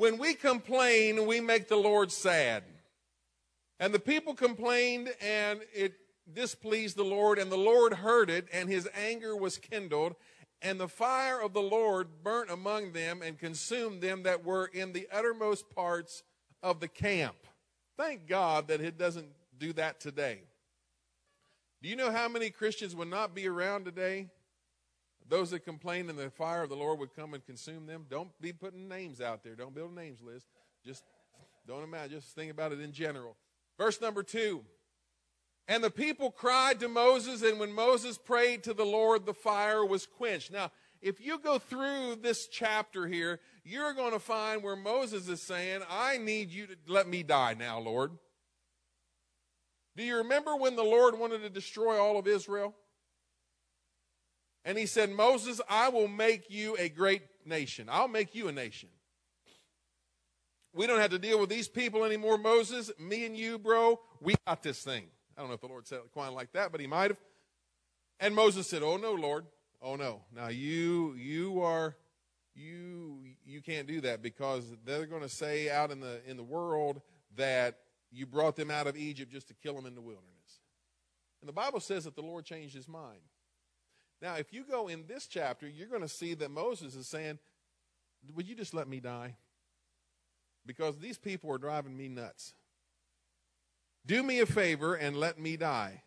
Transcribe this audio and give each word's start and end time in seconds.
When 0.00 0.16
we 0.16 0.32
complain, 0.32 1.26
we 1.26 1.42
make 1.42 1.68
the 1.68 1.76
Lord 1.76 2.10
sad. 2.10 2.62
And 3.78 3.92
the 3.92 3.98
people 3.98 4.32
complained, 4.32 5.12
and 5.20 5.60
it 5.74 5.92
displeased 6.32 6.96
the 6.96 7.04
Lord, 7.04 7.38
and 7.38 7.52
the 7.52 7.58
Lord 7.58 7.92
heard 7.92 8.30
it, 8.30 8.48
and 8.50 8.70
his 8.70 8.88
anger 8.94 9.36
was 9.36 9.58
kindled, 9.58 10.16
and 10.62 10.80
the 10.80 10.88
fire 10.88 11.38
of 11.38 11.52
the 11.52 11.60
Lord 11.60 12.22
burnt 12.24 12.50
among 12.50 12.94
them 12.94 13.20
and 13.20 13.38
consumed 13.38 14.00
them 14.00 14.22
that 14.22 14.42
were 14.42 14.70
in 14.72 14.94
the 14.94 15.06
uttermost 15.12 15.68
parts 15.68 16.22
of 16.62 16.80
the 16.80 16.88
camp. 16.88 17.36
Thank 17.98 18.26
God 18.26 18.68
that 18.68 18.80
it 18.80 18.96
doesn't 18.96 19.28
do 19.58 19.74
that 19.74 20.00
today. 20.00 20.44
Do 21.82 21.90
you 21.90 21.96
know 21.96 22.10
how 22.10 22.26
many 22.26 22.48
Christians 22.48 22.96
would 22.96 23.08
not 23.08 23.34
be 23.34 23.46
around 23.46 23.84
today? 23.84 24.28
Those 25.30 25.52
that 25.52 25.64
complain 25.64 26.10
and 26.10 26.18
the 26.18 26.28
fire 26.28 26.64
of 26.64 26.68
the 26.68 26.76
Lord 26.76 26.98
would 26.98 27.14
come 27.14 27.34
and 27.34 27.46
consume 27.46 27.86
them. 27.86 28.06
Don't 28.10 28.30
be 28.40 28.52
putting 28.52 28.88
names 28.88 29.20
out 29.20 29.44
there. 29.44 29.54
Don't 29.54 29.74
build 29.74 29.92
a 29.92 29.94
names 29.94 30.20
list. 30.20 30.48
Just 30.84 31.04
don't 31.68 31.84
imagine. 31.84 32.18
Just 32.20 32.34
think 32.34 32.50
about 32.50 32.72
it 32.72 32.80
in 32.80 32.92
general. 32.92 33.36
Verse 33.78 34.00
number 34.00 34.24
two. 34.24 34.64
And 35.68 35.84
the 35.84 35.90
people 35.90 36.32
cried 36.32 36.80
to 36.80 36.88
Moses, 36.88 37.42
and 37.42 37.60
when 37.60 37.72
Moses 37.72 38.18
prayed 38.18 38.64
to 38.64 38.74
the 38.74 38.84
Lord, 38.84 39.24
the 39.24 39.32
fire 39.32 39.86
was 39.86 40.04
quenched. 40.04 40.52
Now, 40.52 40.72
if 41.00 41.20
you 41.24 41.38
go 41.38 41.60
through 41.60 42.16
this 42.16 42.48
chapter 42.48 43.06
here, 43.06 43.38
you're 43.62 43.94
going 43.94 44.12
to 44.12 44.18
find 44.18 44.64
where 44.64 44.74
Moses 44.74 45.28
is 45.28 45.40
saying, 45.40 45.82
I 45.88 46.18
need 46.18 46.50
you 46.50 46.66
to 46.66 46.76
let 46.88 47.06
me 47.06 47.22
die 47.22 47.54
now, 47.56 47.78
Lord. 47.78 48.10
Do 49.96 50.02
you 50.02 50.16
remember 50.16 50.56
when 50.56 50.74
the 50.74 50.82
Lord 50.82 51.16
wanted 51.16 51.42
to 51.42 51.50
destroy 51.50 52.00
all 52.00 52.18
of 52.18 52.26
Israel? 52.26 52.74
And 54.64 54.76
he 54.76 54.86
said, 54.86 55.10
Moses, 55.10 55.60
I 55.68 55.88
will 55.88 56.08
make 56.08 56.50
you 56.50 56.76
a 56.78 56.88
great 56.88 57.22
nation. 57.46 57.88
I'll 57.90 58.08
make 58.08 58.34
you 58.34 58.48
a 58.48 58.52
nation. 58.52 58.90
We 60.72 60.86
don't 60.86 61.00
have 61.00 61.10
to 61.10 61.18
deal 61.18 61.40
with 61.40 61.48
these 61.48 61.68
people 61.68 62.04
anymore, 62.04 62.38
Moses. 62.38 62.90
Me 62.98 63.26
and 63.26 63.36
you, 63.36 63.58
bro, 63.58 63.98
we 64.20 64.34
got 64.46 64.62
this 64.62 64.82
thing. 64.82 65.06
I 65.36 65.40
don't 65.40 65.48
know 65.48 65.54
if 65.54 65.60
the 65.60 65.66
Lord 65.66 65.86
said 65.86 65.98
it 65.98 66.12
quite 66.12 66.28
like 66.28 66.52
that, 66.52 66.70
but 66.70 66.80
he 66.80 66.86
might 66.86 67.10
have. 67.10 67.16
And 68.20 68.34
Moses 68.34 68.68
said, 68.68 68.82
"Oh 68.82 68.96
no, 68.96 69.12
Lord. 69.12 69.46
Oh 69.80 69.96
no. 69.96 70.20
Now 70.32 70.48
you 70.48 71.14
you 71.14 71.62
are 71.62 71.96
you 72.54 73.20
you 73.44 73.62
can't 73.62 73.88
do 73.88 74.02
that 74.02 74.22
because 74.22 74.70
they're 74.84 75.06
going 75.06 75.22
to 75.22 75.28
say 75.28 75.70
out 75.70 75.90
in 75.90 76.00
the 76.00 76.20
in 76.26 76.36
the 76.36 76.44
world 76.44 77.00
that 77.36 77.78
you 78.12 78.26
brought 78.26 78.56
them 78.56 78.70
out 78.70 78.86
of 78.86 78.96
Egypt 78.96 79.32
just 79.32 79.48
to 79.48 79.54
kill 79.54 79.74
them 79.74 79.86
in 79.86 79.94
the 79.94 80.02
wilderness." 80.02 80.60
And 81.40 81.48
the 81.48 81.54
Bible 81.54 81.80
says 81.80 82.04
that 82.04 82.14
the 82.14 82.22
Lord 82.22 82.44
changed 82.44 82.74
his 82.74 82.86
mind. 82.86 83.20
Now, 84.22 84.34
if 84.34 84.52
you 84.52 84.64
go 84.64 84.88
in 84.88 85.06
this 85.06 85.26
chapter, 85.26 85.68
you're 85.68 85.88
going 85.88 86.02
to 86.02 86.08
see 86.08 86.34
that 86.34 86.50
Moses 86.50 86.94
is 86.94 87.06
saying, 87.06 87.38
"Would 88.34 88.48
you 88.48 88.54
just 88.54 88.74
let 88.74 88.88
me 88.88 89.00
die?" 89.00 89.36
Because 90.66 90.98
these 90.98 91.18
people 91.18 91.50
are 91.50 91.58
driving 91.58 91.96
me 91.96 92.08
nuts. 92.08 92.54
Do 94.06 94.22
me 94.22 94.40
a 94.40 94.46
favor 94.46 94.94
and 94.94 95.16
let 95.16 95.38
me 95.38 95.56
die. 95.56 96.02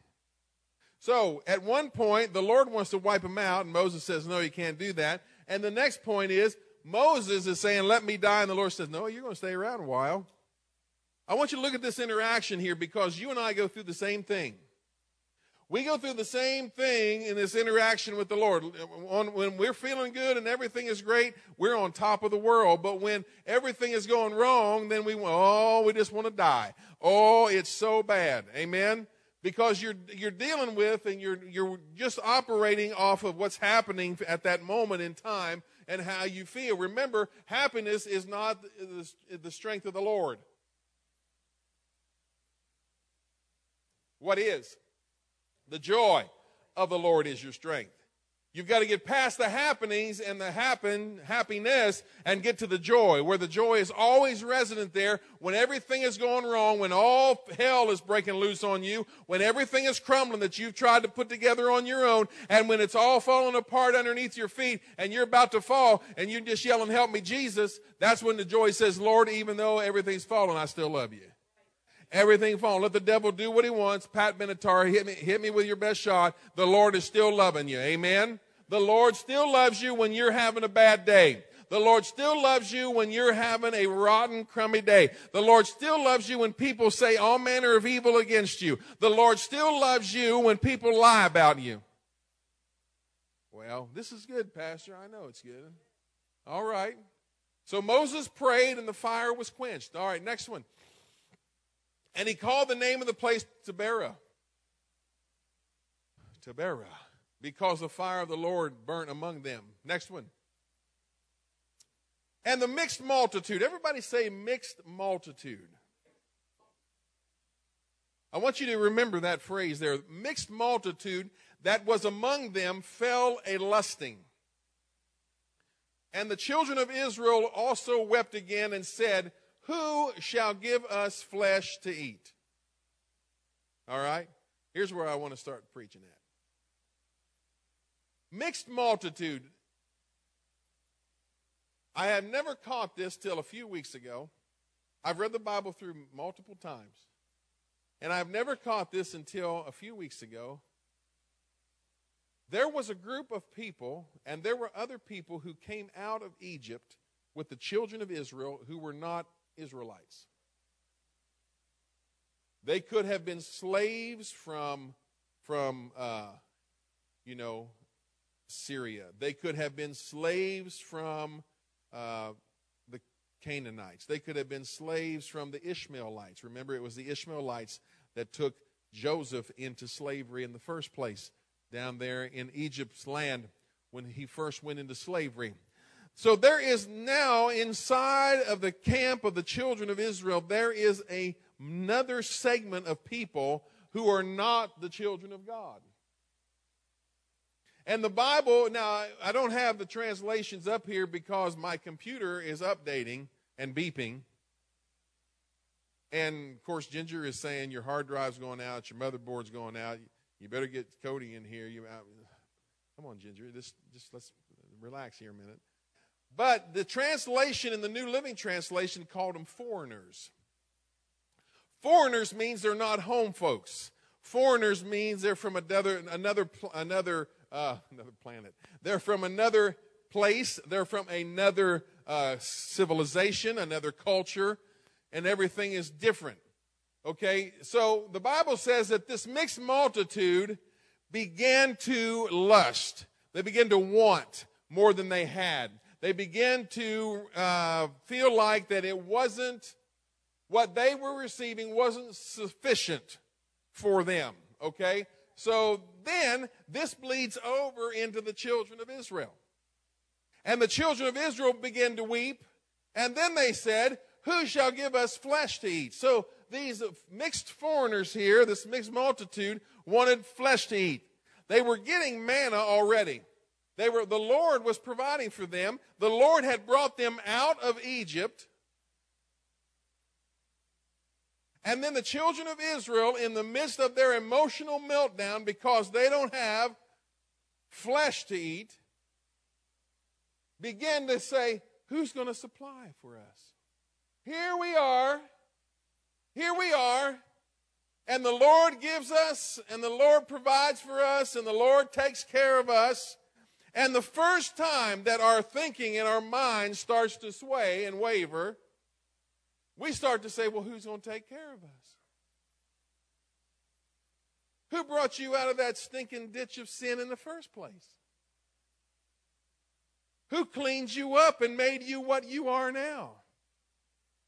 So 0.99 1.43
at 1.47 1.63
one 1.63 1.89
point, 1.89 2.33
the 2.33 2.41
Lord 2.41 2.71
wants 2.71 2.91
to 2.91 2.97
wipe 2.97 3.23
them 3.23 3.37
out, 3.37 3.65
and 3.65 3.73
Moses 3.73 4.03
says, 4.03 4.25
No, 4.25 4.39
you 4.39 4.49
can't 4.49 4.79
do 4.79 4.93
that. 4.93 5.21
And 5.49 5.61
the 5.61 5.69
next 5.69 6.01
point 6.01 6.31
is, 6.31 6.55
Moses 6.83 7.45
is 7.45 7.59
saying, 7.59 7.83
Let 7.83 8.05
me 8.05 8.15
die. 8.15 8.41
And 8.41 8.49
the 8.49 8.55
Lord 8.55 8.71
says, 8.71 8.89
No, 8.89 9.07
you're 9.07 9.21
going 9.21 9.33
to 9.33 9.37
stay 9.37 9.51
around 9.51 9.81
a 9.81 9.83
while. 9.83 10.25
I 11.27 11.35
want 11.35 11.51
you 11.51 11.57
to 11.57 11.61
look 11.61 11.73
at 11.73 11.81
this 11.81 11.99
interaction 11.99 12.59
here 12.59 12.75
because 12.75 13.19
you 13.19 13.29
and 13.29 13.39
I 13.39 13.51
go 13.53 13.67
through 13.67 13.83
the 13.83 13.93
same 13.93 14.23
thing. 14.23 14.55
We 15.69 15.83
go 15.83 15.97
through 15.97 16.13
the 16.13 16.25
same 16.25 16.69
thing 16.69 17.23
in 17.23 17.35
this 17.35 17.55
interaction 17.55 18.15
with 18.15 18.29
the 18.29 18.35
Lord. 18.35 18.63
When 18.63 19.57
we're 19.57 19.73
feeling 19.73 20.13
good 20.13 20.37
and 20.37 20.47
everything 20.47 20.87
is 20.87 21.01
great, 21.01 21.33
we're 21.57 21.75
on 21.75 21.91
top 21.91 22.23
of 22.23 22.31
the 22.31 22.37
world. 22.37 22.83
But 22.83 23.01
when 23.01 23.25
everything 23.47 23.91
is 23.91 24.05
going 24.05 24.33
wrong, 24.33 24.89
then 24.89 25.03
we, 25.03 25.15
oh, 25.15 25.81
we 25.83 25.93
just 25.93 26.11
want 26.11 26.27
to 26.27 26.33
die. 26.33 26.73
Oh, 27.01 27.47
it's 27.47 27.69
so 27.69 28.03
bad. 28.03 28.45
Amen? 28.55 29.07
Because 29.41 29.81
you're, 29.81 29.95
you're 30.15 30.31
dealing 30.31 30.75
with 30.75 31.05
and 31.05 31.19
you're, 31.19 31.43
you're 31.43 31.79
just 31.95 32.19
operating 32.23 32.93
off 32.93 33.23
of 33.23 33.37
what's 33.37 33.57
happening 33.57 34.17
at 34.27 34.43
that 34.43 34.61
moment 34.63 35.01
in 35.01 35.13
time 35.13 35.63
and 35.87 36.01
how 36.01 36.23
you 36.23 36.45
feel. 36.45 36.77
Remember, 36.77 37.29
happiness 37.45 38.05
is 38.05 38.27
not 38.27 38.63
the 39.29 39.51
strength 39.51 39.85
of 39.85 39.93
the 39.93 40.01
Lord. 40.01 40.39
What 44.19 44.39
is? 44.39 44.77
The 45.73 45.79
joy 45.79 46.25
of 46.77 46.91
the 46.91 46.99
Lord 46.99 47.25
is 47.25 47.43
your 47.43 47.51
strength. 47.51 47.89
You've 48.53 48.67
got 48.67 48.81
to 48.81 48.85
get 48.85 49.07
past 49.07 49.39
the 49.39 49.49
happenings 49.49 50.19
and 50.19 50.39
the 50.39 50.51
happen 50.51 51.19
happiness 51.23 52.03
and 52.25 52.43
get 52.43 52.59
to 52.59 52.67
the 52.67 52.77
joy, 52.77 53.23
where 53.23 53.39
the 53.39 53.47
joy 53.47 53.77
is 53.77 53.89
always 53.89 54.43
resident 54.43 54.93
there 54.93 55.19
when 55.39 55.55
everything 55.55 56.03
is 56.03 56.19
going 56.19 56.45
wrong, 56.45 56.77
when 56.77 56.91
all 56.91 57.43
hell 57.57 57.89
is 57.89 58.01
breaking 58.01 58.35
loose 58.35 58.63
on 58.63 58.83
you, 58.83 59.07
when 59.25 59.41
everything 59.41 59.85
is 59.85 59.99
crumbling 59.99 60.41
that 60.41 60.59
you've 60.59 60.75
tried 60.75 61.01
to 61.01 61.09
put 61.09 61.27
together 61.27 61.71
on 61.71 61.87
your 61.87 62.05
own, 62.05 62.27
and 62.49 62.69
when 62.69 62.79
it's 62.79 62.93
all 62.93 63.19
falling 63.19 63.55
apart 63.55 63.95
underneath 63.95 64.37
your 64.37 64.49
feet 64.49 64.79
and 64.99 65.11
you're 65.11 65.23
about 65.23 65.51
to 65.53 65.59
fall 65.59 66.03
and 66.17 66.29
you're 66.29 66.39
just 66.39 66.63
yelling, 66.63 66.91
Help 66.91 67.09
me, 67.09 67.19
Jesus. 67.19 67.79
That's 67.97 68.21
when 68.21 68.37
the 68.37 68.45
joy 68.45 68.69
says, 68.69 68.99
Lord, 68.99 69.27
even 69.27 69.57
though 69.57 69.79
everything's 69.79 70.23
falling, 70.23 70.55
I 70.55 70.65
still 70.65 70.91
love 70.91 71.13
you 71.13 71.32
everything 72.13 72.57
falling. 72.57 72.83
Let 72.83 72.93
the 72.93 72.99
devil 73.01 73.31
do 73.31 73.51
what 73.51 73.65
he 73.65 73.69
wants. 73.69 74.07
Pat 74.07 74.37
Benatar, 74.37 74.89
hit 74.89 75.05
me, 75.05 75.13
hit 75.13 75.41
me 75.41 75.49
with 75.49 75.65
your 75.65 75.75
best 75.75 75.99
shot. 75.99 76.37
The 76.55 76.67
Lord 76.67 76.95
is 76.95 77.03
still 77.03 77.35
loving 77.35 77.67
you. 77.67 77.79
Amen. 77.79 78.39
The 78.69 78.79
Lord 78.79 79.15
still 79.15 79.51
loves 79.51 79.81
you 79.81 79.93
when 79.93 80.13
you're 80.13 80.31
having 80.31 80.63
a 80.63 80.69
bad 80.69 81.05
day. 81.05 81.43
The 81.69 81.79
Lord 81.79 82.05
still 82.05 82.41
loves 82.41 82.71
you 82.71 82.91
when 82.91 83.11
you're 83.11 83.33
having 83.33 83.73
a 83.73 83.87
rotten, 83.87 84.45
crummy 84.45 84.81
day. 84.81 85.09
The 85.31 85.41
Lord 85.41 85.65
still 85.65 86.03
loves 86.03 86.29
you 86.29 86.39
when 86.39 86.53
people 86.53 86.91
say 86.91 87.17
all 87.17 87.39
manner 87.39 87.75
of 87.75 87.87
evil 87.87 88.17
against 88.17 88.61
you. 88.61 88.77
The 88.99 89.09
Lord 89.09 89.39
still 89.39 89.79
loves 89.79 90.13
you 90.13 90.37
when 90.39 90.57
people 90.57 90.97
lie 90.97 91.25
about 91.25 91.59
you. 91.59 91.81
Well, 93.51 93.89
this 93.93 94.11
is 94.11 94.25
good, 94.25 94.53
Pastor. 94.53 94.95
I 94.95 95.07
know 95.07 95.25
it's 95.27 95.41
good. 95.41 95.73
All 96.45 96.63
right. 96.63 96.95
So 97.65 97.81
Moses 97.81 98.27
prayed 98.27 98.77
and 98.77 98.87
the 98.87 98.93
fire 98.93 99.33
was 99.33 99.49
quenched. 99.49 99.95
All 99.95 100.05
right, 100.05 100.23
next 100.23 100.49
one. 100.49 100.65
And 102.15 102.27
he 102.27 102.35
called 102.35 102.69
the 102.69 102.75
name 102.75 103.01
of 103.01 103.07
the 103.07 103.13
place 103.13 103.45
Taberah. 103.67 104.15
Taberah. 106.45 106.85
Because 107.41 107.79
the 107.79 107.89
fire 107.89 108.21
of 108.21 108.29
the 108.29 108.37
Lord 108.37 108.85
burnt 108.85 109.09
among 109.09 109.41
them. 109.41 109.63
Next 109.83 110.09
one. 110.09 110.25
And 112.45 112.61
the 112.61 112.67
mixed 112.67 113.03
multitude. 113.03 113.61
Everybody 113.61 114.01
say 114.01 114.29
mixed 114.29 114.81
multitude. 114.85 115.69
I 118.31 118.37
want 118.37 118.59
you 118.59 118.67
to 118.67 118.77
remember 118.77 119.19
that 119.19 119.41
phrase 119.41 119.79
there. 119.79 119.99
Mixed 120.09 120.49
multitude 120.49 121.29
that 121.61 121.85
was 121.85 122.05
among 122.05 122.51
them 122.51 122.81
fell 122.81 123.39
a 123.45 123.57
lusting. 123.57 124.17
And 126.13 126.29
the 126.29 126.35
children 126.35 126.77
of 126.77 126.91
Israel 126.91 127.49
also 127.55 128.03
wept 128.03 128.35
again 128.35 128.73
and 128.73 128.85
said, 128.85 129.31
who 129.63 130.11
shall 130.19 130.53
give 130.53 130.85
us 130.85 131.21
flesh 131.21 131.77
to 131.83 131.95
eat? 131.95 132.33
All 133.87 133.99
right? 133.99 134.27
Here's 134.73 134.93
where 134.93 135.07
I 135.07 135.15
want 135.15 135.33
to 135.33 135.39
start 135.39 135.65
preaching 135.73 136.01
at. 136.03 136.17
Mixed 138.37 138.67
multitude. 138.67 139.43
I 141.95 142.07
have 142.07 142.23
never 142.23 142.55
caught 142.55 142.95
this 142.97 143.15
till 143.17 143.39
a 143.39 143.43
few 143.43 143.67
weeks 143.67 143.93
ago. 143.93 144.29
I've 145.03 145.19
read 145.19 145.33
the 145.33 145.39
Bible 145.39 145.71
through 145.71 145.95
multiple 146.15 146.55
times. 146.55 147.07
And 148.01 148.11
I've 148.11 148.29
never 148.29 148.55
caught 148.55 148.91
this 148.91 149.13
until 149.13 149.63
a 149.67 149.71
few 149.71 149.95
weeks 149.95 150.21
ago. 150.21 150.59
There 152.49 152.67
was 152.67 152.89
a 152.89 152.95
group 152.95 153.31
of 153.31 153.53
people, 153.53 154.07
and 154.25 154.43
there 154.43 154.55
were 154.55 154.71
other 154.75 154.97
people 154.97 155.39
who 155.39 155.53
came 155.53 155.89
out 155.95 156.21
of 156.21 156.35
Egypt 156.39 156.97
with 157.35 157.49
the 157.49 157.55
children 157.55 158.01
of 158.01 158.11
Israel 158.11 158.59
who 158.67 158.77
were 158.77 158.93
not 158.93 159.25
Israelites. 159.57 160.27
They 162.63 162.79
could 162.79 163.05
have 163.05 163.25
been 163.25 163.41
slaves 163.41 164.31
from, 164.31 164.93
from 165.45 165.91
uh, 165.97 166.29
you 167.25 167.35
know, 167.35 167.69
Syria. 168.47 169.07
They 169.19 169.33
could 169.33 169.55
have 169.55 169.75
been 169.75 169.93
slaves 169.93 170.79
from 170.79 171.43
uh, 171.91 172.31
the 172.89 173.01
Canaanites. 173.43 174.05
They 174.05 174.19
could 174.19 174.35
have 174.35 174.47
been 174.47 174.65
slaves 174.65 175.27
from 175.27 175.51
the 175.51 175.65
Ishmaelites. 175.67 176.43
Remember, 176.43 176.75
it 176.75 176.81
was 176.81 176.95
the 176.95 177.09
Ishmaelites 177.09 177.79
that 178.15 178.31
took 178.31 178.55
Joseph 178.93 179.51
into 179.57 179.87
slavery 179.87 180.43
in 180.43 180.53
the 180.53 180.59
first 180.59 180.93
place 180.93 181.31
down 181.71 181.97
there 181.97 182.23
in 182.23 182.51
Egypt's 182.53 183.07
land 183.07 183.49
when 183.91 184.05
he 184.05 184.25
first 184.25 184.63
went 184.63 184.79
into 184.79 184.95
slavery. 184.95 185.53
So 186.15 186.35
there 186.35 186.59
is 186.59 186.87
now 186.87 187.49
inside 187.49 188.41
of 188.47 188.61
the 188.61 188.71
camp 188.71 189.23
of 189.23 189.35
the 189.35 189.43
children 189.43 189.89
of 189.89 189.99
Israel, 189.99 190.41
there 190.41 190.71
is 190.71 191.03
a, 191.09 191.35
another 191.59 192.21
segment 192.21 192.85
of 192.85 193.03
people 193.03 193.63
who 193.91 194.07
are 194.07 194.23
not 194.23 194.79
the 194.81 194.89
children 194.89 195.33
of 195.33 195.45
God. 195.45 195.79
And 197.85 198.03
the 198.03 198.09
Bible, 198.09 198.69
now 198.71 199.05
I 199.23 199.31
don't 199.31 199.51
have 199.51 199.77
the 199.77 199.85
translations 199.85 200.67
up 200.67 200.87
here 200.87 201.05
because 201.05 201.57
my 201.57 201.77
computer 201.77 202.39
is 202.39 202.61
updating, 202.61 203.27
and 203.57 203.75
beeping. 203.75 204.21
And 206.11 206.55
of 206.55 206.63
course, 206.63 206.87
Ginger 206.87 207.25
is 207.25 207.39
saying 207.39 207.71
your 207.71 207.81
hard 207.81 208.07
drive's 208.07 208.37
going 208.37 208.61
out, 208.61 208.89
your 208.89 208.99
motherboard's 208.99 209.49
going 209.49 209.77
out. 209.77 209.99
You 210.39 210.49
better 210.49 210.67
get 210.67 210.87
Cody 211.01 211.35
in 211.35 211.45
here. 211.45 211.67
You, 211.67 211.83
come 212.95 213.05
on, 213.05 213.17
Ginger. 213.17 213.49
Just, 213.53 213.75
just 213.93 214.13
let's 214.13 214.31
relax 214.81 215.17
here 215.17 215.31
a 215.31 215.33
minute. 215.33 215.59
But 216.35 216.73
the 216.73 216.83
translation 216.83 217.73
in 217.73 217.81
the 217.81 217.89
New 217.89 218.09
Living 218.09 218.35
Translation 218.35 219.07
called 219.11 219.35
them 219.35 219.45
foreigners. 219.45 220.31
Foreigners 221.81 222.33
means 222.33 222.61
they're 222.61 222.75
not 222.75 223.01
home 223.01 223.33
folks. 223.33 223.91
Foreigners 224.21 224.83
means 224.83 225.21
they're 225.21 225.35
from 225.35 225.55
another 225.55 226.01
another 226.09 226.49
another 226.73 227.27
uh, 227.51 227.77
another 227.91 228.13
planet. 228.23 228.55
They're 228.81 228.99
from 228.99 229.23
another 229.23 229.75
place. 230.09 230.59
They're 230.65 230.85
from 230.85 231.07
another 231.09 231.83
uh, 232.07 232.37
civilization, 232.39 233.57
another 233.57 233.91
culture, 233.91 234.59
and 235.11 235.27
everything 235.27 235.73
is 235.73 235.89
different. 235.89 236.37
Okay, 237.05 237.53
so 237.61 238.07
the 238.13 238.21
Bible 238.21 238.55
says 238.55 238.87
that 238.87 239.09
this 239.09 239.27
mixed 239.27 239.59
multitude 239.59 240.57
began 241.11 241.75
to 241.81 242.29
lust. 242.31 243.05
They 243.33 243.41
began 243.41 243.67
to 243.69 243.77
want 243.77 244.45
more 244.69 244.93
than 244.93 245.09
they 245.09 245.25
had. 245.25 245.71
They 246.03 246.11
began 246.11 246.67
to 246.71 247.21
uh, 247.33 247.87
feel 248.07 248.35
like 248.35 248.67
that 248.67 248.83
it 248.83 249.05
wasn't 249.05 249.73
what 250.49 250.75
they 250.75 250.95
were 250.95 251.17
receiving 251.17 251.73
wasn't 251.73 252.13
sufficient 252.17 253.19
for 253.71 254.03
them. 254.03 254.33
Okay, 254.61 255.05
so 255.35 255.79
then 256.03 256.49
this 256.67 256.93
bleeds 256.93 257.37
over 257.45 257.93
into 257.93 258.19
the 258.19 258.33
children 258.33 258.81
of 258.81 258.89
Israel. 258.89 259.31
And 260.43 260.61
the 260.61 260.67
children 260.67 261.07
of 261.07 261.15
Israel 261.15 261.53
began 261.53 261.95
to 261.95 262.03
weep. 262.03 262.43
And 262.93 263.15
then 263.15 263.33
they 263.33 263.53
said, 263.53 263.97
Who 264.23 264.45
shall 264.45 264.73
give 264.73 264.95
us 264.95 265.15
flesh 265.15 265.59
to 265.59 265.67
eat? 265.67 265.93
So 265.93 266.25
these 266.51 266.83
mixed 267.09 267.49
foreigners 267.49 268.11
here, 268.11 268.45
this 268.45 268.65
mixed 268.65 268.91
multitude, 268.91 269.61
wanted 269.85 270.25
flesh 270.25 270.67
to 270.67 270.75
eat. 270.75 271.03
They 271.47 271.61
were 271.61 271.77
getting 271.77 272.25
manna 272.25 272.57
already. 272.57 273.21
They 273.77 273.89
were, 273.89 274.05
the 274.05 274.19
Lord 274.19 274.63
was 274.63 274.77
providing 274.77 275.29
for 275.29 275.45
them. 275.45 275.79
The 275.99 276.09
Lord 276.09 276.43
had 276.43 276.65
brought 276.65 276.97
them 276.97 277.19
out 277.25 277.61
of 277.61 277.83
Egypt. 277.83 278.47
And 281.65 281.83
then 281.83 281.93
the 281.93 282.01
children 282.01 282.47
of 282.47 282.59
Israel, 282.59 283.15
in 283.15 283.33
the 283.33 283.43
midst 283.43 283.79
of 283.79 283.95
their 283.95 284.15
emotional 284.15 284.79
meltdown 284.79 285.45
because 285.45 285.91
they 285.91 286.09
don't 286.09 286.33
have 286.33 286.75
flesh 287.69 288.25
to 288.25 288.35
eat, 288.35 288.77
began 290.59 291.07
to 291.07 291.19
say, 291.19 291.61
Who's 291.87 292.11
going 292.11 292.27
to 292.27 292.33
supply 292.33 292.93
for 293.01 293.17
us? 293.17 293.53
Here 294.23 294.55
we 294.59 294.75
are. 294.75 295.21
Here 296.33 296.53
we 296.57 296.73
are. 296.73 297.19
And 298.07 298.25
the 298.25 298.31
Lord 298.31 298.81
gives 298.81 299.11
us, 299.11 299.59
and 299.69 299.83
the 299.83 299.89
Lord 299.89 300.27
provides 300.27 300.81
for 300.81 301.01
us, 301.01 301.35
and 301.35 301.45
the 301.45 301.53
Lord 301.53 301.91
takes 301.93 302.23
care 302.23 302.59
of 302.59 302.69
us. 302.69 303.17
And 303.75 303.95
the 303.95 304.01
first 304.01 304.55
time 304.55 305.03
that 305.05 305.19
our 305.19 305.41
thinking 305.41 305.97
and 305.97 306.07
our 306.07 306.21
mind 306.21 306.77
starts 306.77 307.17
to 307.17 307.31
sway 307.31 307.85
and 307.85 307.99
waver, 307.99 308.57
we 309.77 309.91
start 309.91 310.21
to 310.23 310.29
say, 310.29 310.47
well, 310.47 310.61
who's 310.61 310.85
going 310.85 311.01
to 311.01 311.09
take 311.09 311.27
care 311.27 311.53
of 311.53 311.63
us? 311.63 311.95
Who 314.69 314.83
brought 314.83 315.19
you 315.19 315.35
out 315.35 315.49
of 315.49 315.57
that 315.57 315.77
stinking 315.77 316.31
ditch 316.31 316.57
of 316.57 316.69
sin 316.69 316.99
in 316.99 317.09
the 317.09 317.15
first 317.15 317.51
place? 317.53 317.95
Who 320.29 320.45
cleaned 320.45 320.95
you 320.95 321.15
up 321.15 321.41
and 321.41 321.55
made 321.55 321.83
you 321.83 322.01
what 322.01 322.27
you 322.27 322.49
are 322.49 322.71
now? 322.71 323.11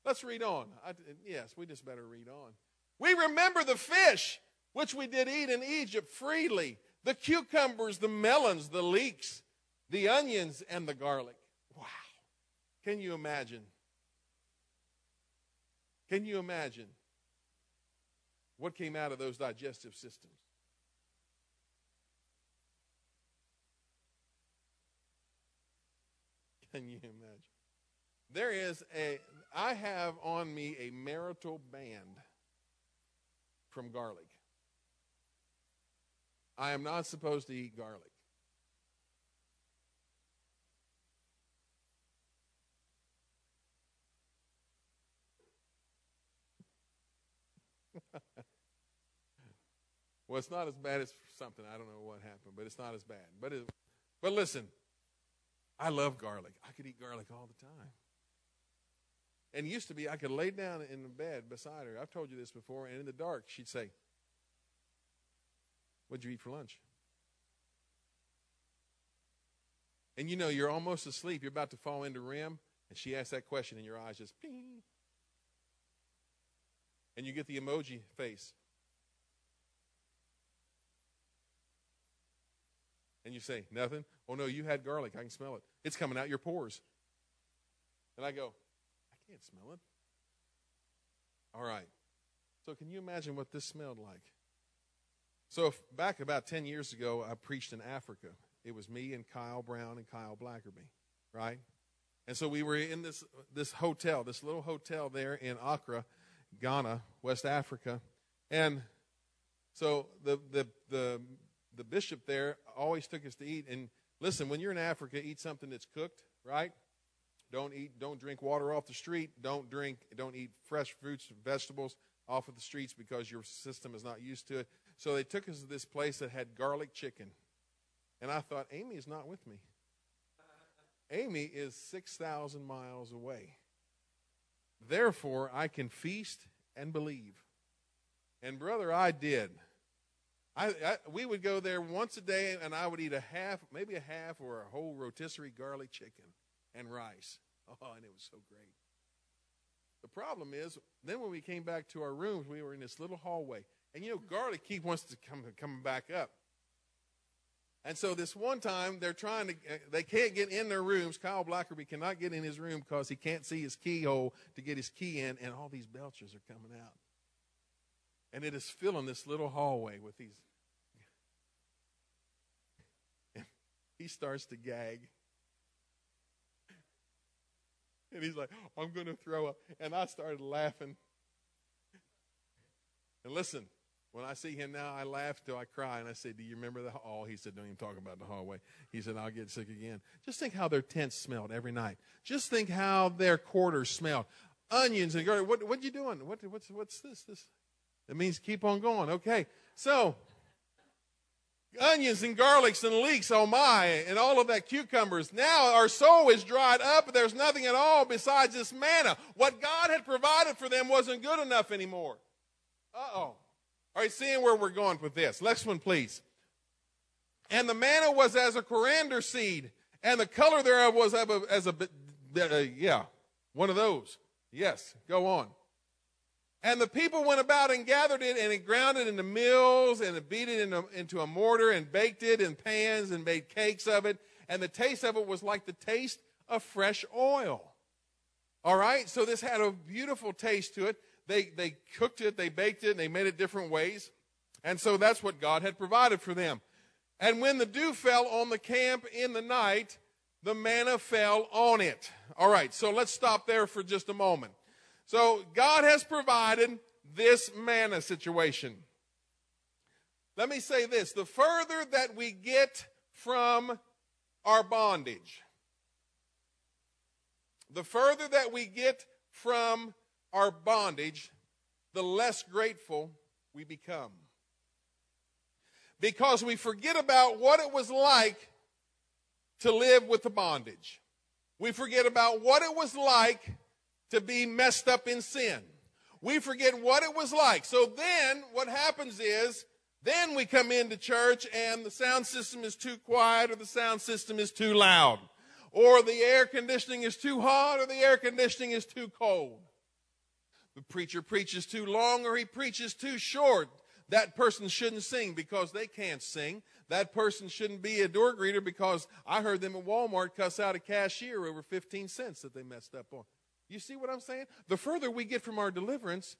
Let's 0.05 0.23
read 0.23 0.43
on. 0.43 0.67
I, 0.85 0.93
yes, 1.25 1.53
we 1.57 1.65
just 1.65 1.83
better 1.83 2.05
read 2.05 2.27
on. 2.27 2.51
We 2.99 3.13
remember 3.13 3.63
the 3.63 3.75
fish 3.75 4.39
which 4.73 4.93
we 4.93 5.07
did 5.07 5.27
eat 5.27 5.49
in 5.49 5.63
Egypt 5.63 6.11
freely 6.11 6.77
the 7.05 7.13
cucumbers, 7.13 7.99
the 7.99 8.09
melons, 8.09 8.67
the 8.69 8.81
leeks, 8.81 9.43
the 9.89 10.09
onions, 10.09 10.61
and 10.69 10.87
the 10.87 10.93
garlic. 10.93 11.35
Wow. 11.75 11.85
Can 12.83 12.99
you 12.99 13.13
imagine? 13.13 13.61
Can 16.09 16.25
you 16.25 16.39
imagine 16.39 16.87
what 18.57 18.75
came 18.75 18.95
out 18.95 19.11
of 19.11 19.19
those 19.19 19.37
digestive 19.37 19.95
systems? 19.95 20.33
Can 26.73 26.87
you 26.87 26.97
imagine? 27.03 27.43
There 28.33 28.51
is 28.51 28.83
a, 28.93 29.19
I 29.55 29.75
have 29.75 30.15
on 30.23 30.53
me 30.53 30.75
a 30.79 30.89
marital 30.89 31.61
band 31.71 32.19
from 33.69 33.91
garlic. 33.91 34.25
I 36.57 36.71
am 36.71 36.83
not 36.83 37.05
supposed 37.05 37.47
to 37.47 37.53
eat 37.53 37.77
garlic. 37.77 38.01
well, 50.27 50.37
it's 50.37 50.51
not 50.51 50.67
as 50.67 50.75
bad 50.75 51.01
as 51.01 51.13
something. 51.37 51.65
I 51.65 51.77
don't 51.77 51.87
know 51.87 52.01
what 52.03 52.19
happened, 52.21 52.53
but 52.55 52.65
it's 52.65 52.77
not 52.77 52.95
as 52.95 53.03
bad. 53.03 53.17
But 53.41 53.53
it, 53.53 53.69
but 54.21 54.31
listen, 54.33 54.67
I 55.79 55.89
love 55.89 56.17
garlic. 56.17 56.53
I 56.63 56.71
could 56.71 56.85
eat 56.87 56.99
garlic 56.99 57.27
all 57.31 57.47
the 57.47 57.65
time. 57.65 57.89
And 59.53 59.67
used 59.67 59.87
to 59.87 59.93
be, 59.93 60.09
I 60.09 60.17
could 60.17 60.31
lay 60.31 60.51
down 60.51 60.83
in 60.91 61.03
the 61.03 61.09
bed 61.09 61.49
beside 61.49 61.85
her. 61.85 61.97
I've 62.01 62.11
told 62.11 62.29
you 62.29 62.37
this 62.37 62.51
before, 62.51 62.87
and 62.87 62.99
in 62.99 63.05
the 63.05 63.13
dark, 63.13 63.45
she'd 63.47 63.69
say, 63.69 63.89
What'd 66.07 66.23
you 66.23 66.31
eat 66.31 66.39
for 66.39 66.51
lunch? 66.51 66.79
And 70.17 70.29
you 70.29 70.35
know, 70.35 70.47
you're 70.47 70.69
almost 70.69 71.05
asleep, 71.07 71.43
you're 71.43 71.49
about 71.49 71.71
to 71.71 71.77
fall 71.77 72.03
into 72.03 72.21
REM, 72.21 72.59
and 72.89 72.97
she 72.97 73.15
asks 73.15 73.31
that 73.31 73.47
question, 73.47 73.77
and 73.77 73.85
your 73.85 73.99
eyes 73.99 74.17
just 74.17 74.33
ping. 74.41 74.83
And 77.17 77.25
you 77.25 77.33
get 77.33 77.47
the 77.47 77.59
emoji 77.59 78.01
face. 78.15 78.53
And 83.25 83.33
you 83.33 83.39
say, 83.39 83.65
Nothing? 83.71 84.05
Oh, 84.29 84.35
no, 84.35 84.45
you 84.45 84.63
had 84.63 84.83
garlic. 84.83 85.13
I 85.15 85.21
can 85.21 85.29
smell 85.29 85.55
it. 85.55 85.63
It's 85.83 85.95
coming 85.95 86.17
out 86.17 86.29
your 86.29 86.37
pores. 86.37 86.81
And 88.17 88.25
I 88.25 88.31
go, 88.31 88.53
I 89.11 89.17
can't 89.29 89.43
smell 89.43 89.73
it. 89.73 89.79
All 91.53 91.63
right. 91.63 91.87
So, 92.65 92.75
can 92.75 92.89
you 92.89 92.99
imagine 92.99 93.35
what 93.35 93.51
this 93.51 93.65
smelled 93.65 93.97
like? 93.99 94.34
So, 95.49 95.67
if, 95.67 95.81
back 95.95 96.19
about 96.19 96.47
10 96.47 96.65
years 96.65 96.91
ago, 96.91 97.25
I 97.29 97.35
preached 97.35 97.71
in 97.71 97.81
Africa. 97.81 98.27
It 98.63 98.73
was 98.73 98.89
me 98.89 99.13
and 99.13 99.25
Kyle 99.27 99.61
Brown 99.61 99.97
and 99.97 100.09
Kyle 100.09 100.35
Blackerby, 100.35 100.87
right? 101.33 101.59
And 102.27 102.35
so 102.35 102.47
we 102.47 102.63
were 102.63 102.75
in 102.75 103.03
this, 103.03 103.23
this 103.53 103.71
hotel, 103.71 104.23
this 104.23 104.41
little 104.41 104.63
hotel 104.63 105.09
there 105.09 105.35
in 105.35 105.57
Accra, 105.63 106.05
Ghana, 106.59 107.03
West 107.21 107.45
Africa. 107.45 108.01
And 108.49 108.81
so 109.73 110.07
the, 110.23 110.39
the, 110.51 110.67
the, 110.89 111.21
the 111.75 111.83
bishop 111.83 112.25
there 112.25 112.57
always 112.75 113.05
took 113.05 113.25
us 113.27 113.35
to 113.35 113.45
eat. 113.45 113.67
And 113.69 113.89
listen, 114.19 114.49
when 114.49 114.59
you're 114.59 114.71
in 114.71 114.77
Africa, 114.79 115.23
eat 115.23 115.39
something 115.39 115.69
that's 115.69 115.85
cooked, 115.85 116.23
right? 116.43 116.71
Don't 117.51 117.73
eat, 117.73 117.99
don't 117.99 118.19
drink 118.19 118.41
water 118.41 118.73
off 118.73 118.87
the 118.87 118.93
street. 118.93 119.31
Don't 119.41 119.69
drink, 119.69 119.99
don't 120.17 120.35
eat 120.35 120.49
fresh 120.67 120.95
fruits 120.99 121.27
and 121.29 121.37
vegetables 121.43 121.95
off 122.27 122.47
of 122.47 122.55
the 122.55 122.61
streets 122.61 122.93
because 122.93 123.29
your 123.29 123.43
system 123.43 123.93
is 123.93 124.03
not 124.03 124.19
used 124.19 124.47
to 124.47 124.59
it. 124.59 124.67
So 124.97 125.13
they 125.13 125.23
took 125.23 125.49
us 125.49 125.59
to 125.59 125.67
this 125.67 125.85
place 125.85 126.19
that 126.19 126.31
had 126.31 126.55
garlic 126.55 126.93
chicken. 126.93 127.31
And 128.21 128.31
I 128.31 128.39
thought, 128.39 128.67
Amy 128.71 128.95
is 128.95 129.07
not 129.07 129.27
with 129.27 129.45
me. 129.45 129.59
Amy 131.11 131.43
is 131.43 131.75
6,000 131.75 132.65
miles 132.65 133.11
away. 133.11 133.57
Therefore, 134.87 135.51
I 135.53 135.67
can 135.67 135.89
feast 135.89 136.47
and 136.75 136.91
believe. 136.91 137.35
And, 138.41 138.57
brother, 138.57 138.91
I 138.91 139.11
did. 139.11 139.51
I, 140.55 140.67
I, 140.67 140.97
we 141.11 141.25
would 141.25 141.41
go 141.41 141.59
there 141.59 141.81
once 141.81 142.17
a 142.17 142.21
day, 142.21 142.57
and 142.61 142.73
I 142.73 142.87
would 142.87 142.99
eat 142.99 143.13
a 143.13 143.19
half, 143.19 143.59
maybe 143.73 143.95
a 143.95 143.99
half 143.99 144.39
or 144.39 144.61
a 144.61 144.71
whole 144.71 144.95
rotisserie 144.95 145.51
garlic 145.55 145.91
chicken 145.91 146.25
and 146.73 146.91
rice. 146.91 147.39
Oh, 147.81 147.93
and 147.95 148.05
it 148.05 148.11
was 148.13 148.29
so 148.29 148.37
great. 148.47 148.75
The 150.03 150.07
problem 150.07 150.51
is, 150.53 150.77
then 151.03 151.19
when 151.19 151.31
we 151.31 151.41
came 151.41 151.63
back 151.63 151.87
to 151.89 152.03
our 152.03 152.13
rooms, 152.13 152.47
we 152.47 152.61
were 152.61 152.75
in 152.75 152.79
this 152.79 152.99
little 152.99 153.17
hallway. 153.17 153.61
And 153.95 154.03
you 154.03 154.11
know, 154.11 154.21
garlic 154.29 154.67
keep 154.67 154.83
wants 154.83 155.03
to 155.03 155.17
come 155.27 155.41
coming 155.57 155.81
back 155.81 156.11
up. 156.13 156.29
And 157.85 157.97
so 157.97 158.13
this 158.13 158.35
one 158.35 158.59
time, 158.59 158.97
they're 158.99 159.13
trying 159.13 159.47
to, 159.47 159.53
uh, 159.53 159.77
they 159.91 160.03
can't 160.03 160.35
get 160.35 160.49
in 160.49 160.67
their 160.67 160.83
rooms. 160.83 161.17
Kyle 161.17 161.45
Blackerby 161.45 161.87
cannot 161.87 162.19
get 162.19 162.33
in 162.33 162.43
his 162.43 162.59
room 162.59 162.79
because 162.79 163.07
he 163.07 163.15
can't 163.15 163.45
see 163.45 163.61
his 163.61 163.75
keyhole 163.75 164.33
to 164.55 164.61
get 164.61 164.75
his 164.75 164.89
key 164.89 165.19
in, 165.19 165.37
and 165.41 165.53
all 165.53 165.69
these 165.69 165.87
belchers 165.87 166.35
are 166.35 166.41
coming 166.51 166.71
out. 166.75 166.93
And 168.33 168.43
it 168.43 168.53
is 168.53 168.65
filling 168.65 169.05
this 169.05 169.25
little 169.27 169.49
hallway 169.49 169.99
with 169.99 170.17
these. 170.17 170.35
he 173.97 174.07
starts 174.07 174.45
to 174.47 174.57
gag. 174.57 175.07
And 178.13 178.23
he's 178.23 178.37
like, 178.37 178.49
I'm 178.77 178.93
going 178.93 179.07
to 179.07 179.15
throw 179.15 179.47
up. 179.47 179.57
And 179.77 179.93
I 179.93 180.05
started 180.05 180.39
laughing. 180.39 180.95
And 183.25 183.33
listen, 183.33 183.65
when 184.15 184.23
I 184.23 184.33
see 184.33 184.55
him 184.55 184.71
now, 184.71 184.95
I 184.95 185.03
laugh 185.03 185.41
till 185.45 185.57
I 185.57 185.65
cry. 185.65 185.99
And 185.99 186.07
I 186.07 186.13
say, 186.13 186.31
Do 186.31 186.41
you 186.41 186.55
remember 186.55 186.81
the 186.81 186.89
hall? 186.89 187.25
He 187.25 187.35
said, 187.35 187.53
Don't 187.53 187.65
even 187.65 187.75
talk 187.75 187.97
about 187.97 188.17
the 188.17 188.23
hallway. 188.23 188.59
He 188.89 189.01
said, 189.01 189.17
I'll 189.17 189.29
get 189.29 189.49
sick 189.49 189.67
again. 189.67 189.99
Just 190.23 190.39
think 190.39 190.53
how 190.53 190.69
their 190.69 190.81
tents 190.81 191.17
smelled 191.17 191.51
every 191.51 191.73
night. 191.73 191.97
Just 192.23 192.49
think 192.49 192.69
how 192.69 193.09
their 193.09 193.37
quarters 193.37 193.89
smelled. 193.89 194.25
Onions 194.71 195.15
and 195.15 195.25
garlic. 195.25 195.49
What, 195.49 195.67
what 195.67 195.83
you 195.83 195.91
doing? 195.91 196.25
What, 196.25 196.39
what's, 196.49 196.71
what's 196.71 197.01
this? 197.01 197.23
This 197.23 197.45
It 198.07 198.15
means 198.15 198.39
keep 198.39 198.63
on 198.63 198.79
going. 198.79 199.09
Okay. 199.09 199.47
So, 199.75 200.15
onions 201.81 202.23
and 202.23 202.37
garlics 202.37 202.85
and 202.85 202.95
leeks, 202.95 203.31
oh 203.31 203.45
my, 203.45 203.85
and 204.07 204.17
all 204.17 204.39
of 204.39 204.47
that 204.47 204.65
cucumbers. 204.65 205.33
Now 205.33 205.73
our 205.73 205.89
soul 205.89 206.29
is 206.29 206.45
dried 206.45 206.79
up. 206.79 207.11
There's 207.13 207.33
nothing 207.33 207.65
at 207.65 207.75
all 207.75 208.05
besides 208.05 208.55
this 208.55 208.71
manna. 208.71 209.17
What 209.35 209.61
God 209.61 209.89
had 209.89 210.05
provided 210.05 210.55
for 210.55 210.69
them 210.69 210.87
wasn't 210.87 211.21
good 211.21 211.39
enough 211.39 211.73
anymore. 211.73 212.15
Uh 212.93 213.09
oh. 213.13 213.35
All 213.95 214.01
right, 214.01 214.11
seeing 214.11 214.41
where 214.41 214.55
we're 214.55 214.69
going 214.69 214.99
with 215.01 215.15
this. 215.15 215.41
Next 215.41 215.65
one, 215.65 215.79
please. 215.79 216.21
And 217.49 217.69
the 217.69 217.73
manna 217.73 218.11
was 218.11 218.35
as 218.35 218.55
a 218.55 218.61
coriander 218.61 219.21
seed, 219.21 219.71
and 220.03 220.19
the 220.19 220.25
color 220.25 220.61
thereof 220.61 220.93
was 220.93 221.13
as 221.13 221.67
a, 221.67 221.73
uh, 221.73 222.57
yeah, 222.75 223.03
one 223.53 223.69
of 223.69 223.75
those. 223.75 224.17
Yes, 224.51 224.95
go 225.07 225.27
on. 225.27 225.47
And 226.61 226.81
the 226.81 226.87
people 226.87 227.23
went 227.23 227.39
about 227.39 227.71
and 227.71 227.85
gathered 227.85 228.23
it 228.23 228.37
and 228.37 228.51
it 228.51 228.65
ground 228.65 228.97
it 228.97 229.07
into 229.07 229.21
mills 229.21 230.01
and 230.01 230.17
it 230.17 230.27
beat 230.27 230.49
it 230.49 230.61
into, 230.61 230.85
into 230.95 231.21
a 231.21 231.27
mortar 231.27 231.69
and 231.69 231.91
baked 231.91 232.23
it 232.23 232.41
in 232.41 232.55
pans 232.55 233.11
and 233.11 233.23
made 233.23 233.49
cakes 233.49 233.85
of 233.85 234.05
it. 234.07 234.17
And 234.49 234.63
the 234.63 234.67
taste 234.67 235.03
of 235.03 235.15
it 235.15 235.27
was 235.27 235.43
like 235.43 235.67
the 235.67 235.73
taste 235.73 236.19
of 236.49 236.63
fresh 236.63 237.05
oil. 237.15 237.61
All 238.63 238.77
right, 238.77 239.07
so 239.07 239.25
this 239.25 239.41
had 239.41 239.61
a 239.61 239.71
beautiful 239.71 240.33
taste 240.33 240.73
to 240.73 240.87
it. 240.87 240.97
They, 241.27 241.45
they 241.55 241.75
cooked 241.97 242.21
it, 242.21 242.37
they 242.37 242.49
baked 242.49 242.83
it, 242.83 242.91
and 242.91 242.99
they 242.99 243.07
made 243.07 243.27
it 243.27 243.37
different 243.37 243.71
ways. 243.71 244.11
And 244.63 244.79
so 244.79 244.97
that's 244.97 245.23
what 245.23 245.41
God 245.41 245.61
had 245.61 245.77
provided 245.77 246.21
for 246.21 246.33
them. 246.33 246.61
And 247.19 247.41
when 247.41 247.57
the 247.57 247.65
dew 247.65 247.93
fell 247.93 248.27
on 248.27 248.49
the 248.49 248.57
camp 248.57 249.05
in 249.13 249.33
the 249.33 249.41
night, 249.41 249.97
the 250.43 250.53
manna 250.53 250.97
fell 250.99 251.47
on 251.51 251.81
it. 251.81 252.11
All 252.37 252.49
right, 252.49 252.73
so 252.73 252.91
let's 252.91 253.11
stop 253.11 253.47
there 253.47 253.67
for 253.67 253.83
just 253.83 254.09
a 254.09 254.13
moment. 254.13 254.53
So 255.05 255.43
God 255.53 255.83
has 255.83 256.03
provided 256.03 256.79
this 257.15 257.51
manna 257.55 258.01
situation. 258.01 258.75
Let 260.37 260.49
me 260.49 260.59
say 260.59 260.85
this 260.85 261.13
the 261.13 261.25
further 261.25 261.85
that 261.91 262.15
we 262.15 262.31
get 262.31 262.85
from 263.13 263.79
our 264.43 264.63
bondage, 264.63 265.41
the 267.71 267.83
further 267.83 268.27
that 268.27 268.51
we 268.51 268.65
get 268.65 269.05
from 269.31 269.93
our 270.35 270.51
bondage, 270.51 271.31
the 271.93 272.03
less 272.03 272.43
grateful 272.43 273.11
we 273.53 273.63
become. 273.63 274.11
Because 275.99 276.43
we 276.43 276.57
forget 276.57 276.99
about 276.99 277.39
what 277.39 277.61
it 277.61 277.71
was 277.71 277.89
like 277.89 278.49
to 279.61 279.73
live 279.73 280.03
with 280.03 280.23
the 280.23 280.29
bondage. 280.29 281.01
We 281.57 281.71
forget 281.71 282.05
about 282.05 282.41
what 282.41 282.61
it 282.61 282.75
was 282.75 282.95
like 282.95 283.49
to 284.11 284.19
be 284.19 284.45
messed 284.45 284.89
up 284.89 285.07
in 285.07 285.21
sin. 285.21 285.61
We 286.21 286.39
forget 286.39 286.79
what 286.81 287.01
it 287.03 287.15
was 287.15 287.31
like. 287.31 287.63
So 287.63 287.91
then 287.95 288.43
what 288.51 288.67
happens 288.67 289.21
is, 289.21 289.63
then 290.03 290.35
we 290.35 290.45
come 290.45 290.71
into 290.71 290.97
church 290.97 291.47
and 291.55 291.85
the 291.85 291.91
sound 291.91 292.27
system 292.27 292.63
is 292.63 292.75
too 292.75 292.97
quiet 292.97 293.51
or 293.51 293.55
the 293.55 293.65
sound 293.65 294.01
system 294.01 294.37
is 294.37 294.51
too 294.51 294.73
loud. 294.73 295.19
Or 295.71 296.03
the 296.03 296.19
air 296.21 296.45
conditioning 296.45 297.03
is 297.03 297.15
too 297.15 297.39
hot 297.41 297.79
or 297.79 297.85
the 297.85 297.95
air 297.95 298.17
conditioning 298.17 298.71
is 298.71 298.85
too 298.85 299.09
cold. 299.17 299.59
The 300.75 300.81
preacher 300.81 301.21
preaches 301.21 301.65
too 301.65 301.85
long 301.85 302.25
or 302.25 302.35
he 302.35 302.45
preaches 302.45 302.93
too 302.93 303.17
short. 303.17 303.69
That 304.09 304.35
person 304.35 304.67
shouldn't 304.67 305.03
sing 305.03 305.33
because 305.33 305.71
they 305.71 305.87
can't 305.87 306.21
sing. 306.21 306.61
That 306.89 307.13
person 307.13 307.47
shouldn't 307.47 307.81
be 307.81 308.01
a 308.01 308.07
door 308.07 308.35
greeter 308.35 308.63
because 308.63 309.07
I 309.25 309.41
heard 309.41 309.61
them 309.61 309.75
at 309.75 309.85
Walmart 309.85 310.35
cuss 310.35 310.59
out 310.59 310.75
a 310.75 310.79
cashier 310.79 311.45
over 311.47 311.63
15 311.63 312.07
cents 312.07 312.41
that 312.41 312.53
they 312.53 312.61
messed 312.61 312.93
up 312.93 313.07
on. 313.11 313.23
You 313.67 313.79
see 313.79 313.95
what 313.95 314.11
I'm 314.11 314.19
saying? 314.19 314.45
The 314.67 314.77
further 314.77 315.09
we 315.09 315.25
get 315.25 315.41
from 315.41 315.57
our 315.57 315.71
deliverance, 315.71 316.35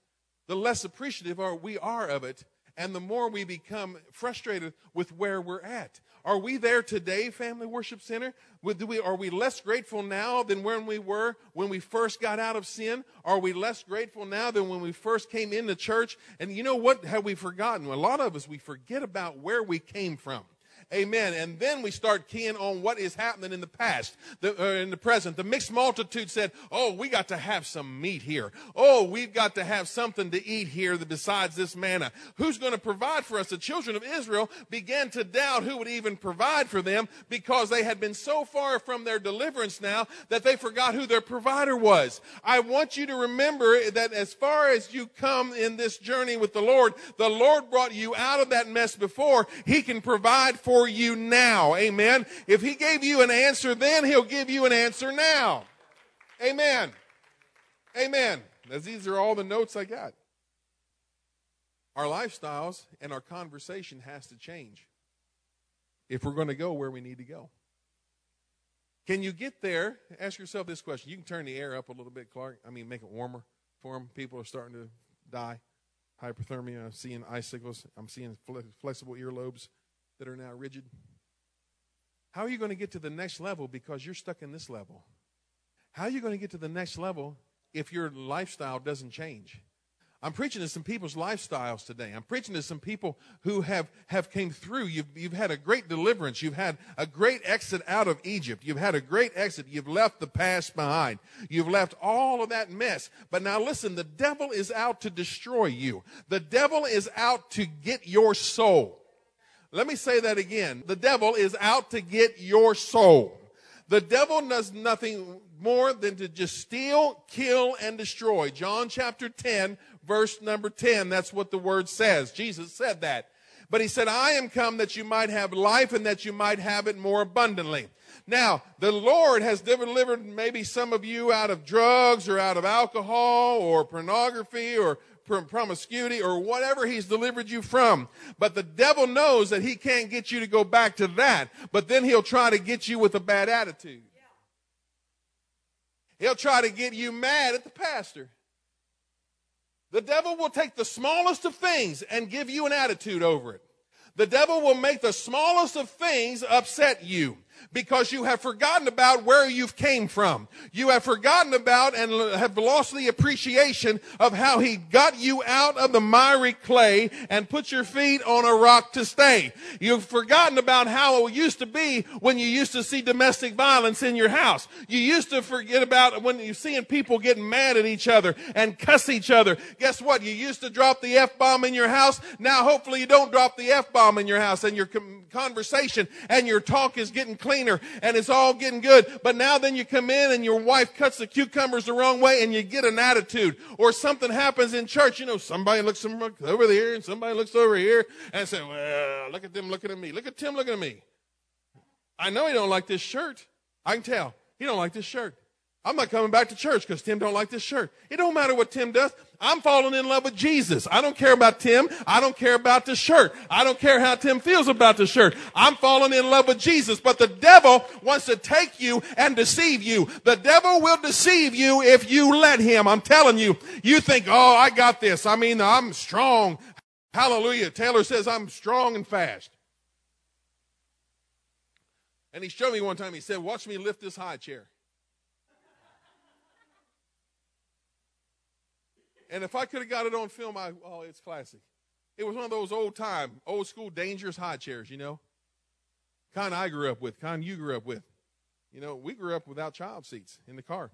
the 0.48 0.56
less 0.56 0.86
appreciative 0.86 1.40
are 1.40 1.56
we 1.56 1.80
are 1.80 2.08
of 2.08 2.24
it, 2.24 2.44
and 2.78 2.94
the 2.94 3.00
more 3.00 3.30
we 3.30 3.44
become 3.44 3.98
frustrated 4.12 4.74
with 4.94 5.12
where 5.12 5.42
we're 5.42 5.62
at. 5.62 6.02
Are 6.26 6.40
we 6.40 6.58
there 6.58 6.82
today, 6.82 7.30
Family 7.30 7.68
Worship 7.68 8.02
Center? 8.02 8.34
Are 8.66 9.16
we 9.16 9.30
less 9.30 9.62
grateful 9.62 10.02
now 10.02 10.42
than 10.42 10.64
when 10.64 10.88
we 10.88 10.98
were 10.98 11.38
when 11.54 11.70
we 11.70 11.80
first 11.80 12.20
got 12.20 12.40
out 12.40 12.56
of 12.56 12.66
sin? 12.66 13.06
Are 13.24 13.38
we 13.38 13.54
less 13.54 13.84
grateful 13.84 14.26
now 14.26 14.50
than 14.50 14.68
when 14.68 14.82
we 14.82 14.92
first 14.92 15.30
came 15.30 15.54
into 15.54 15.76
church? 15.76 16.18
And 16.40 16.52
you 16.52 16.64
know 16.64 16.76
what 16.76 17.06
have 17.06 17.24
we 17.24 17.36
forgotten? 17.36 17.86
A 17.86 17.96
lot 17.96 18.20
of 18.20 18.36
us, 18.36 18.48
we 18.48 18.58
forget 18.58 19.04
about 19.04 19.38
where 19.38 19.62
we 19.62 19.78
came 19.78 20.18
from. 20.18 20.44
Amen. 20.94 21.34
And 21.34 21.58
then 21.58 21.82
we 21.82 21.90
start 21.90 22.28
keying 22.28 22.56
on 22.58 22.84
what 22.84 23.00
is 23.00 23.16
happening 23.16 23.52
in 23.54 23.60
the 23.60 23.68
past, 23.68 24.16
the, 24.42 24.62
uh, 24.62 24.82
in 24.82 24.92
the 24.92 24.98
present. 24.98 25.36
The 25.36 25.44
mixed 25.44 25.72
multitude 25.72 26.30
said, 26.30 26.52
Oh, 26.72 26.94
we 26.94 27.10
got 27.10 27.28
to 27.30 27.38
have 27.38 27.66
some 27.66 28.00
meat 28.00 28.22
here. 28.22 28.52
Oh, 28.76 29.04
we've 29.04 29.34
got 29.34 29.56
to 29.56 29.64
have 29.64 29.88
something 29.88 30.30
to 30.30 30.46
eat 30.46 30.68
here 30.68 30.96
besides 30.96 31.56
this 31.56 31.76
manna. 31.76 32.12
Who's 32.36 32.60
going 32.60 32.74
to 32.74 32.78
provide 32.78 33.26
for 33.26 33.40
us? 33.40 33.50
The 33.50 33.58
children 33.58 33.96
of 33.96 34.04
Israel 34.04 34.50
began 34.70 35.10
to 35.12 35.24
doubt 35.24 35.64
who 35.64 35.78
would 35.78 35.88
even 35.88 36.18
provide 36.18 36.70
for 36.70 36.84
them 36.84 37.10
because 37.30 37.70
they 37.70 37.84
had 37.84 38.00
been 38.00 38.14
so 38.14 38.46
far 38.46 38.78
from 38.78 39.06
their 39.06 39.18
deliverance 39.18 39.82
now 39.82 40.06
that 40.30 40.44
they 40.44 40.56
forgot 40.56 40.94
who 40.94 41.08
their 41.08 41.22
provider 41.22 41.76
was. 41.76 42.22
I 42.44 42.60
want 42.60 42.96
you 42.96 43.08
to 43.08 43.16
remember 43.16 43.90
that 43.90 44.14
as 44.14 44.36
far 44.36 44.70
as 44.70 44.94
you 44.94 45.08
come 45.08 45.52
in 45.54 45.78
this 45.78 45.98
journey 45.98 46.38
with 46.38 46.54
the 46.54 46.62
Lord, 46.62 46.94
the 47.18 47.30
Lord 47.30 47.72
brought 47.72 47.94
you 47.94 48.16
out 48.16 48.40
of 48.40 48.52
that 48.52 48.70
mess 48.70 48.96
before. 48.96 49.48
He 49.66 49.82
can 49.82 50.00
provide 50.00 50.60
for 50.60 50.75
for 50.76 50.90
you 50.90 51.16
now. 51.16 51.74
Amen. 51.76 52.26
If 52.48 52.62
he 52.62 52.76
gave 52.76 53.02
you 53.02 53.22
an 53.22 53.32
answer 53.32 53.74
then, 53.76 54.04
he'll 54.04 54.24
give 54.24 54.50
you 54.50 54.66
an 54.66 54.74
answer 54.74 55.10
now. 55.10 55.64
Amen. 56.44 56.92
Amen. 57.98 58.42
As 58.70 58.84
these 58.84 59.08
are 59.08 59.18
all 59.18 59.36
the 59.36 59.44
notes 59.44 59.78
I 59.78 59.86
got. 59.86 60.14
Our 61.96 62.06
lifestyles 62.06 62.84
and 63.00 63.14
our 63.14 63.22
conversation 63.22 64.02
has 64.02 64.28
to 64.28 64.36
change 64.36 64.90
if 66.10 66.26
we're 66.26 66.34
going 66.34 66.50
to 66.50 66.56
go 66.56 66.74
where 66.74 66.92
we 66.92 67.00
need 67.00 67.20
to 67.20 67.24
go. 67.24 67.50
Can 69.08 69.24
you 69.24 69.32
get 69.32 69.62
there? 69.62 70.00
Ask 70.20 70.40
yourself 70.40 70.68
this 70.68 70.82
question. 70.82 71.10
You 71.10 71.16
can 71.16 71.26
turn 71.26 71.46
the 71.46 71.58
air 71.58 71.78
up 71.78 71.88
a 71.88 71.94
little 71.94 72.12
bit, 72.12 72.30
Clark. 72.30 72.60
I 72.68 72.70
mean, 72.70 72.90
make 72.90 73.02
it 73.02 73.10
warmer 73.10 73.44
for 73.82 73.94
them. 73.94 74.10
People 74.14 74.42
are 74.42 74.46
starting 74.46 74.74
to 74.74 74.90
die. 75.32 75.62
Hypothermia. 76.22 76.84
I'm 76.84 76.92
seeing 76.92 77.24
icicles. 77.30 77.86
I'm 77.96 78.10
seeing 78.10 78.36
flexible 78.82 79.14
earlobes 79.14 79.70
that 80.20 80.28
are 80.28 80.36
now 80.36 80.52
rigid? 80.54 80.84
How 82.32 82.42
are 82.42 82.50
you 82.50 82.58
going 82.58 82.70
to 82.70 82.76
get 82.76 82.92
to 82.92 83.00
the 83.00 83.10
next 83.10 83.40
level 83.40 83.68
because 83.68 84.06
you're 84.06 84.16
stuck 84.16 84.42
in 84.42 84.52
this 84.52 84.70
level? 84.70 85.06
How 85.94 86.04
are 86.04 86.10
you 86.10 86.22
going 86.22 86.34
to 86.34 86.38
get 86.38 86.52
to 86.52 86.58
the 86.58 86.70
next 86.70 86.98
level 86.98 87.38
if 87.74 87.94
your 87.94 88.10
lifestyle 88.10 88.80
doesn't 88.80 89.12
change? 89.12 89.62
I'm 90.26 90.34
preaching 90.34 90.62
to 90.64 90.68
some 90.68 90.82
people's 90.82 91.14
lifestyles 91.14 91.86
today. 91.86 92.12
I'm 92.16 92.24
preaching 92.24 92.56
to 92.56 92.62
some 92.64 92.80
people 92.80 93.18
who 93.42 93.62
have, 93.62 93.88
have 94.08 94.32
came 94.32 94.50
through. 94.50 94.86
You've, 94.86 95.06
you've 95.16 95.34
had 95.34 95.52
a 95.52 95.56
great 95.56 95.88
deliverance. 95.88 96.42
You've 96.42 96.56
had 96.56 96.78
a 96.98 97.06
great 97.06 97.42
exit 97.44 97.84
out 97.88 98.08
of 98.08 98.20
Egypt. 98.24 98.64
You've 98.66 98.80
had 98.80 98.96
a 98.96 99.02
great 99.02 99.34
exit. 99.36 99.68
You've 99.70 99.88
left 99.88 100.20
the 100.20 100.28
past 100.28 100.76
behind. 100.76 101.20
You've 101.48 101.70
left 101.70 101.94
all 102.02 102.42
of 102.42 102.50
that 102.50 102.72
mess. 102.72 103.12
But 103.30 103.44
now 103.44 103.62
listen, 103.62 103.94
the 103.94 104.04
devil 104.04 104.50
is 104.50 104.72
out 104.72 105.00
to 105.02 105.12
destroy 105.12 105.68
you. 105.68 106.04
The 106.28 106.40
devil 106.40 106.86
is 106.86 107.08
out 107.16 107.52
to 107.52 107.68
get 107.68 108.08
your 108.08 108.34
soul. 108.34 109.05
Let 109.76 109.88
me 109.88 109.98
say 109.98 110.22
that 110.22 110.38
again. 110.38 110.84
The 110.88 110.96
devil 110.96 111.36
is 111.36 111.54
out 111.60 111.92
to 111.92 112.00
get 112.00 112.40
your 112.40 112.76
soul. 112.76 113.38
The 113.90 114.00
devil 114.00 114.40
does 114.48 114.72
nothing 114.72 115.42
more 115.60 115.92
than 115.92 116.16
to 116.16 116.30
just 116.30 116.56
steal, 116.60 117.22
kill, 117.28 117.76
and 117.82 117.98
destroy. 117.98 118.52
John 118.52 118.88
chapter 118.88 119.28
10, 119.28 119.78
verse 120.08 120.42
number 120.42 120.70
10. 120.70 121.10
That's 121.10 121.34
what 121.34 121.52
the 121.52 121.58
word 121.58 121.90
says. 121.90 122.32
Jesus 122.32 122.74
said 122.74 123.02
that. 123.02 123.28
But 123.70 123.82
he 123.82 123.90
said, 123.90 124.08
I 124.08 124.32
am 124.32 124.48
come 124.48 124.78
that 124.78 124.96
you 124.96 125.04
might 125.04 125.30
have 125.30 125.52
life 125.52 125.92
and 125.92 126.06
that 126.06 126.24
you 126.24 126.32
might 126.32 126.60
have 126.60 126.88
it 126.88 126.98
more 126.98 127.22
abundantly. 127.22 127.88
Now, 128.26 128.64
the 128.80 128.94
Lord 128.94 129.42
has 129.42 129.60
delivered 129.60 130.26
maybe 130.26 130.64
some 130.64 130.94
of 130.94 131.04
you 131.04 131.34
out 131.34 131.50
of 131.50 131.66
drugs 131.66 132.30
or 132.30 132.40
out 132.40 132.56
of 132.56 132.64
alcohol 132.64 133.60
or 133.60 133.84
pornography 133.84 134.78
or 134.78 135.00
promiscuity 135.26 136.22
or 136.22 136.40
whatever 136.40 136.86
he's 136.86 137.06
delivered 137.06 137.50
you 137.50 137.62
from. 137.62 138.08
But 138.40 138.56
the 138.56 138.64
devil 138.64 139.08
knows 139.08 139.50
that 139.50 139.62
he 139.62 139.76
can't 139.76 140.10
get 140.10 140.32
you 140.32 140.40
to 140.40 140.48
go 140.48 140.64
back 140.64 140.96
to 140.98 141.08
that. 141.08 141.50
But 141.72 141.88
then 141.88 142.04
he'll 142.04 142.24
try 142.24 142.50
to 142.50 142.58
get 142.58 142.88
you 142.88 143.00
with 143.00 143.16
a 143.16 143.20
bad 143.20 143.50
attitude. 143.50 144.04
He'll 146.20 146.36
try 146.36 146.62
to 146.62 146.70
get 146.70 146.94
you 146.94 147.12
mad 147.12 147.56
at 147.56 147.64
the 147.64 147.70
pastor. 147.70 148.30
The 149.92 150.02
devil 150.02 150.36
will 150.36 150.50
take 150.50 150.76
the 150.76 150.86
smallest 150.86 151.46
of 151.46 151.56
things 151.56 152.02
and 152.02 152.30
give 152.30 152.50
you 152.50 152.66
an 152.66 152.74
attitude 152.74 153.24
over 153.24 153.54
it. 153.54 153.62
The 154.16 154.28
devil 154.28 154.62
will 154.62 154.76
make 154.76 155.02
the 155.02 155.14
smallest 155.14 155.76
of 155.76 155.90
things 155.90 156.44
upset 156.44 157.04
you. 157.04 157.38
Because 157.74 158.12
you 158.12 158.24
have 158.24 158.42
forgotten 158.42 158.88
about 158.88 159.24
where 159.24 159.50
you've 159.50 159.76
came 159.76 160.08
from. 160.08 160.48
You 160.72 160.90
have 160.90 161.04
forgotten 161.04 161.54
about 161.54 161.96
and 161.96 162.12
have 162.40 162.58
lost 162.58 162.96
the 162.96 163.08
appreciation 163.08 164.00
of 164.20 164.34
how 164.34 164.60
he 164.60 164.78
got 164.78 165.20
you 165.20 165.44
out 165.46 165.78
of 165.78 165.92
the 165.92 166.02
miry 166.02 166.54
clay 166.54 167.10
and 167.30 167.50
put 167.50 167.72
your 167.72 167.84
feet 167.84 168.24
on 168.24 168.46
a 168.46 168.54
rock 168.54 168.94
to 168.94 169.06
stay. 169.06 169.54
You've 169.80 170.06
forgotten 170.06 170.58
about 170.58 170.88
how 170.88 171.28
it 171.28 171.34
used 171.34 171.60
to 171.60 171.66
be 171.66 172.02
when 172.20 172.40
you 172.40 172.48
used 172.48 172.72
to 172.74 172.84
see 172.84 173.02
domestic 173.02 173.56
violence 173.56 174.04
in 174.04 174.16
your 174.16 174.30
house. 174.30 174.68
You 174.88 175.00
used 175.00 175.30
to 175.32 175.42
forget 175.42 175.84
about 175.84 176.24
when 176.24 176.40
you're 176.40 176.54
seeing 176.54 176.86
people 176.86 177.20
getting 177.20 177.48
mad 177.48 177.78
at 177.78 177.86
each 177.86 178.08
other 178.08 178.36
and 178.56 178.80
cuss 178.80 179.10
each 179.10 179.32
other. 179.32 179.58
Guess 179.80 180.02
what? 180.02 180.22
You 180.24 180.34
used 180.34 180.62
to 180.62 180.70
drop 180.70 181.02
the 181.02 181.18
F-bomb 181.18 181.66
in 181.66 181.74
your 181.74 181.90
house. 181.90 182.22
Now 182.40 182.64
hopefully 182.64 183.02
you 183.02 183.06
don't 183.06 183.32
drop 183.32 183.58
the 183.58 183.72
F-bomb 183.72 184.18
in 184.18 184.28
your 184.28 184.40
house 184.40 184.64
and 184.64 184.78
your 184.78 184.90
conversation 185.36 186.08
and 186.30 186.48
your 186.48 186.60
talk 186.60 186.98
is 186.98 187.12
getting 187.12 187.36
cleaner 187.36 187.82
and 188.02 188.16
it's 188.16 188.30
all 188.30 188.54
getting 188.54 188.82
good. 188.82 189.20
But 189.24 189.36
now 189.36 189.58
then 189.58 189.76
you 189.76 189.84
come 189.84 190.10
in 190.10 190.32
and 190.32 190.46
your 190.46 190.60
wife 190.60 190.96
cuts 190.96 191.18
the 191.18 191.28
cucumbers 191.28 191.86
the 191.86 191.94
wrong 191.94 192.22
way 192.22 192.42
and 192.44 192.54
you 192.54 192.64
get 192.64 192.86
an 192.86 192.98
attitude 192.98 193.58
or 193.78 193.92
something 193.92 194.32
happens 194.32 194.74
in 194.74 194.86
church. 194.86 195.20
You 195.20 195.26
know, 195.26 195.38
somebody 195.38 195.82
looks 195.82 196.06
over 196.06 196.68
there 196.68 196.96
and 196.96 197.04
somebody 197.04 197.36
looks 197.36 197.56
over 197.56 197.76
here 197.76 198.06
and 198.34 198.48
say, 198.48 198.62
well, 198.62 199.32
look 199.32 199.44
at 199.44 199.54
them 199.54 199.70
looking 199.70 199.92
at 199.92 199.98
me. 199.98 200.12
Look 200.12 200.28
at 200.28 200.38
Tim 200.38 200.56
looking 200.56 200.74
at 200.74 200.80
me. 200.80 201.02
I 202.18 202.30
know 202.30 202.48
he 202.48 202.54
don't 202.54 202.70
like 202.70 202.88
this 202.88 203.02
shirt. 203.02 203.46
I 203.86 203.94
can 203.94 204.04
tell. 204.04 204.34
He 204.58 204.66
don't 204.66 204.78
like 204.78 204.94
this 204.94 205.06
shirt. 205.06 205.36
I'm 205.88 205.96
not 205.96 206.10
coming 206.10 206.32
back 206.32 206.50
to 206.50 206.56
church 206.56 206.88
because 206.88 207.04
Tim 207.04 207.20
don't 207.20 207.34
like 207.34 207.52
this 207.52 207.62
shirt. 207.62 207.94
It 208.10 208.18
don't 208.18 208.34
matter 208.34 208.56
what 208.56 208.72
Tim 208.72 208.92
does. 208.92 209.14
I'm 209.40 209.62
falling 209.62 209.94
in 209.94 210.08
love 210.08 210.24
with 210.24 210.36
Jesus. 210.36 210.88
I 210.90 211.00
don't 211.00 211.16
care 211.16 211.34
about 211.34 211.60
Tim. 211.60 211.88
I 212.08 212.20
don't 212.20 212.36
care 212.36 212.56
about 212.56 212.88
the 212.88 212.96
shirt. 212.96 213.36
I 213.52 213.64
don't 213.64 213.80
care 213.80 214.00
how 214.00 214.16
Tim 214.16 214.40
feels 214.40 214.68
about 214.68 214.98
the 214.98 215.06
shirt. 215.06 215.36
I'm 215.54 215.76
falling 215.76 216.12
in 216.12 216.32
love 216.32 216.48
with 216.48 216.58
Jesus. 216.58 217.00
But 217.00 217.20
the 217.20 217.28
devil 217.28 217.86
wants 218.02 218.26
to 218.26 218.36
take 218.36 218.80
you 218.80 219.04
and 219.16 219.36
deceive 219.36 219.84
you. 219.84 220.10
The 220.24 220.36
devil 220.36 220.82
will 220.82 220.98
deceive 220.98 221.54
you 221.54 221.84
if 221.84 222.10
you 222.10 222.36
let 222.36 222.60
him. 222.60 222.88
I'm 222.88 223.02
telling 223.02 223.38
you. 223.38 223.56
You 223.84 224.00
think, 224.00 224.26
oh, 224.28 224.56
I 224.56 224.72
got 224.72 225.00
this. 225.00 225.28
I 225.28 225.36
mean, 225.36 225.62
I'm 225.62 225.94
strong. 225.94 226.58
Hallelujah. 227.14 227.70
Taylor 227.70 228.04
says 228.04 228.28
I'm 228.28 228.50
strong 228.50 228.96
and 228.96 229.06
fast. 229.06 229.52
And 232.34 232.44
he 232.44 232.50
showed 232.50 232.74
me 232.74 232.82
one 232.82 232.98
time, 232.98 233.14
he 233.14 233.22
said, 233.22 233.38
watch 233.38 233.68
me 233.68 233.78
lift 233.78 234.02
this 234.02 234.16
high 234.16 234.38
chair. 234.38 234.66
And 239.30 239.44
if 239.44 239.56
I 239.56 239.66
could 239.66 239.80
have 239.80 239.90
got 239.90 240.06
it 240.06 240.14
on 240.14 240.30
film, 240.30 240.58
I 240.58 240.72
oh, 240.86 241.02
it's 241.02 241.20
classic. 241.20 241.62
It 242.18 242.24
was 242.26 242.36
one 242.36 242.46
of 242.46 242.52
those 242.52 242.72
old 242.72 242.96
time, 242.96 243.42
old 243.46 243.68
school, 243.68 243.90
dangerous 243.90 244.38
high 244.38 244.58
chairs, 244.58 244.90
you 244.90 244.98
know. 244.98 245.20
Kind 246.34 246.54
I 246.54 246.70
grew 246.70 246.92
up 246.92 247.02
with, 247.02 247.20
kind 247.20 247.44
you 247.44 247.56
grew 247.56 247.76
up 247.76 247.86
with. 247.86 248.04
You 248.72 248.82
know, 248.82 248.96
we 248.96 249.14
grew 249.14 249.36
up 249.36 249.48
without 249.48 249.74
child 249.74 250.06
seats 250.06 250.38
in 250.48 250.56
the 250.56 250.62
car. 250.62 250.92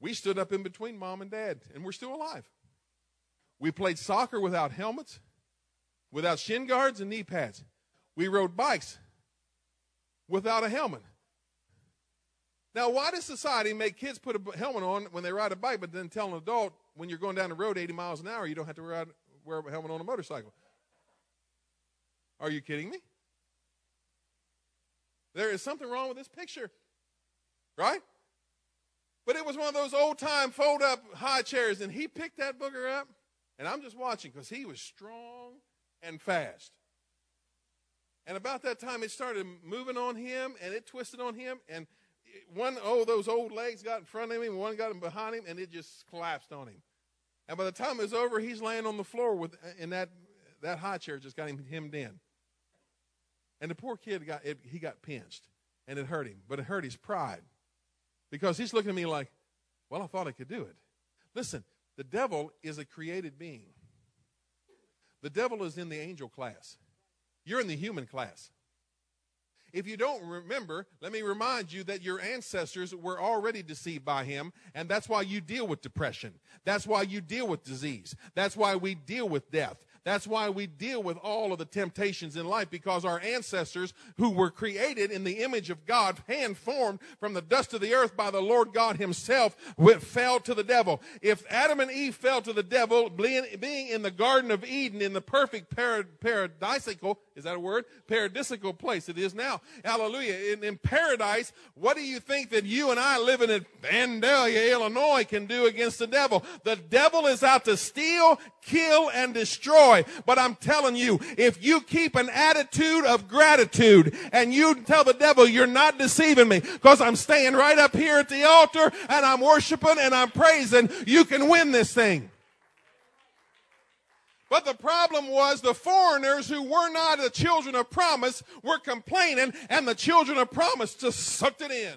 We 0.00 0.14
stood 0.14 0.38
up 0.38 0.52
in 0.52 0.62
between 0.62 0.98
mom 0.98 1.22
and 1.22 1.30
dad, 1.30 1.60
and 1.74 1.84
we're 1.84 1.92
still 1.92 2.14
alive. 2.14 2.48
We 3.58 3.70
played 3.70 3.98
soccer 3.98 4.40
without 4.40 4.72
helmets, 4.72 5.20
without 6.10 6.38
shin 6.38 6.66
guards 6.66 7.00
and 7.00 7.10
knee 7.10 7.22
pads. 7.22 7.64
We 8.16 8.28
rode 8.28 8.56
bikes 8.56 8.98
without 10.28 10.64
a 10.64 10.68
helmet. 10.68 11.02
Now, 12.74 12.88
why 12.90 13.10
does 13.10 13.24
society 13.24 13.72
make 13.72 13.96
kids 13.96 14.18
put 14.18 14.36
a 14.36 14.56
helmet 14.56 14.82
on 14.82 15.04
when 15.10 15.24
they 15.24 15.32
ride 15.32 15.52
a 15.52 15.56
bike, 15.56 15.80
but 15.80 15.92
then 15.92 16.08
tell 16.08 16.28
an 16.28 16.34
adult 16.34 16.72
when 16.94 17.08
you're 17.08 17.18
going 17.18 17.36
down 17.36 17.50
the 17.50 17.54
road 17.54 17.78
80 17.78 17.92
miles 17.92 18.20
an 18.20 18.28
hour, 18.28 18.46
you 18.46 18.54
don't 18.54 18.66
have 18.66 18.76
to 18.76 19.06
wear 19.44 19.58
a 19.58 19.70
helmet 19.70 19.90
on 19.90 20.00
a 20.00 20.04
motorcycle? 20.04 20.52
Are 22.40 22.50
you 22.50 22.60
kidding 22.60 22.90
me? 22.90 22.98
There 25.34 25.50
is 25.50 25.62
something 25.62 25.88
wrong 25.88 26.08
with 26.08 26.16
this 26.16 26.28
picture, 26.28 26.70
right? 27.78 28.00
But 29.26 29.36
it 29.36 29.46
was 29.46 29.56
one 29.56 29.68
of 29.68 29.74
those 29.74 29.94
old 29.94 30.18
time 30.18 30.50
fold 30.50 30.82
up 30.82 31.02
high 31.14 31.42
chairs, 31.42 31.80
and 31.80 31.92
he 31.92 32.08
picked 32.08 32.38
that 32.38 32.58
booger 32.58 32.90
up, 32.90 33.08
and 33.58 33.68
I'm 33.68 33.82
just 33.82 33.96
watching 33.96 34.32
because 34.32 34.48
he 34.48 34.64
was 34.64 34.80
strong 34.80 35.52
and 36.02 36.20
fast. 36.20 36.72
And 38.26 38.36
about 38.36 38.62
that 38.62 38.80
time, 38.80 39.02
it 39.02 39.10
started 39.10 39.46
moving 39.64 39.96
on 39.96 40.16
him, 40.16 40.54
and 40.62 40.74
it 40.74 40.86
twisted 40.86 41.20
on 41.20 41.34
him, 41.34 41.60
and 41.68 41.86
one, 42.54 42.76
oh, 42.82 43.04
those 43.04 43.28
old 43.28 43.52
legs 43.52 43.82
got 43.82 44.00
in 44.00 44.04
front 44.04 44.32
of 44.32 44.42
him, 44.42 44.56
one 44.56 44.76
got 44.76 44.90
him 44.90 45.00
behind 45.00 45.34
him, 45.34 45.44
and 45.46 45.58
it 45.58 45.70
just 45.70 46.06
collapsed 46.08 46.52
on 46.52 46.68
him. 46.68 46.82
And 47.48 47.56
by 47.58 47.64
the 47.64 47.72
time 47.72 47.98
it 47.98 48.02
was 48.02 48.14
over, 48.14 48.38
he's 48.38 48.60
laying 48.60 48.86
on 48.86 48.96
the 48.96 49.04
floor 49.04 49.34
with, 49.34 49.56
and 49.78 49.92
that, 49.92 50.10
that 50.62 50.78
high 50.78 50.98
chair 50.98 51.18
just 51.18 51.36
got 51.36 51.48
him 51.48 51.64
hemmed 51.70 51.94
in. 51.94 52.20
And 53.60 53.70
the 53.70 53.74
poor 53.74 53.96
kid 53.96 54.26
got, 54.26 54.44
it, 54.44 54.58
he 54.62 54.78
got 54.78 55.02
pinched, 55.02 55.48
and 55.86 55.98
it 55.98 56.06
hurt 56.06 56.26
him, 56.26 56.42
but 56.48 56.58
it 56.58 56.64
hurt 56.64 56.84
his 56.84 56.96
pride. 56.96 57.42
Because 58.30 58.56
he's 58.56 58.72
looking 58.72 58.90
at 58.90 58.94
me 58.94 59.06
like, 59.06 59.30
well, 59.88 60.02
I 60.02 60.06
thought 60.06 60.28
I 60.28 60.32
could 60.32 60.48
do 60.48 60.62
it. 60.62 60.76
Listen, 61.34 61.64
the 61.96 62.04
devil 62.04 62.52
is 62.62 62.78
a 62.78 62.84
created 62.84 63.38
being. 63.38 63.72
The 65.22 65.30
devil 65.30 65.64
is 65.64 65.76
in 65.76 65.88
the 65.88 65.98
angel 65.98 66.28
class. 66.28 66.78
You're 67.44 67.60
in 67.60 67.66
the 67.66 67.76
human 67.76 68.06
class. 68.06 68.50
If 69.72 69.86
you 69.86 69.96
don't 69.96 70.24
remember, 70.24 70.86
let 71.00 71.12
me 71.12 71.22
remind 71.22 71.72
you 71.72 71.84
that 71.84 72.02
your 72.02 72.20
ancestors 72.20 72.94
were 72.94 73.20
already 73.20 73.62
deceived 73.62 74.04
by 74.04 74.24
him, 74.24 74.52
and 74.74 74.88
that's 74.88 75.08
why 75.08 75.22
you 75.22 75.40
deal 75.40 75.66
with 75.66 75.82
depression. 75.82 76.34
That's 76.64 76.86
why 76.86 77.02
you 77.02 77.20
deal 77.20 77.46
with 77.46 77.64
disease. 77.64 78.14
That's 78.34 78.56
why 78.56 78.76
we 78.76 78.94
deal 78.94 79.28
with 79.28 79.50
death. 79.50 79.76
That's 80.02 80.26
why 80.26 80.48
we 80.48 80.66
deal 80.66 81.02
with 81.02 81.18
all 81.18 81.52
of 81.52 81.58
the 81.58 81.66
temptations 81.66 82.34
in 82.34 82.46
life 82.46 82.70
because 82.70 83.04
our 83.04 83.20
ancestors 83.20 83.92
who 84.16 84.30
were 84.30 84.50
created 84.50 85.10
in 85.10 85.24
the 85.24 85.42
image 85.42 85.68
of 85.68 85.84
God, 85.84 86.16
hand 86.26 86.56
formed 86.56 87.00
from 87.18 87.34
the 87.34 87.42
dust 87.42 87.74
of 87.74 87.82
the 87.82 87.92
earth 87.92 88.16
by 88.16 88.30
the 88.30 88.40
Lord 88.40 88.72
God 88.72 88.96
himself, 88.96 89.54
fell 90.00 90.40
to 90.40 90.54
the 90.54 90.64
devil. 90.64 91.02
If 91.20 91.44
Adam 91.50 91.80
and 91.80 91.90
Eve 91.90 92.14
fell 92.14 92.40
to 92.40 92.54
the 92.54 92.62
devil, 92.62 93.10
being 93.10 93.88
in 93.88 94.00
the 94.00 94.10
Garden 94.10 94.50
of 94.50 94.64
Eden 94.64 95.02
in 95.02 95.12
the 95.12 95.20
perfect 95.20 95.76
paradisical, 95.76 97.18
is 97.40 97.44
that 97.44 97.56
a 97.56 97.60
word? 97.60 97.86
Paradisical 98.06 98.76
place. 98.76 99.08
It 99.08 99.16
is 99.16 99.34
now. 99.34 99.62
Hallelujah. 99.82 100.52
In, 100.52 100.62
in 100.62 100.76
paradise, 100.76 101.54
what 101.74 101.96
do 101.96 102.02
you 102.02 102.20
think 102.20 102.50
that 102.50 102.64
you 102.64 102.90
and 102.90 103.00
I 103.00 103.18
living 103.18 103.48
in 103.48 103.64
Vandalia, 103.82 104.70
Illinois 104.70 105.24
can 105.24 105.46
do 105.46 105.64
against 105.64 105.98
the 105.98 106.06
devil? 106.06 106.44
The 106.64 106.76
devil 106.76 107.26
is 107.26 107.42
out 107.42 107.64
to 107.64 107.78
steal, 107.78 108.38
kill, 108.60 109.10
and 109.10 109.32
destroy. 109.32 110.04
But 110.26 110.38
I'm 110.38 110.54
telling 110.54 110.96
you, 110.96 111.18
if 111.38 111.64
you 111.64 111.80
keep 111.80 112.14
an 112.14 112.28
attitude 112.28 113.06
of 113.06 113.26
gratitude 113.26 114.14
and 114.32 114.52
you 114.52 114.74
tell 114.74 115.04
the 115.04 115.14
devil, 115.14 115.48
you're 115.48 115.66
not 115.66 115.96
deceiving 115.96 116.48
me 116.48 116.60
because 116.60 117.00
I'm 117.00 117.16
staying 117.16 117.54
right 117.54 117.78
up 117.78 117.96
here 117.96 118.18
at 118.18 118.28
the 118.28 118.44
altar 118.44 118.92
and 119.08 119.24
I'm 119.24 119.40
worshiping 119.40 119.96
and 119.98 120.14
I'm 120.14 120.30
praising, 120.30 120.90
you 121.06 121.24
can 121.24 121.48
win 121.48 121.72
this 121.72 121.94
thing. 121.94 122.30
But 124.50 124.64
the 124.64 124.74
problem 124.74 125.28
was 125.28 125.60
the 125.60 125.74
foreigners 125.74 126.48
who 126.48 126.60
were 126.60 126.90
not 126.90 127.18
the 127.18 127.30
children 127.30 127.76
of 127.76 127.88
promise 127.88 128.42
were 128.64 128.80
complaining, 128.80 129.54
and 129.70 129.86
the 129.86 129.94
children 129.94 130.36
of 130.38 130.50
promise 130.50 130.94
just 130.94 131.20
sucked 131.20 131.62
it 131.62 131.70
in. 131.70 131.94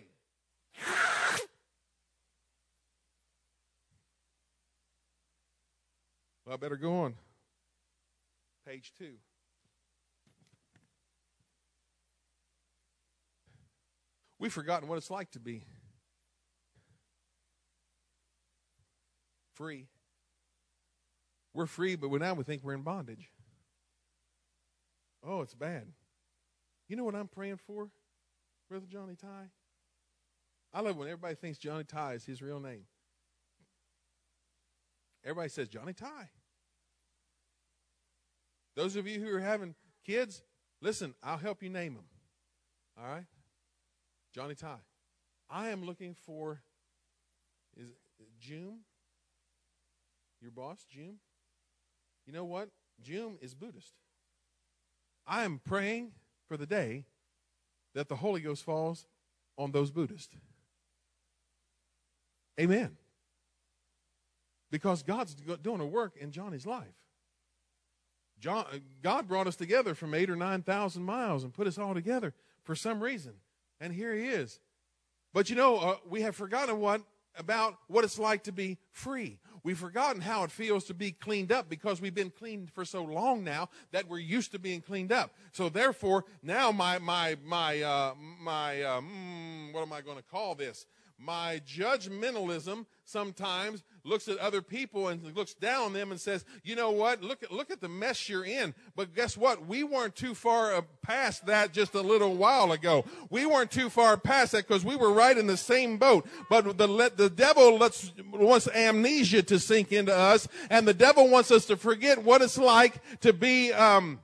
Well, 6.45 6.53
I 6.53 6.57
better 6.57 6.77
go 6.77 7.01
on. 7.01 7.15
Page 8.67 8.93
two. 8.97 9.15
We've 14.37 14.53
forgotten 14.53 14.87
what 14.87 14.97
it's 14.97 15.09
like 15.09 15.31
to 15.31 15.39
be 15.39 15.63
free. 19.55 19.87
We're 21.53 21.65
free, 21.67 21.95
but 21.95 22.11
now 22.11 22.33
we 22.33 22.43
think 22.43 22.63
we're 22.63 22.73
in 22.73 22.81
bondage. 22.81 23.29
Oh, 25.23 25.41
it's 25.41 25.53
bad. 25.53 25.87
You 26.87 26.95
know 26.95 27.03
what 27.03 27.15
I'm 27.15 27.27
praying 27.27 27.57
for, 27.57 27.89
Brother 28.69 28.87
Johnny 28.89 29.15
Ty? 29.15 29.49
I 30.73 30.81
love 30.81 30.97
when 30.97 31.07
everybody 31.07 31.35
thinks 31.35 31.57
Johnny 31.57 31.83
Ty 31.83 32.13
is 32.13 32.25
his 32.25 32.41
real 32.41 32.59
name. 32.59 32.85
Everybody 35.23 35.49
says 35.49 35.69
Johnny 35.69 35.93
Ty. 35.93 36.29
Those 38.75 38.95
of 38.95 39.07
you 39.07 39.21
who 39.21 39.33
are 39.33 39.39
having 39.39 39.75
kids, 40.03 40.41
listen, 40.81 41.13
I'll 41.23 41.37
help 41.37 41.61
you 41.61 41.69
name 41.69 41.93
them. 41.93 42.05
All 42.97 43.07
right? 43.07 43.25
Johnny 44.33 44.55
Ty. 44.55 44.77
I 45.49 45.69
am 45.69 45.83
looking 45.83 46.15
for 46.25 46.63
is 47.77 47.89
June? 48.39 48.79
Your 50.41 50.51
boss, 50.51 50.85
June? 50.89 51.19
You 52.25 52.33
know 52.33 52.45
what? 52.45 52.69
June 53.01 53.37
is 53.41 53.53
Buddhist. 53.53 53.93
I 55.25 55.43
am 55.43 55.59
praying 55.63 56.11
for 56.47 56.57
the 56.57 56.65
day 56.65 57.05
that 57.93 58.09
the 58.09 58.15
Holy 58.15 58.41
Ghost 58.41 58.63
falls 58.63 59.05
on 59.57 59.71
those 59.71 59.91
Buddhists. 59.91 60.35
Amen 62.59 62.97
because 64.73 65.03
God's 65.03 65.35
doing 65.61 65.79
a 65.81 65.85
work 65.85 66.17
in 66.19 66.31
Johnny's 66.31 66.65
life. 66.65 66.95
John, 68.39 68.65
God 69.03 69.27
brought 69.27 69.45
us 69.45 69.55
together 69.55 69.93
from 69.93 70.15
eight 70.15 70.31
or 70.31 70.35
9,000 70.35 71.03
miles 71.03 71.43
and 71.43 71.53
put 71.53 71.67
us 71.67 71.77
all 71.77 71.93
together 71.93 72.33
for 72.63 72.73
some 72.73 72.99
reason. 72.99 73.33
And 73.79 73.93
here 73.93 74.15
he 74.15 74.25
is. 74.25 74.59
But 75.31 75.51
you 75.51 75.55
know, 75.55 75.77
uh, 75.77 75.95
we 76.09 76.23
have 76.23 76.35
forgotten 76.35 76.79
what 76.79 77.01
about 77.37 77.77
what 77.87 78.03
it's 78.03 78.19
like 78.19 78.43
to 78.43 78.51
be 78.51 78.77
free. 78.91 79.39
We've 79.63 79.77
forgotten 79.77 80.21
how 80.21 80.43
it 80.43 80.51
feels 80.51 80.83
to 80.85 80.93
be 80.93 81.11
cleaned 81.11 81.51
up 81.51 81.69
because 81.69 82.01
we've 82.01 82.13
been 82.13 82.31
cleaned 82.31 82.69
for 82.71 82.83
so 82.83 83.01
long 83.03 83.45
now 83.45 83.69
that 83.91 84.09
we're 84.09 84.19
used 84.19 84.51
to 84.51 84.59
being 84.59 84.81
cleaned 84.81 85.13
up. 85.13 85.33
So 85.53 85.69
therefore, 85.69 86.25
now 86.41 86.71
my 86.73 86.99
my 86.99 87.37
my 87.45 87.81
uh, 87.81 88.13
my 88.41 88.81
uh, 88.81 89.01
mm, 89.01 89.73
what 89.73 89.81
am 89.81 89.93
I 89.93 90.01
going 90.01 90.17
to 90.17 90.23
call 90.23 90.55
this? 90.55 90.85
My 91.25 91.61
judgmentalism 91.65 92.85
sometimes 93.05 93.81
looks 94.03 94.27
at 94.27 94.37
other 94.39 94.61
people 94.61 95.07
and 95.07 95.23
looks 95.37 95.53
down 95.53 95.83
on 95.83 95.93
them 95.93 96.11
and 96.11 96.19
says, 96.19 96.43
"You 96.63 96.75
know 96.75 96.91
what? 96.91 97.23
Look 97.23 97.43
at 97.43 97.51
look 97.51 97.71
at 97.71 97.79
the 97.79 97.87
mess 97.87 98.27
you're 98.27 98.43
in." 98.43 98.75
But 98.93 99.15
guess 99.15 99.37
what? 99.37 99.65
We 99.65 99.85
weren't 99.85 100.17
too 100.17 100.35
far 100.35 100.73
uh, 100.73 100.81
past 101.01 101.45
that 101.45 101.71
just 101.71 101.95
a 101.95 102.01
little 102.01 102.35
while 102.35 102.73
ago. 102.73 103.05
We 103.29 103.45
weren't 103.45 103.71
too 103.71 103.89
far 103.89 104.17
past 104.17 104.51
that 104.51 104.67
because 104.67 104.83
we 104.83 104.97
were 104.97 105.13
right 105.13 105.37
in 105.37 105.47
the 105.47 105.55
same 105.55 105.97
boat. 105.97 106.27
But 106.49 106.77
the 106.77 107.13
the 107.15 107.29
devil 107.29 107.77
lets, 107.77 108.11
wants 108.29 108.67
amnesia 108.67 109.43
to 109.43 109.59
sink 109.59 109.93
into 109.93 110.13
us, 110.13 110.49
and 110.69 110.85
the 110.85 110.93
devil 110.93 111.29
wants 111.29 111.51
us 111.51 111.65
to 111.67 111.77
forget 111.77 112.21
what 112.21 112.41
it's 112.41 112.57
like 112.57 113.01
to 113.21 113.31
be. 113.31 113.71
Um, 113.71 114.19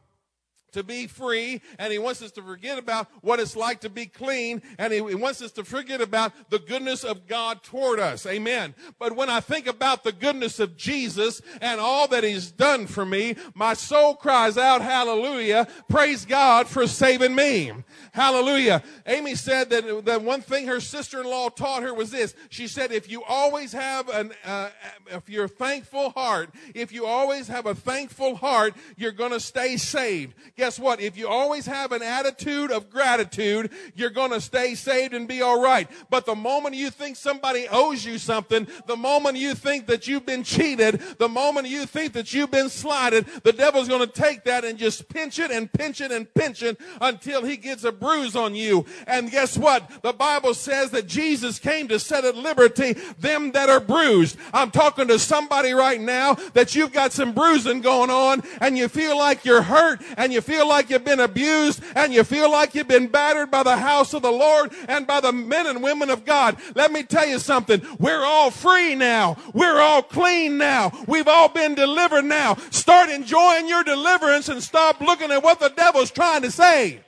to 0.73 0.83
be 0.83 1.07
free 1.07 1.61
and 1.77 1.91
he 1.91 1.99
wants 1.99 2.21
us 2.21 2.31
to 2.31 2.41
forget 2.41 2.77
about 2.77 3.07
what 3.21 3.39
it's 3.39 3.55
like 3.55 3.81
to 3.81 3.89
be 3.89 4.05
clean 4.05 4.61
and 4.77 4.93
he, 4.93 5.01
wants 5.01 5.41
us 5.41 5.51
to 5.51 5.63
forget 5.63 6.01
about 6.01 6.31
the 6.49 6.59
goodness 6.59 7.03
of 7.03 7.27
God 7.27 7.63
toward 7.63 7.99
us. 7.99 8.25
Amen. 8.25 8.73
But 8.97 9.15
when 9.15 9.29
I 9.29 9.39
think 9.39 9.67
about 9.67 10.03
the 10.03 10.11
goodness 10.11 10.59
of 10.59 10.77
Jesus 10.77 11.41
and 11.61 11.79
all 11.79 12.07
that 12.07 12.23
he's 12.23 12.51
done 12.51 12.87
for 12.87 13.05
me, 13.05 13.35
my 13.53 13.73
soul 13.73 14.15
cries 14.15 14.57
out, 14.57 14.81
hallelujah. 14.81 15.67
Praise 15.87 16.25
God 16.25 16.67
for 16.67 16.87
saving 16.87 17.35
me. 17.35 17.71
Hallelujah. 18.13 18.83
Amy 19.05 19.35
said 19.35 19.69
that, 19.69 20.05
that 20.05 20.21
one 20.21 20.41
thing 20.41 20.67
her 20.67 20.79
sister-in-law 20.79 21.49
taught 21.49 21.83
her 21.83 21.93
was 21.93 22.11
this. 22.11 22.35
She 22.49 22.67
said, 22.67 22.91
if 22.91 23.09
you 23.09 23.23
always 23.23 23.73
have 23.73 24.09
an, 24.09 24.33
uh, 24.45 24.69
if 25.07 25.29
you're 25.29 25.47
thankful 25.47 26.11
heart, 26.11 26.49
if 26.73 26.91
you 26.91 27.05
always 27.05 27.47
have 27.47 27.65
a 27.65 27.75
thankful 27.75 28.35
heart, 28.35 28.73
you're 28.95 29.11
going 29.11 29.31
to 29.31 29.39
stay 29.39 29.77
saved 29.77 30.33
guess 30.59 30.77
what? 30.77 30.99
If 30.99 31.17
you 31.17 31.27
always 31.27 31.65
have 31.65 31.93
an 31.93 32.03
attitude 32.03 32.69
of 32.69 32.89
gratitude, 32.89 33.71
you're 33.95 34.09
going 34.09 34.31
to 34.31 34.41
stay 34.41 34.75
saved 34.75 35.13
and 35.13 35.25
be 35.25 35.41
all 35.41 35.61
right. 35.61 35.89
But 36.09 36.25
the 36.25 36.35
moment 36.35 36.75
you 36.75 36.89
think 36.89 37.15
somebody 37.15 37.65
owes 37.71 38.05
you 38.05 38.17
something, 38.17 38.67
the 38.85 38.97
moment 38.97 39.37
you 39.37 39.55
think 39.55 39.87
that 39.87 40.05
you've 40.05 40.25
been 40.25 40.43
cheated, 40.43 40.99
the 41.17 41.29
moment 41.29 41.67
you 41.67 41.85
think 41.85 42.11
that 42.13 42.33
you've 42.33 42.51
been 42.51 42.69
slighted, 42.69 43.25
the 43.43 43.53
devil's 43.53 43.87
going 43.87 44.05
to 44.05 44.21
take 44.21 44.43
that 44.43 44.65
and 44.65 44.77
just 44.77 45.07
pinch 45.07 45.39
it 45.39 45.49
and 45.49 45.71
pinch 45.71 46.01
it 46.01 46.11
and 46.11 46.31
pinch 46.33 46.61
it 46.61 46.77
until 46.99 47.45
he 47.45 47.55
gets 47.55 47.85
a 47.85 47.91
bruise 47.93 48.35
on 48.35 48.53
you. 48.53 48.85
And 49.07 49.31
guess 49.31 49.57
what? 49.57 50.03
The 50.03 50.11
Bible 50.11 50.53
says 50.53 50.91
that 50.91 51.07
Jesus 51.07 51.57
came 51.57 51.87
to 51.87 51.99
set 51.99 52.25
at 52.25 52.35
liberty 52.35 52.97
them 53.17 53.53
that 53.53 53.69
are 53.69 53.79
bruised. 53.79 54.37
I'm 54.53 54.71
talking 54.71 55.07
to 55.07 55.19
somebody 55.19 55.71
right 55.71 56.01
now 56.01 56.33
that 56.51 56.75
you've 56.75 56.91
got 56.91 57.13
some 57.13 57.31
bruising 57.31 57.79
going 57.79 58.09
on 58.09 58.43
and 58.59 58.77
you 58.77 58.89
feel 58.89 59.17
like 59.17 59.45
you're 59.45 59.61
hurt 59.61 60.01
and 60.17 60.33
you 60.33 60.41
feel 60.49 60.67
like 60.67 60.89
you've 60.89 61.05
been 61.05 61.19
abused 61.19 61.79
and 61.93 62.11
you 62.11 62.23
feel 62.23 62.51
like 62.51 62.73
you've 62.73 62.87
been 62.87 63.05
battered 63.05 63.51
by 63.51 63.61
the 63.61 63.77
house 63.77 64.15
of 64.15 64.23
the 64.23 64.31
Lord 64.31 64.73
and 64.87 65.05
by 65.05 65.19
the 65.19 65.31
men 65.31 65.67
and 65.67 65.83
women 65.83 66.09
of 66.09 66.25
God, 66.25 66.57
let 66.73 66.91
me 66.91 67.03
tell 67.03 67.27
you 67.27 67.37
something. 67.37 67.79
We're 67.99 68.25
all 68.25 68.49
free 68.49 68.95
now. 68.95 69.37
We're 69.53 69.79
all 69.79 70.01
clean 70.01 70.57
now. 70.57 70.91
We've 71.05 71.27
all 71.27 71.49
been 71.49 71.75
delivered 71.75 72.25
now. 72.25 72.55
Start 72.71 73.11
enjoying 73.11 73.69
your 73.69 73.83
deliverance 73.83 74.49
and 74.49 74.63
stop 74.63 75.01
looking 75.01 75.29
at 75.29 75.43
what 75.43 75.59
the 75.59 75.69
devil's 75.69 76.09
trying 76.09 76.41
to 76.41 76.49
say. 76.49 76.99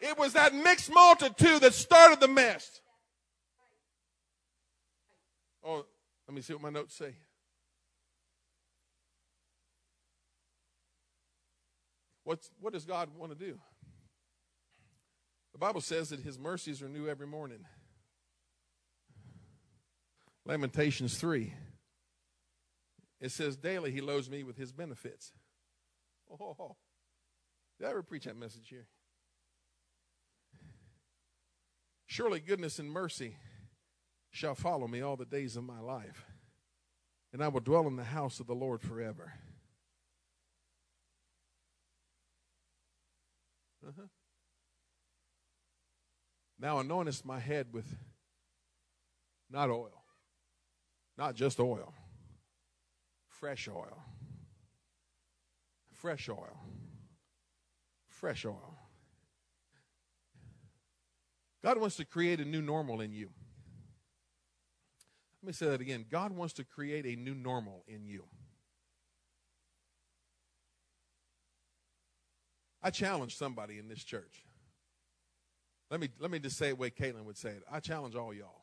It 0.00 0.16
was 0.16 0.34
that 0.34 0.54
mixed 0.54 0.92
multitude 0.92 1.60
that 1.62 1.74
started 1.74 2.20
the 2.20 2.28
mess. 2.28 2.80
Oh, 5.64 5.84
let 6.28 6.36
me 6.36 6.40
see 6.40 6.52
what 6.52 6.62
my 6.62 6.70
notes 6.70 6.94
say. 6.94 7.16
What's, 12.24 12.50
what 12.60 12.72
does 12.72 12.84
God 12.84 13.10
want 13.16 13.32
to 13.32 13.38
do? 13.38 13.58
The 15.52 15.58
Bible 15.58 15.80
says 15.80 16.08
that 16.08 16.20
his 16.20 16.38
mercies 16.38 16.82
are 16.82 16.88
new 16.88 17.08
every 17.08 17.26
morning. 17.26 17.60
Lamentations 20.44 21.16
3. 21.16 21.52
It 23.20 23.30
says, 23.30 23.56
Daily 23.56 23.92
he 23.92 24.00
loads 24.00 24.28
me 24.28 24.42
with 24.42 24.56
his 24.56 24.72
benefits. 24.72 25.32
Oh, 26.30 26.76
did 27.78 27.86
I 27.86 27.90
ever 27.90 28.02
preach 28.02 28.24
that 28.24 28.36
message 28.36 28.68
here? 28.68 28.86
Surely 32.06 32.40
goodness 32.40 32.78
and 32.78 32.90
mercy 32.90 33.36
shall 34.30 34.54
follow 34.54 34.86
me 34.86 35.00
all 35.00 35.16
the 35.16 35.24
days 35.24 35.56
of 35.56 35.64
my 35.64 35.80
life, 35.80 36.26
and 37.32 37.42
I 37.42 37.48
will 37.48 37.60
dwell 37.60 37.86
in 37.86 37.96
the 37.96 38.04
house 38.04 38.40
of 38.40 38.46
the 38.46 38.54
Lord 38.54 38.82
forever. 38.82 39.34
Uh-huh. 43.86 44.06
Now 46.58 46.82
anointest 46.82 47.24
my 47.24 47.38
head 47.38 47.68
with 47.72 47.86
not 49.50 49.70
oil, 49.70 50.02
not 51.18 51.34
just 51.34 51.60
oil, 51.60 51.92
fresh 53.28 53.68
oil. 53.68 54.02
Fresh 56.04 56.28
oil. 56.28 56.60
Fresh 58.08 58.44
oil. 58.44 58.78
God 61.62 61.78
wants 61.78 61.96
to 61.96 62.04
create 62.04 62.40
a 62.40 62.44
new 62.44 62.60
normal 62.60 63.00
in 63.00 63.10
you. 63.10 63.30
Let 65.42 65.46
me 65.46 65.52
say 65.54 65.66
that 65.68 65.80
again. 65.80 66.04
God 66.10 66.32
wants 66.32 66.52
to 66.54 66.64
create 66.64 67.06
a 67.06 67.16
new 67.16 67.34
normal 67.34 67.84
in 67.88 68.04
you. 68.04 68.24
I 72.84 72.90
challenge 72.90 73.36
somebody 73.38 73.78
in 73.78 73.88
this 73.88 74.04
church. 74.04 74.44
Let 75.90 76.00
me, 76.00 76.10
let 76.20 76.30
me 76.30 76.38
just 76.38 76.58
say 76.58 76.68
it 76.68 76.70
the 76.70 76.76
way 76.76 76.90
Caitlin 76.90 77.24
would 77.24 77.38
say 77.38 77.48
it. 77.48 77.62
I 77.72 77.80
challenge 77.80 78.14
all 78.14 78.34
y'all. 78.34 78.62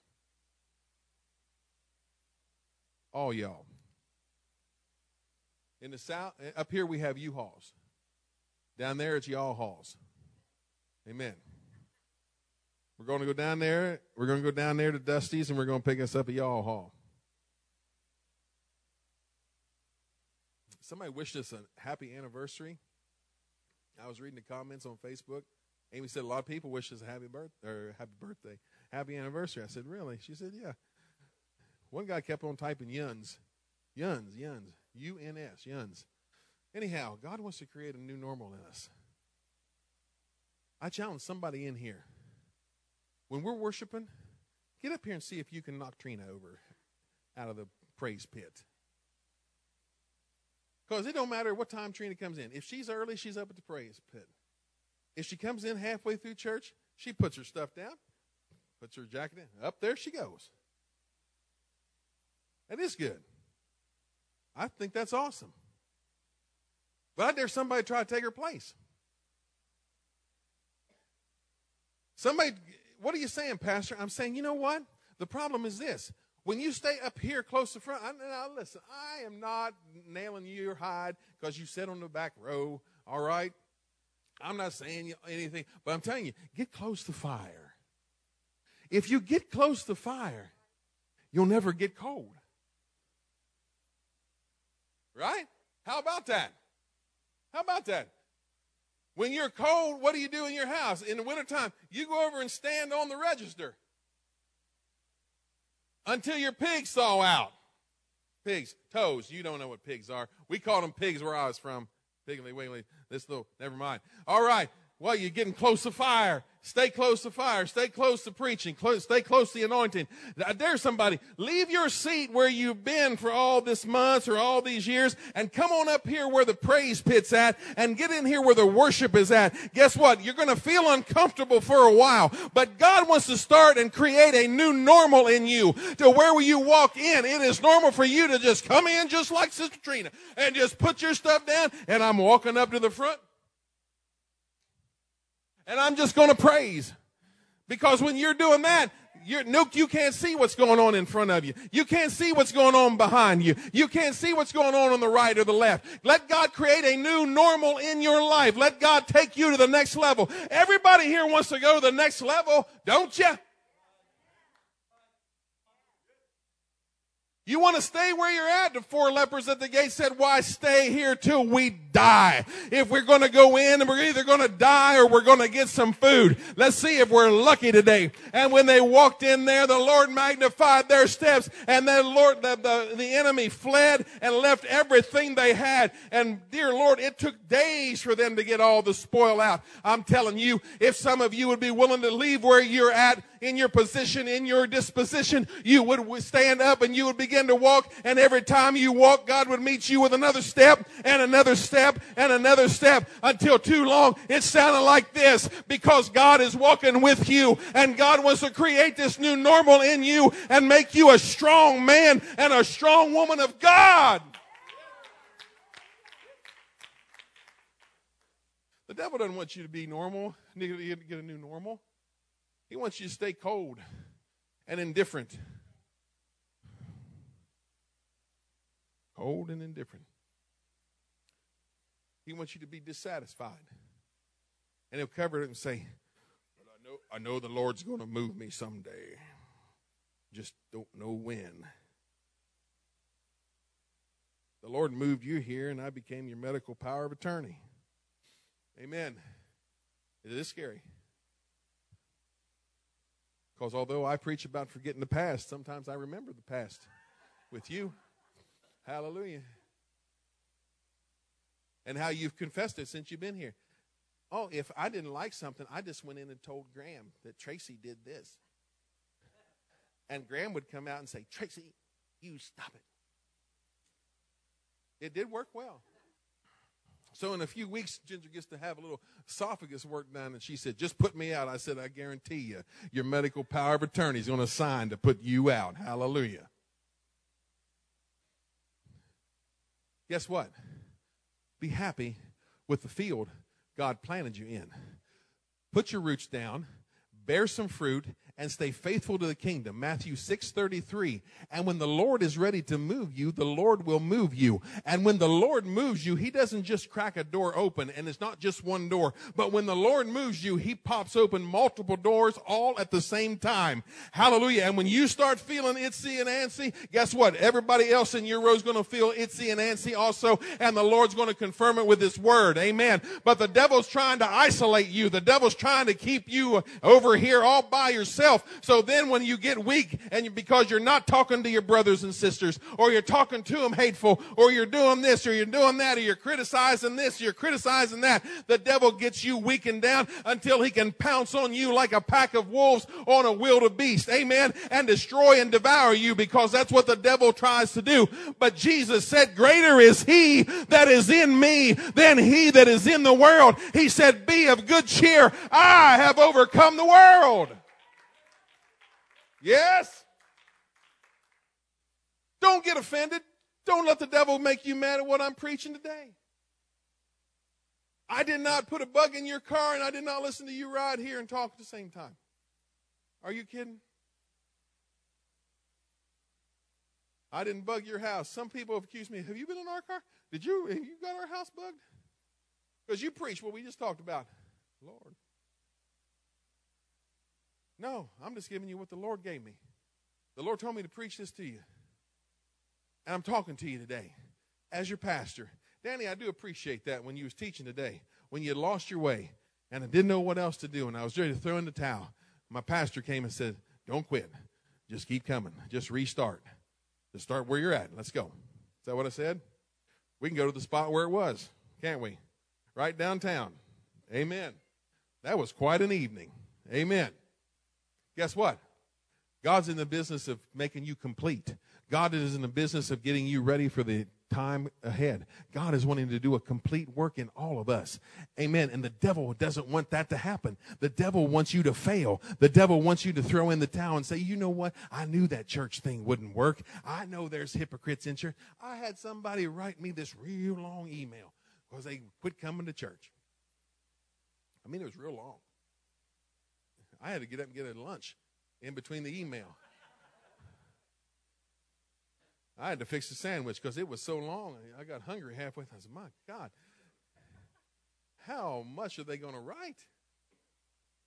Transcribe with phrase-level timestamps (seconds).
[3.13, 3.65] All y'all.
[5.81, 7.73] In the south, eh, up here we have U-Hauls.
[8.77, 9.97] Down there it's y'all hauls.
[11.09, 11.33] Amen.
[12.97, 14.01] We're going to go down there.
[14.15, 16.29] We're going to go down there to Dusty's and we're going to pick us up
[16.29, 16.93] a y'all haul.
[20.81, 22.77] Somebody wished us a happy anniversary.
[24.03, 25.43] I was reading the comments on Facebook.
[25.93, 28.59] Amy said a lot of people wish us a happy birth or happy birthday,
[28.93, 29.63] happy anniversary.
[29.63, 30.17] I said, really?
[30.21, 30.73] She said, yeah.
[31.89, 33.37] One guy kept on typing yuns,
[33.95, 36.05] yuns, yuns, U N S, yuns.
[36.73, 38.89] Anyhow, God wants to create a new normal in us.
[40.81, 42.05] I challenge somebody in here.
[43.27, 44.07] When we're worshiping,
[44.81, 46.59] get up here and see if you can knock Trina over
[47.37, 48.63] out of the praise pit.
[50.91, 52.51] Because it don't matter what time Trina comes in.
[52.51, 54.27] If she's early, she's up at the praise pit.
[55.15, 57.93] If she comes in halfway through church, she puts her stuff down,
[58.81, 59.65] puts her jacket in.
[59.65, 60.49] Up there she goes.
[62.69, 63.21] That is good.
[64.53, 65.53] I think that's awesome.
[67.15, 68.73] But I dare somebody try to take her place.
[72.17, 72.51] Somebody,
[73.01, 73.95] what are you saying, Pastor?
[73.97, 74.83] I'm saying, you know what?
[75.19, 76.11] The problem is this
[76.43, 79.73] when you stay up here close to front, I, now listen, I am not
[80.07, 83.53] nailing your hide because you sit on the back row, all right?
[84.41, 87.75] I'm not saying anything, but I'm telling you, get close to fire.
[88.89, 90.51] If you get close to fire,
[91.31, 92.33] you'll never get cold.
[95.15, 95.45] Right?
[95.83, 96.51] How about that?
[97.53, 98.09] How about that?
[99.13, 101.01] When you're cold, what do you do in your house?
[101.01, 103.75] In the wintertime, you go over and stand on the register
[106.05, 107.51] until your pigs thaw out.
[108.45, 109.29] Pigs, toes.
[109.29, 110.27] You don't know what pigs are.
[110.49, 111.87] We called them pigs where I was from.
[112.27, 112.83] Piggly wiggly.
[113.09, 114.01] This little, never mind.
[114.27, 114.69] All right.
[115.01, 116.43] Well, you're getting close to fire.
[116.61, 117.65] Stay close to fire.
[117.65, 118.75] Stay close to preaching.
[118.75, 120.07] Close, stay close to the anointing.
[120.45, 124.61] I dare somebody, leave your seat where you've been for all this months or all
[124.61, 128.27] these years and come on up here where the praise pit's at and get in
[128.27, 129.55] here where the worship is at.
[129.73, 130.23] Guess what?
[130.23, 134.35] You're going to feel uncomfortable for a while, but God wants to start and create
[134.35, 137.25] a new normal in you to where you walk in.
[137.25, 140.77] It is normal for you to just come in just like Sister Trina and just
[140.77, 143.17] put your stuff down and I'm walking up to the front
[145.71, 146.91] and I'm just going to praise.
[147.69, 148.91] Because when you're doing that,
[149.25, 151.53] you're, Nuke, you can't see what's going on in front of you.
[151.71, 153.55] You can't see what's going on behind you.
[153.71, 155.85] You can't see what's going on on the right or the left.
[156.03, 158.57] Let God create a new normal in your life.
[158.57, 160.29] Let God take you to the next level.
[160.49, 163.37] Everybody here wants to go to the next level, don't you?
[167.51, 168.73] You want to stay where you're at?
[168.73, 172.45] The four lepers at the gate said, why stay here till we die?
[172.71, 175.39] If we're going to go in and we're either going to die or we're going
[175.39, 176.37] to get some food.
[176.55, 178.11] Let's see if we're lucky today.
[178.31, 182.55] And when they walked in there, the Lord magnified their steps and the Lord, the,
[182.55, 185.91] the, the enemy fled and left everything they had.
[186.09, 189.61] And dear Lord, it took days for them to get all the spoil out.
[189.83, 193.21] I'm telling you, if some of you would be willing to leave where you're at,
[193.41, 197.55] in your position, in your disposition, you would stand up and you would begin to
[197.55, 197.91] walk.
[198.03, 201.99] And every time you walk, God would meet you with another step and another step
[202.15, 207.27] and another step until too long it sounded like this because God is walking with
[207.27, 211.19] you and God wants to create this new normal in you and make you a
[211.19, 214.21] strong man and a strong woman of God.
[218.87, 221.79] The devil doesn't want you to be normal, need to get a new normal.
[222.71, 223.79] He wants you to stay cold
[224.65, 225.37] and indifferent.
[229.13, 230.05] Cold and indifferent.
[232.25, 233.67] He wants you to be dissatisfied.
[234.89, 235.85] And he'll cover it and say,
[236.61, 239.17] I know I know the Lord's going to move me someday.
[240.31, 241.65] Just don't know when.
[244.63, 247.59] The Lord moved you here and I became your medical power of attorney.
[248.81, 249.17] Amen.
[250.23, 250.83] Is this scary?
[253.61, 256.87] Because although I preach about forgetting the past, sometimes I remember the past
[257.51, 257.93] with you.
[258.87, 259.43] Hallelujah.
[261.85, 263.53] And how you've confessed it since you've been here.
[264.31, 267.77] Oh, if I didn't like something, I just went in and told Graham that Tracy
[267.79, 268.39] did this.
[270.09, 271.75] And Graham would come out and say, Tracy,
[272.19, 272.81] you stop it.
[275.05, 275.83] It did work well.
[277.13, 280.41] So in a few weeks, Ginger gets to have a little esophagus work done, and
[280.41, 283.83] she said, "Just put me out." I said, "I guarantee you, your medical power of
[283.83, 286.49] attorney is going to sign to put you out." Hallelujah.
[290.09, 290.51] Guess what?
[291.59, 292.17] Be happy
[292.67, 293.29] with the field
[293.77, 294.73] God planted you in.
[295.71, 296.67] Put your roots down,
[297.13, 298.05] bear some fruit,
[298.41, 299.79] and stay faithful to the kingdom.
[299.79, 301.21] Matthew 6:33.
[301.51, 304.63] And when the Lord is ready to move you, the Lord will move you.
[304.83, 308.19] And when the Lord moves you, he doesn't just crack a door open and it's
[308.19, 312.39] not just one door, but when the Lord moves you, he pops open multiple doors
[312.47, 313.83] all at the same time.
[314.11, 314.63] Hallelujah.
[314.63, 317.35] And when you start feeling itsy and antsy, guess what?
[317.35, 320.81] Everybody else in your row is going to feel itsy and antsy also, and the
[320.81, 322.57] Lord's going to confirm it with his word.
[322.57, 323.03] Amen.
[323.23, 325.09] But the devil's trying to isolate you.
[325.09, 328.59] The devil's trying to keep you over here all by yourself yourself.
[328.61, 332.03] So then when you get weak and you, because you're not talking to your brothers
[332.03, 335.77] and sisters or you're talking to them hateful or you're doing this or you're doing
[335.77, 340.61] that or you're criticizing this, you're criticizing that, the devil gets you weakened down until
[340.61, 344.09] he can pounce on you like a pack of wolves on a wildebeest.
[344.09, 344.53] Amen.
[344.69, 348.07] And destroy and devour you because that's what the devil tries to do.
[348.39, 353.03] But Jesus said, greater is he that is in me than he that is in
[353.03, 353.55] the world.
[353.73, 355.31] He said, be of good cheer.
[355.51, 357.49] I have overcome the world.
[359.41, 360.05] Yes?
[362.41, 363.21] Don't get offended.
[363.65, 366.15] Don't let the devil make you mad at what I'm preaching today.
[368.09, 370.51] I did not put a bug in your car and I did not listen to
[370.51, 372.17] you ride here and talk at the same time.
[373.23, 373.77] Are you kidding?
[377.31, 378.27] I didn't bug your house.
[378.29, 379.23] Some people have accused me.
[379.25, 380.01] Have you been in our car?
[380.31, 380.67] Did you?
[380.67, 381.77] Have you got our house bugged?
[382.85, 384.25] Because you preach what we just talked about.
[384.85, 385.15] Lord.
[387.81, 389.53] No, I'm just giving you what the Lord gave me.
[390.37, 391.59] The Lord told me to preach this to you.
[393.07, 394.13] And I'm talking to you today
[394.71, 395.49] as your pastor,
[395.83, 398.99] Danny, I do appreciate that when you was teaching today, when you had lost your
[398.99, 399.31] way
[399.71, 401.65] and I didn't know what else to do and I was ready to throw in
[401.65, 402.13] the towel.
[402.49, 403.55] My pastor came and said,
[403.87, 404.29] Don't quit.
[404.89, 405.53] Just keep coming.
[405.69, 406.43] Just restart.
[407.13, 407.89] Just start where you're at.
[407.95, 408.25] Let's go.
[408.25, 409.41] Is that what I said?
[410.19, 411.49] We can go to the spot where it was,
[411.81, 412.19] can't we?
[412.75, 413.53] Right downtown.
[414.13, 414.53] Amen.
[415.23, 416.31] That was quite an evening.
[416.71, 417.09] Amen.
[418.17, 418.59] Guess what?
[419.43, 421.55] God's in the business of making you complete.
[421.89, 425.25] God is in the business of getting you ready for the time ahead.
[425.51, 427.99] God is wanting to do a complete work in all of us.
[428.39, 428.69] Amen.
[428.71, 430.57] And the devil doesn't want that to happen.
[430.79, 432.21] The devil wants you to fail.
[432.39, 434.73] The devil wants you to throw in the towel and say, you know what?
[434.89, 436.61] I knew that church thing wouldn't work.
[436.85, 438.35] I know there's hypocrites in church.
[438.61, 441.33] I had somebody write me this real long email
[441.69, 443.11] because they quit coming to church.
[444.65, 445.35] I mean, it was real long.
[447.01, 448.15] I had to get up and get a lunch
[448.61, 449.57] in between the email.
[452.59, 454.57] I had to fix the sandwich because it was so long.
[454.79, 455.63] I got hungry halfway.
[455.63, 456.51] I said, My God,
[458.27, 459.85] how much are they going to write?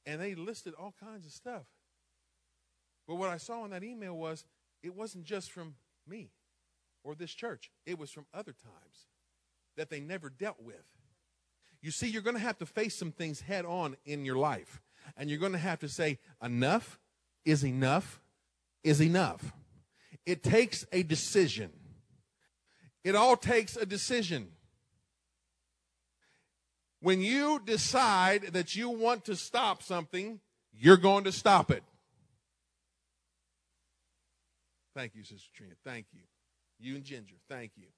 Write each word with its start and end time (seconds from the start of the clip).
And 0.05 0.21
they 0.21 0.35
listed 0.35 0.75
all 0.75 0.95
kinds 1.01 1.27
of 1.27 1.33
stuff. 1.33 1.65
But 3.07 3.17
what 3.17 3.31
I 3.31 3.37
saw 3.37 3.65
in 3.65 3.71
that 3.71 3.85
email 3.85 4.17
was 4.17 4.45
it 4.83 4.95
wasn't 4.95 5.25
just 5.25 5.53
from 5.53 5.77
me 6.07 6.31
or 7.05 7.15
this 7.15 7.33
church, 7.33 7.71
it 7.87 7.99
was 7.99 8.11
from 8.11 8.27
other 8.35 8.53
times 8.53 9.07
that 9.77 9.91
they 9.91 10.01
never 10.01 10.31
dealt 10.31 10.63
with. 10.63 10.91
You 11.83 11.91
see, 11.91 12.09
you're 12.09 12.23
going 12.23 12.37
to 12.37 12.43
have 12.43 12.59
to 12.59 12.67
face 12.67 12.97
some 12.97 13.13
things 13.13 13.43
head 13.43 13.67
on 13.67 13.97
in 14.07 14.25
your 14.25 14.37
life. 14.37 14.81
And 15.17 15.31
you're 15.31 15.39
going 15.39 15.53
to 15.53 15.59
have 15.59 15.81
to 15.81 15.89
say, 15.89 16.19
enough 16.43 16.99
is 17.45 17.65
enough 17.65 18.21
is 18.85 19.01
enough. 19.01 19.53
It 20.27 20.43
takes 20.43 20.87
a 20.93 21.03
decision. 21.03 21.71
It 23.03 23.15
all 23.15 23.37
takes 23.37 23.77
a 23.77 23.87
decision. 23.87 24.49
When 27.01 27.21
you 27.21 27.61
decide 27.65 28.53
that 28.53 28.77
you 28.77 28.89
want 28.91 29.25
to 29.27 29.37
stop 29.37 29.83
something, 29.83 30.41
you're 30.73 30.97
going 30.97 31.25
to 31.25 31.33
stop 31.33 31.71
it. 31.71 31.83
Thank 34.95 35.15
you, 35.15 35.25
Sister 35.25 35.51
Trina. 35.55 35.75
Thank 35.85 36.07
you. 36.13 36.21
You 36.79 36.95
and 36.97 37.05
Ginger, 37.05 37.37
thank 37.49 37.73
you. 37.77 37.89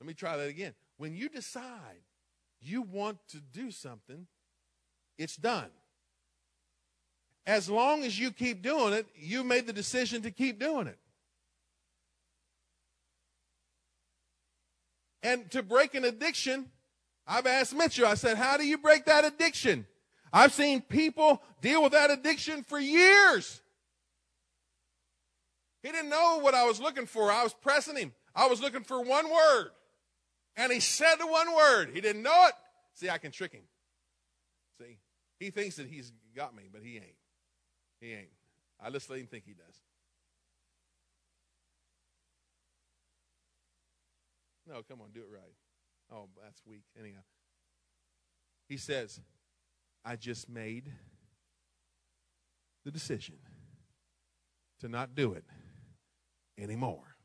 Let 0.00 0.06
me 0.06 0.14
try 0.14 0.36
that 0.36 0.48
again. 0.48 0.74
When 0.98 1.16
you 1.16 1.28
decide 1.28 2.02
you 2.60 2.82
want 2.82 3.18
to 3.28 3.38
do 3.38 3.70
something, 3.70 4.26
it's 5.18 5.36
done. 5.36 5.70
As 7.46 7.70
long 7.70 8.02
as 8.02 8.18
you 8.18 8.32
keep 8.32 8.62
doing 8.62 8.92
it, 8.92 9.06
you 9.14 9.44
made 9.44 9.66
the 9.66 9.72
decision 9.72 10.22
to 10.22 10.30
keep 10.30 10.58
doing 10.58 10.88
it. 10.88 10.98
And 15.22 15.50
to 15.52 15.62
break 15.62 15.94
an 15.94 16.04
addiction, 16.04 16.66
I've 17.26 17.46
asked 17.46 17.74
Mitchell, 17.74 18.06
I 18.06 18.14
said, 18.14 18.36
How 18.36 18.56
do 18.56 18.66
you 18.66 18.78
break 18.78 19.06
that 19.06 19.24
addiction? 19.24 19.86
I've 20.32 20.52
seen 20.52 20.80
people 20.80 21.42
deal 21.60 21.82
with 21.82 21.92
that 21.92 22.10
addiction 22.10 22.62
for 22.62 22.78
years. 22.78 23.60
He 25.82 25.92
didn't 25.92 26.10
know 26.10 26.38
what 26.40 26.54
I 26.54 26.64
was 26.64 26.80
looking 26.80 27.06
for. 27.06 27.30
I 27.30 27.42
was 27.44 27.54
pressing 27.54 27.96
him. 27.96 28.12
I 28.34 28.48
was 28.48 28.60
looking 28.60 28.82
for 28.82 29.00
one 29.00 29.30
word. 29.30 29.70
And 30.56 30.72
he 30.72 30.80
said 30.80 31.16
the 31.16 31.26
one 31.26 31.54
word. 31.54 31.90
He 31.94 32.00
didn't 32.00 32.22
know 32.22 32.46
it. 32.48 32.54
See, 32.94 33.08
I 33.08 33.18
can 33.18 33.30
trick 33.30 33.52
him. 33.52 33.62
See, 34.80 34.98
he 35.38 35.50
thinks 35.50 35.76
that 35.76 35.86
he's 35.86 36.12
got 36.34 36.54
me, 36.54 36.64
but 36.72 36.82
he 36.82 36.96
ain't. 36.96 37.15
He 38.00 38.12
ain't. 38.12 38.28
I 38.80 38.90
just 38.90 39.08
let 39.08 39.18
him 39.18 39.26
think 39.26 39.44
he 39.46 39.52
does. 39.52 39.80
No, 44.68 44.82
come 44.82 45.00
on, 45.00 45.10
do 45.14 45.20
it 45.20 45.28
right. 45.32 45.54
Oh, 46.12 46.28
that's 46.42 46.60
weak. 46.66 46.82
Anyhow. 46.98 47.20
He 48.68 48.76
says, 48.76 49.20
I 50.04 50.16
just 50.16 50.48
made 50.48 50.92
the 52.84 52.90
decision 52.90 53.36
to 54.80 54.88
not 54.88 55.14
do 55.14 55.32
it 55.32 55.44
anymore. 56.58 57.16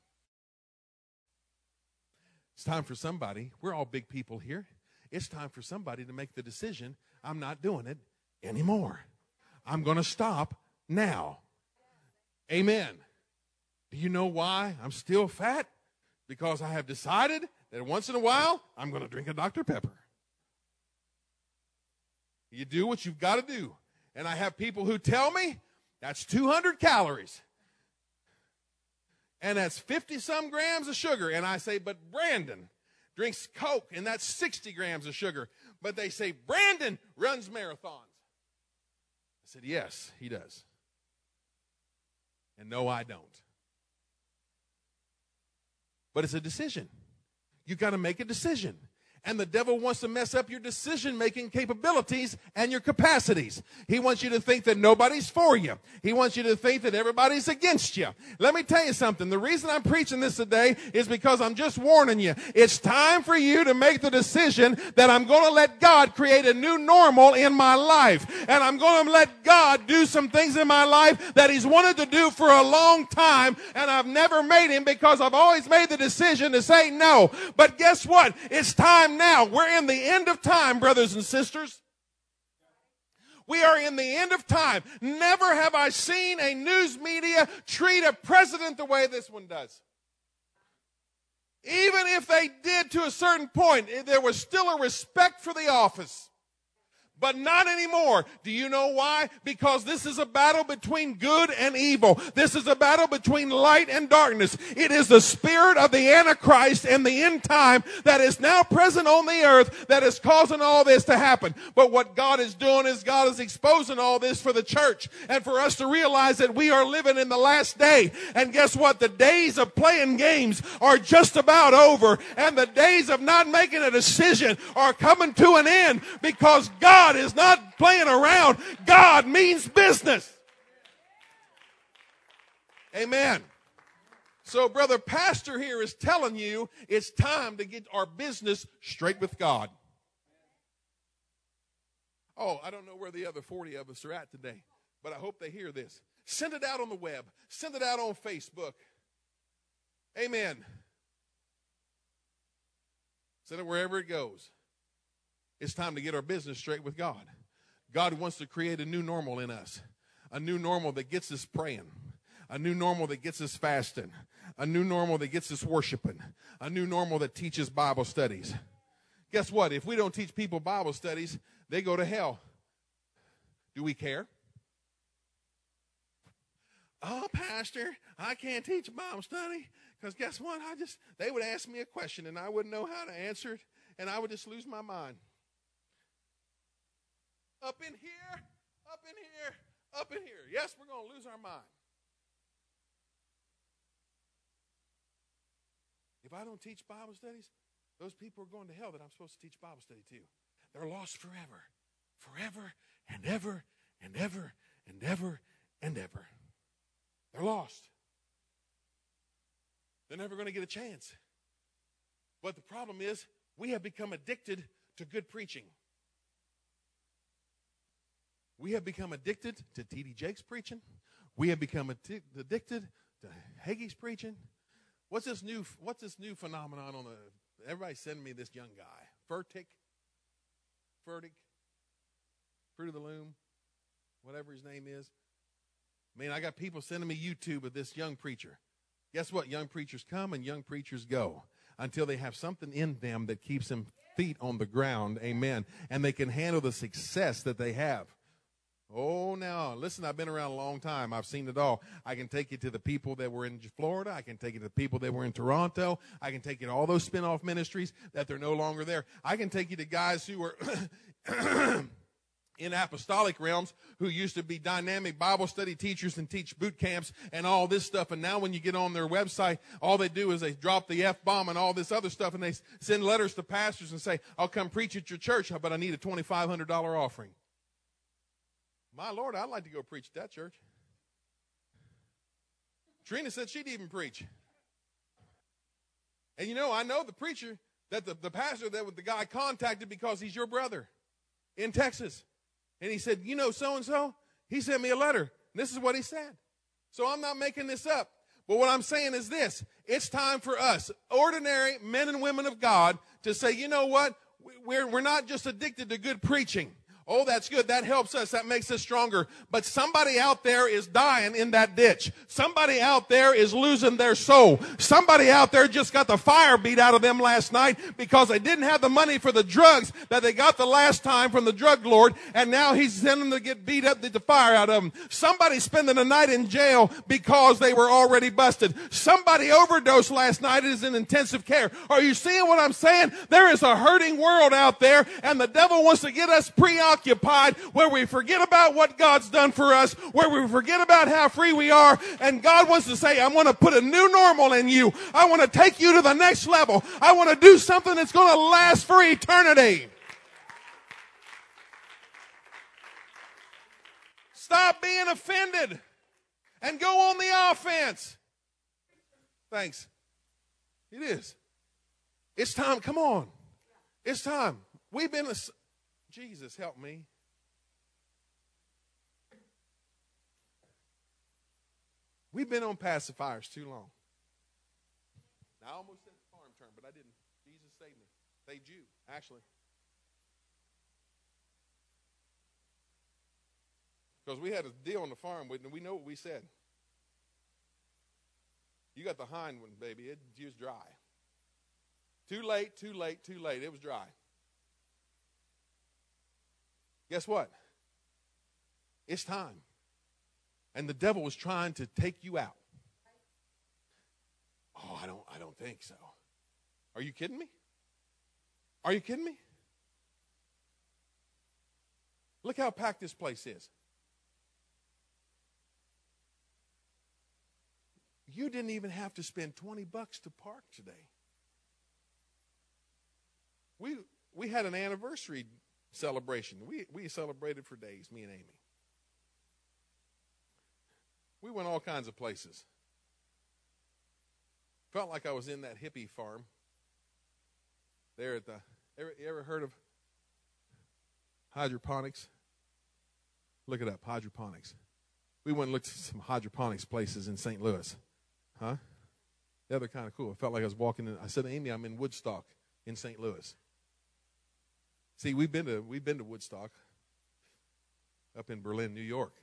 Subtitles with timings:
[2.56, 4.68] It's time for somebody, we're all big people here.
[5.12, 7.98] It's time for somebody to make the decision I'm not doing it
[8.44, 9.02] anymore.
[9.66, 10.56] I'm going to stop
[10.90, 11.40] now.
[12.52, 12.98] Amen.
[13.92, 15.68] Do you know why I'm still fat?
[16.32, 17.44] because I have decided
[17.74, 19.66] that once in a while I'm going to drink a Dr.
[19.66, 19.92] Pepper.
[22.50, 23.76] You do what you've got to do.
[24.16, 25.60] And I have people who tell me
[26.02, 27.42] that's 200 calories.
[29.42, 31.28] And that's 50 some grams of sugar.
[31.28, 32.70] And I say, but Brandon
[33.18, 35.50] drinks Coke and that's 60 grams of sugar.
[35.82, 38.11] But they say, Brandon runs marathons.
[39.52, 40.64] Said, yes, he does.
[42.58, 43.20] And no, I don't.
[46.14, 46.88] But it's a decision.
[47.66, 48.78] You've got to make a decision.
[49.24, 53.62] And the devil wants to mess up your decision making capabilities and your capacities.
[53.88, 55.78] He wants you to think that nobody's for you.
[56.02, 58.08] He wants you to think that everybody's against you.
[58.40, 59.30] Let me tell you something.
[59.30, 62.34] The reason I'm preaching this today is because I'm just warning you.
[62.56, 66.48] It's time for you to make the decision that I'm going to let God create
[66.48, 68.26] a new normal in my life.
[68.50, 71.98] And I'm going to let God do some things in my life that He's wanted
[71.98, 73.56] to do for a long time.
[73.76, 77.30] And I've never made Him because I've always made the decision to say no.
[77.56, 78.36] But guess what?
[78.50, 79.46] It's time time now.
[79.46, 81.82] We're in the end of time, brothers and sisters.
[83.48, 84.84] We are in the end of time.
[85.02, 89.82] Never have I seen a news media treat a president the way this one does.
[91.64, 95.70] Even if they did to a certain point, there was still a respect for the
[95.70, 96.31] office
[97.22, 98.26] but not anymore.
[98.44, 99.30] Do you know why?
[99.46, 102.20] Because this is a battle between good and evil.
[102.34, 104.58] This is a battle between light and darkness.
[104.76, 109.08] It is the spirit of the Antichrist and the end time that is now present
[109.08, 111.54] on the earth that is causing all this to happen.
[111.76, 115.44] But what God is doing is God is exposing all this for the church and
[115.44, 118.12] for us to realize that we are living in the last day.
[118.34, 119.00] And guess what?
[119.00, 123.84] The days of playing games are just about over and the days of not making
[123.84, 128.58] a decision are coming to an end because God God is not playing around.
[128.86, 130.32] God means business.
[132.96, 133.44] Amen.
[134.44, 139.38] So, brother pastor here is telling you it's time to get our business straight with
[139.38, 139.70] God.
[142.38, 144.64] Oh, I don't know where the other 40 of us are at today,
[145.04, 146.02] but I hope they hear this.
[146.26, 148.74] Send it out on the web, send it out on Facebook.
[150.18, 150.64] Amen.
[153.44, 154.50] Send it wherever it goes.
[155.62, 157.22] It's time to get our business straight with God.
[157.94, 159.80] God wants to create a new normal in us,
[160.32, 161.86] a new normal that gets us praying,
[162.50, 164.12] a new normal that gets us fasting,
[164.58, 166.20] a new normal that gets us worshiping,
[166.60, 168.56] a new normal that teaches Bible studies.
[169.32, 169.72] Guess what?
[169.72, 171.38] If we don't teach people Bible studies,
[171.70, 172.40] they go to hell.
[173.76, 174.26] Do we care?
[177.04, 179.68] Oh, Pastor, I can't teach Bible study
[180.00, 180.60] because guess what?
[180.60, 183.54] I just they would ask me a question and I wouldn't know how to answer
[183.54, 183.60] it,
[184.00, 185.18] and I would just lose my mind.
[187.64, 188.34] Up in here,
[188.92, 189.54] up in here,
[189.94, 190.50] up in here.
[190.52, 191.70] Yes, we're going to lose our mind.
[196.24, 197.50] If I don't teach Bible studies,
[198.00, 200.18] those people are going to hell that I'm supposed to teach Bible study to.
[200.74, 201.62] They're lost forever,
[202.18, 202.74] forever
[203.10, 203.66] and ever
[204.02, 204.54] and ever
[204.88, 205.42] and ever
[205.82, 206.28] and ever.
[207.34, 207.90] They're lost.
[210.10, 211.14] They're never going to get a chance.
[212.42, 214.64] But the problem is, we have become addicted
[214.98, 215.64] to good preaching.
[218.62, 220.14] We have become addicted to T.D.
[220.14, 220.82] Jakes preaching.
[221.36, 222.88] We have become addicted
[223.22, 223.28] to
[223.68, 224.36] Hagee's preaching.
[225.10, 225.66] What's this new?
[225.80, 227.18] What's this new phenomenon on the?
[227.68, 228.84] Everybody sending me this young guy,
[229.30, 229.66] Furtick,
[231.08, 231.32] Furtick,
[232.78, 233.34] Fruit of the Loom,
[234.24, 235.10] whatever his name is.
[236.16, 238.60] I mean, I got people sending me YouTube of this young preacher.
[239.12, 239.50] Guess what?
[239.50, 241.44] Young preachers come and young preachers go
[241.80, 245.18] until they have something in them that keeps them feet on the ground.
[245.24, 245.66] Amen.
[245.90, 248.08] And they can handle the success that they have.
[248.94, 251.14] Oh, now, listen, I've been around a long time.
[251.14, 251.82] I've seen it all.
[252.06, 254.12] I can take you to the people that were in Florida.
[254.12, 255.98] I can take you to the people that were in Toronto.
[256.22, 259.06] I can take you to all those spin off ministries that they're no longer there.
[259.24, 260.58] I can take you to guys who were.
[262.60, 267.12] in apostolic realms who used to be dynamic Bible study teachers and teach boot camps
[267.34, 268.12] and all this stuff.
[268.12, 271.04] And now when you get on their website, all they do is they drop the
[271.04, 274.20] F bomb and all this other stuff and they send letters to pastors and say,
[274.38, 277.32] I'll come preach at your church, but I need a $2,500 offering.
[279.02, 280.54] My Lord, I'd like to go preach at that church.
[283.04, 284.24] Trina said she'd even preach.
[286.38, 287.58] And you know, I know the preacher
[287.90, 290.88] that the, the pastor that the guy contacted because he's your brother
[291.58, 292.24] in Texas.
[292.80, 294.14] And he said, You know, so and so?
[294.48, 295.32] He sent me a letter.
[295.56, 296.38] This is what he said.
[296.92, 298.12] So I'm not making this up.
[298.48, 302.60] But what I'm saying is this it's time for us, ordinary men and women of
[302.60, 304.14] God, to say, you know what?
[304.64, 306.74] We're, we're not just addicted to good preaching.
[307.08, 307.68] Oh, that's good.
[307.68, 308.32] That helps us.
[308.32, 309.28] That makes us stronger.
[309.50, 312.12] But somebody out there is dying in that ditch.
[312.28, 314.60] Somebody out there is losing their soul.
[314.78, 318.40] Somebody out there just got the fire beat out of them last night because they
[318.40, 321.52] didn't have the money for the drugs that they got the last time from the
[321.52, 322.14] drug lord.
[322.36, 324.94] And now he's sending them to get beat up, the fire out of them.
[325.10, 328.76] Somebody spending the night in jail because they were already busted.
[328.94, 331.72] Somebody overdosed last night is in intensive care.
[331.90, 333.12] Are you seeing what I'm saying?
[333.30, 337.01] There is a hurting world out there and the devil wants to get us preoccupied
[337.02, 341.30] preoccupied, where we forget about what God's done for us, where we forget about how
[341.30, 342.00] free we are.
[342.20, 344.94] And God wants to say, I want to put a new normal in you.
[345.14, 346.84] I want to take you to the next level.
[347.02, 349.88] I want to do something that's going to last for eternity.
[354.34, 355.80] Stop being offended
[356.62, 358.18] and go on the offense.
[359.52, 359.88] Thanks.
[360.92, 361.36] It is.
[362.36, 362.80] It's time.
[362.80, 363.28] Come on.
[364.04, 364.58] It's time.
[364.92, 365.28] We've been
[366.12, 367.02] Jesus, help me.
[372.34, 373.88] We've been on pacifiers too long.
[375.66, 377.14] I almost said farm term, but I didn't.
[377.46, 378.06] Jesus saved me.
[378.48, 378.84] Saved you,
[379.14, 379.42] actually.
[384.26, 386.44] Because we had a deal on the farm, and we know what we said.
[388.96, 390.04] You got the hind one, baby.
[390.04, 390.74] It was dry.
[392.30, 393.64] Too late, too late, too late.
[393.64, 394.06] It was dry.
[397.12, 397.52] Guess what?
[399.06, 399.58] It's time.
[400.74, 402.56] And the devil was trying to take you out.
[404.78, 405.96] Oh, I don't I don't think so.
[406.96, 407.48] Are you kidding me?
[408.86, 409.36] Are you kidding me?
[412.44, 413.70] Look how packed this place is.
[418.34, 421.10] You didn't even have to spend 20 bucks to park today.
[423.78, 423.98] We
[424.34, 425.46] we had an anniversary
[425.92, 426.60] celebration.
[426.66, 428.58] We, we celebrated for days, me and Amy.
[431.42, 432.66] We went all kinds of places.
[434.92, 436.46] Felt like I was in that hippie farm.
[438.18, 438.56] There at the.
[439.00, 439.72] Ever, you ever heard of
[441.52, 442.28] hydroponics?
[443.68, 444.76] Look it up, hydroponics.
[445.46, 447.62] We went and looked at some hydroponics places in St.
[447.62, 447.96] Louis.
[448.60, 448.76] Huh?
[449.70, 450.32] Yeah, they're kind of cool.
[450.32, 451.18] I felt like I was walking in.
[451.24, 452.46] I said, Amy, I'm in Woodstock
[452.86, 453.20] in St.
[453.20, 453.56] Louis.
[455.22, 456.72] See, we've been to we've been to Woodstock
[458.36, 459.34] up in Berlin, New York.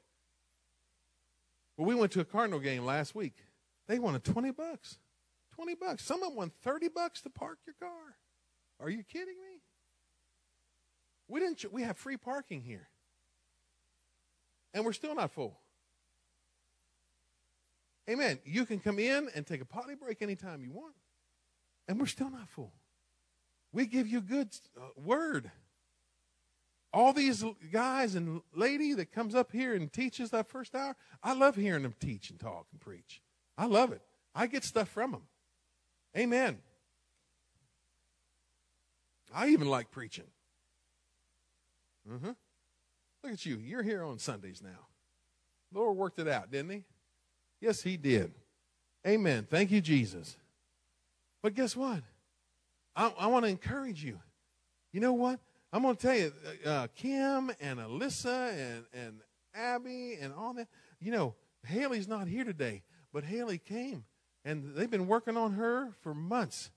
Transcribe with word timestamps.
Well, 1.77 1.87
we 1.87 1.95
went 1.95 2.11
to 2.13 2.21
a 2.21 2.25
Cardinal 2.25 2.59
game 2.59 2.85
last 2.85 3.15
week. 3.15 3.37
They 3.87 4.01
wanted 4.01 4.25
20 4.25 4.51
bucks. 4.51 4.99
20 5.55 5.77
bucks. 5.77 6.03
Someone 6.03 6.35
won 6.35 6.51
30 6.65 6.89
bucks 6.89 7.21
to 7.21 7.31
park 7.31 7.61
your 7.65 7.77
car. 7.79 8.17
Are 8.81 8.91
you 8.91 9.05
kidding 9.05 9.37
me? 9.37 9.61
We 11.29 11.39
didn't 11.39 11.65
we 11.73 11.83
have 11.83 11.97
free 11.97 12.17
parking 12.17 12.63
here. 12.63 12.89
And 14.75 14.85
we're 14.85 14.93
still 14.93 15.15
not 15.15 15.31
full. 15.31 15.61
Amen. 18.11 18.41
You 18.45 18.67
can 18.67 18.81
come 18.81 18.99
in 18.99 19.29
and 19.33 19.47
take 19.47 19.61
a 19.61 19.65
potty 19.65 19.95
break 19.95 20.23
anytime 20.23 20.61
you 20.61 20.73
want. 20.73 20.97
And 21.87 22.01
we're 22.01 22.07
still 22.07 22.31
not 22.31 22.49
full. 22.49 22.73
We 23.71 23.87
give 23.87 24.09
you 24.09 24.21
good 24.21 24.49
uh, 24.77 24.81
word 24.97 25.53
all 26.93 27.13
these 27.13 27.45
guys 27.71 28.15
and 28.15 28.41
lady 28.55 28.95
that 28.95 29.13
comes 29.13 29.35
up 29.35 29.53
here 29.53 29.75
and 29.75 29.93
teaches 29.93 30.31
that 30.31 30.49
first 30.49 30.75
hour, 30.75 30.97
I 31.23 31.35
love 31.35 31.57
hearing 31.57 31.83
them 31.83 31.95
teach 32.01 32.31
and 32.31 32.41
talk 32.41 32.67
and 32.73 32.81
preach. 32.81 33.21
I 33.57 33.67
love 33.67 33.93
it. 33.93 34.03
I 34.35 34.47
get 34.47 34.65
stuff 34.65 34.89
from 34.89 35.13
them. 35.13 35.23
Amen. 36.17 36.59
I 39.35 39.49
even 39.49 39.69
like 39.69 39.91
preaching. 39.91 40.25
Mm-hmm. 42.11 42.31
Look 43.25 43.33
at 43.33 43.45
you. 43.45 43.57
You're 43.57 43.83
here 43.83 44.03
on 44.03 44.19
Sundays 44.19 44.63
now. 44.63 44.87
The 45.73 45.81
Lord 45.81 45.97
worked 45.97 46.19
it 46.19 46.29
out, 46.29 46.51
didn't 46.51 46.71
he? 46.71 46.85
Yes, 47.61 47.83
he 47.83 47.97
did. 47.97 48.33
Amen. 49.07 49.47
Thank 49.49 49.71
you, 49.71 49.81
Jesus. 49.81 50.37
But 51.43 51.55
guess 51.55 51.77
what? 51.77 52.03
I, 52.97 53.13
I 53.19 53.27
want 53.27 53.45
to 53.45 53.51
encourage 53.51 54.03
you. 54.03 54.19
You 54.93 55.01
know 55.01 55.13
what? 55.13 55.41
I'm 55.73 55.83
going 55.83 55.97
to 55.97 56.03
tell 56.03 56.17
you, 56.17 56.33
uh, 56.65 56.69
uh, 56.69 56.87
Kim 56.95 57.51
and 57.61 57.79
Alyssa 57.79 58.53
and, 58.53 58.85
and 58.95 59.21
Abby 59.55 60.17
and 60.21 60.33
all 60.33 60.55
that, 60.55 60.69
you 61.01 61.13
know, 61.13 61.35
Haley's 61.67 62.09
not 62.09 62.27
here 62.29 62.45
today, 62.45 62.83
but 63.13 63.25
Haley 63.25 63.59
came 63.59 64.05
and 64.45 64.75
they've 64.75 64.91
been 64.91 65.07
working 65.07 65.37
on 65.37 65.53
her 65.55 65.91
for 66.01 66.15
months 66.15 66.71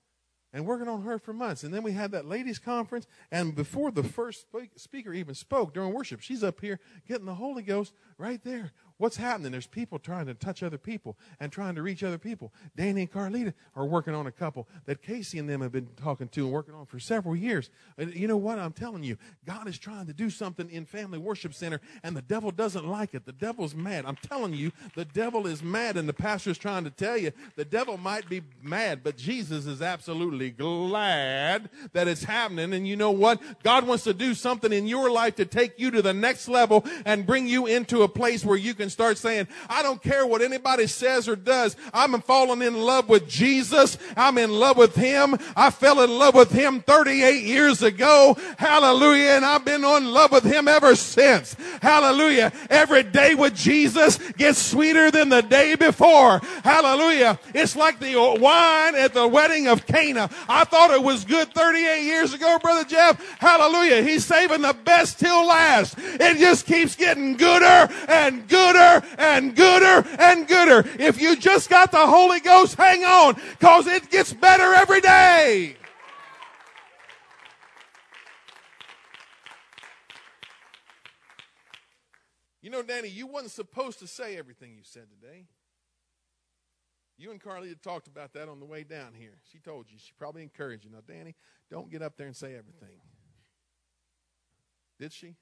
and 0.52 0.66
working 0.66 0.88
on 0.88 1.02
her 1.02 1.18
for 1.18 1.32
months. 1.32 1.62
And 1.62 1.72
then 1.72 1.82
we 1.82 1.92
had 1.92 2.10
that 2.12 2.26
ladies' 2.26 2.58
conference. 2.58 3.06
And 3.30 3.54
before 3.54 3.90
the 3.90 4.02
first 4.02 4.46
speaker 4.76 5.14
even 5.14 5.34
spoke 5.34 5.72
during 5.72 5.94
worship, 5.94 6.20
she's 6.20 6.44
up 6.44 6.60
here 6.60 6.78
getting 7.08 7.24
the 7.24 7.34
Holy 7.34 7.62
Ghost 7.62 7.94
right 8.18 8.42
there 8.44 8.72
What's 8.98 9.16
happening? 9.16 9.52
There's 9.52 9.66
people 9.66 9.98
trying 9.98 10.26
to 10.26 10.34
touch 10.34 10.62
other 10.62 10.78
people 10.78 11.16
and 11.40 11.50
trying 11.50 11.74
to 11.74 11.82
reach 11.82 12.02
other 12.02 12.18
people. 12.18 12.52
Danny 12.76 13.02
and 13.02 13.12
Carlita 13.12 13.52
are 13.74 13.84
working 13.84 14.14
on 14.14 14.26
a 14.26 14.32
couple 14.32 14.68
that 14.86 15.02
Casey 15.02 15.38
and 15.38 15.48
them 15.48 15.60
have 15.60 15.72
been 15.72 15.88
talking 15.96 16.28
to 16.28 16.44
and 16.44 16.52
working 16.52 16.74
on 16.74 16.86
for 16.86 16.98
several 16.98 17.34
years. 17.34 17.70
And 17.98 18.14
you 18.14 18.28
know 18.28 18.36
what? 18.36 18.58
I'm 18.58 18.72
telling 18.72 19.02
you, 19.02 19.16
God 19.44 19.68
is 19.68 19.78
trying 19.78 20.06
to 20.06 20.12
do 20.12 20.30
something 20.30 20.70
in 20.70 20.84
Family 20.84 21.18
Worship 21.18 21.54
Center, 21.54 21.80
and 22.02 22.16
the 22.16 22.22
devil 22.22 22.50
doesn't 22.50 22.86
like 22.86 23.14
it. 23.14 23.24
The 23.24 23.32
devil's 23.32 23.74
mad. 23.74 24.04
I'm 24.06 24.16
telling 24.16 24.54
you, 24.54 24.72
the 24.94 25.04
devil 25.04 25.46
is 25.46 25.62
mad, 25.62 25.96
and 25.96 26.08
the 26.08 26.12
pastor's 26.12 26.58
trying 26.58 26.84
to 26.84 26.90
tell 26.90 27.16
you 27.16 27.32
the 27.56 27.64
devil 27.64 27.96
might 27.96 28.28
be 28.28 28.42
mad, 28.62 29.02
but 29.02 29.16
Jesus 29.16 29.66
is 29.66 29.82
absolutely 29.82 30.50
glad 30.50 31.70
that 31.92 32.08
it's 32.08 32.24
happening. 32.24 32.72
And 32.72 32.86
you 32.86 32.96
know 32.96 33.10
what? 33.10 33.40
God 33.62 33.86
wants 33.86 34.04
to 34.04 34.14
do 34.14 34.34
something 34.34 34.72
in 34.72 34.86
your 34.86 35.10
life 35.10 35.36
to 35.36 35.44
take 35.44 35.78
you 35.78 35.90
to 35.90 36.02
the 36.02 36.14
next 36.14 36.48
level 36.48 36.84
and 37.04 37.26
bring 37.26 37.46
you 37.46 37.66
into 37.66 38.02
a 38.02 38.08
place 38.08 38.44
where 38.44 38.56
you 38.56 38.74
can 38.74 38.81
start 38.90 39.18
saying, 39.18 39.48
I 39.68 39.82
don't 39.82 40.02
care 40.02 40.26
what 40.26 40.42
anybody 40.42 40.86
says 40.86 41.28
or 41.28 41.36
does. 41.36 41.76
I'm 41.92 42.20
falling 42.22 42.62
in 42.62 42.80
love 42.80 43.08
with 43.08 43.28
Jesus. 43.28 43.98
I'm 44.16 44.38
in 44.38 44.50
love 44.50 44.76
with 44.76 44.94
Him. 44.94 45.36
I 45.56 45.70
fell 45.70 46.00
in 46.02 46.10
love 46.10 46.34
with 46.34 46.50
Him 46.50 46.80
38 46.80 47.42
years 47.44 47.82
ago. 47.82 48.36
Hallelujah. 48.58 49.30
And 49.30 49.44
I've 49.44 49.64
been 49.64 49.84
in 49.84 50.12
love 50.12 50.32
with 50.32 50.44
Him 50.44 50.68
ever 50.68 50.94
since. 50.96 51.54
Hallelujah. 51.80 52.52
Every 52.70 53.02
day 53.02 53.34
with 53.34 53.54
Jesus 53.54 54.18
gets 54.32 54.58
sweeter 54.60 55.10
than 55.10 55.28
the 55.28 55.42
day 55.42 55.74
before. 55.74 56.38
Hallelujah. 56.64 57.38
It's 57.54 57.76
like 57.76 57.98
the 57.98 58.16
wine 58.40 58.94
at 58.94 59.14
the 59.14 59.26
wedding 59.26 59.68
of 59.68 59.86
Cana. 59.86 60.30
I 60.48 60.64
thought 60.64 60.90
it 60.90 61.02
was 61.02 61.24
good 61.24 61.52
38 61.52 62.04
years 62.04 62.34
ago, 62.34 62.58
Brother 62.60 62.84
Jeff. 62.84 63.20
Hallelujah. 63.38 64.02
He's 64.02 64.24
saving 64.24 64.62
the 64.62 64.74
best 64.84 65.18
till 65.18 65.46
last. 65.46 65.94
It 65.98 66.38
just 66.38 66.66
keeps 66.66 66.96
getting 66.96 67.36
gooder 67.36 67.88
and 68.08 68.48
gooder 68.48 68.71
gooder 68.72 69.06
and 69.18 69.56
gooder 69.56 70.08
and 70.18 70.48
gooder. 70.48 70.88
If 70.98 71.20
you 71.20 71.36
just 71.36 71.68
got 71.68 71.92
the 71.92 72.06
Holy 72.06 72.40
Ghost, 72.40 72.76
hang 72.76 73.04
on, 73.04 73.40
cause 73.60 73.86
it 73.86 74.10
gets 74.10 74.32
better 74.32 74.74
every 74.74 75.00
day. 75.00 75.76
You 82.60 82.70
know, 82.70 82.82
Danny, 82.82 83.08
you 83.08 83.26
wasn't 83.26 83.50
supposed 83.50 83.98
to 83.98 84.06
say 84.06 84.36
everything 84.36 84.72
you 84.72 84.82
said 84.84 85.06
today. 85.10 85.46
You 87.18 87.30
and 87.30 87.40
Carly 87.40 87.68
had 87.68 87.82
talked 87.82 88.06
about 88.06 88.32
that 88.32 88.48
on 88.48 88.60
the 88.60 88.64
way 88.64 88.84
down 88.84 89.12
here. 89.18 89.34
She 89.50 89.58
told 89.58 89.86
you. 89.90 89.98
She 89.98 90.12
probably 90.18 90.42
encouraged 90.42 90.84
you. 90.84 90.90
Now, 90.90 91.02
Danny, 91.06 91.34
don't 91.70 91.90
get 91.90 92.02
up 92.02 92.16
there 92.16 92.26
and 92.26 92.34
say 92.34 92.56
everything. 92.56 93.00
Did 94.98 95.12
she? 95.12 95.34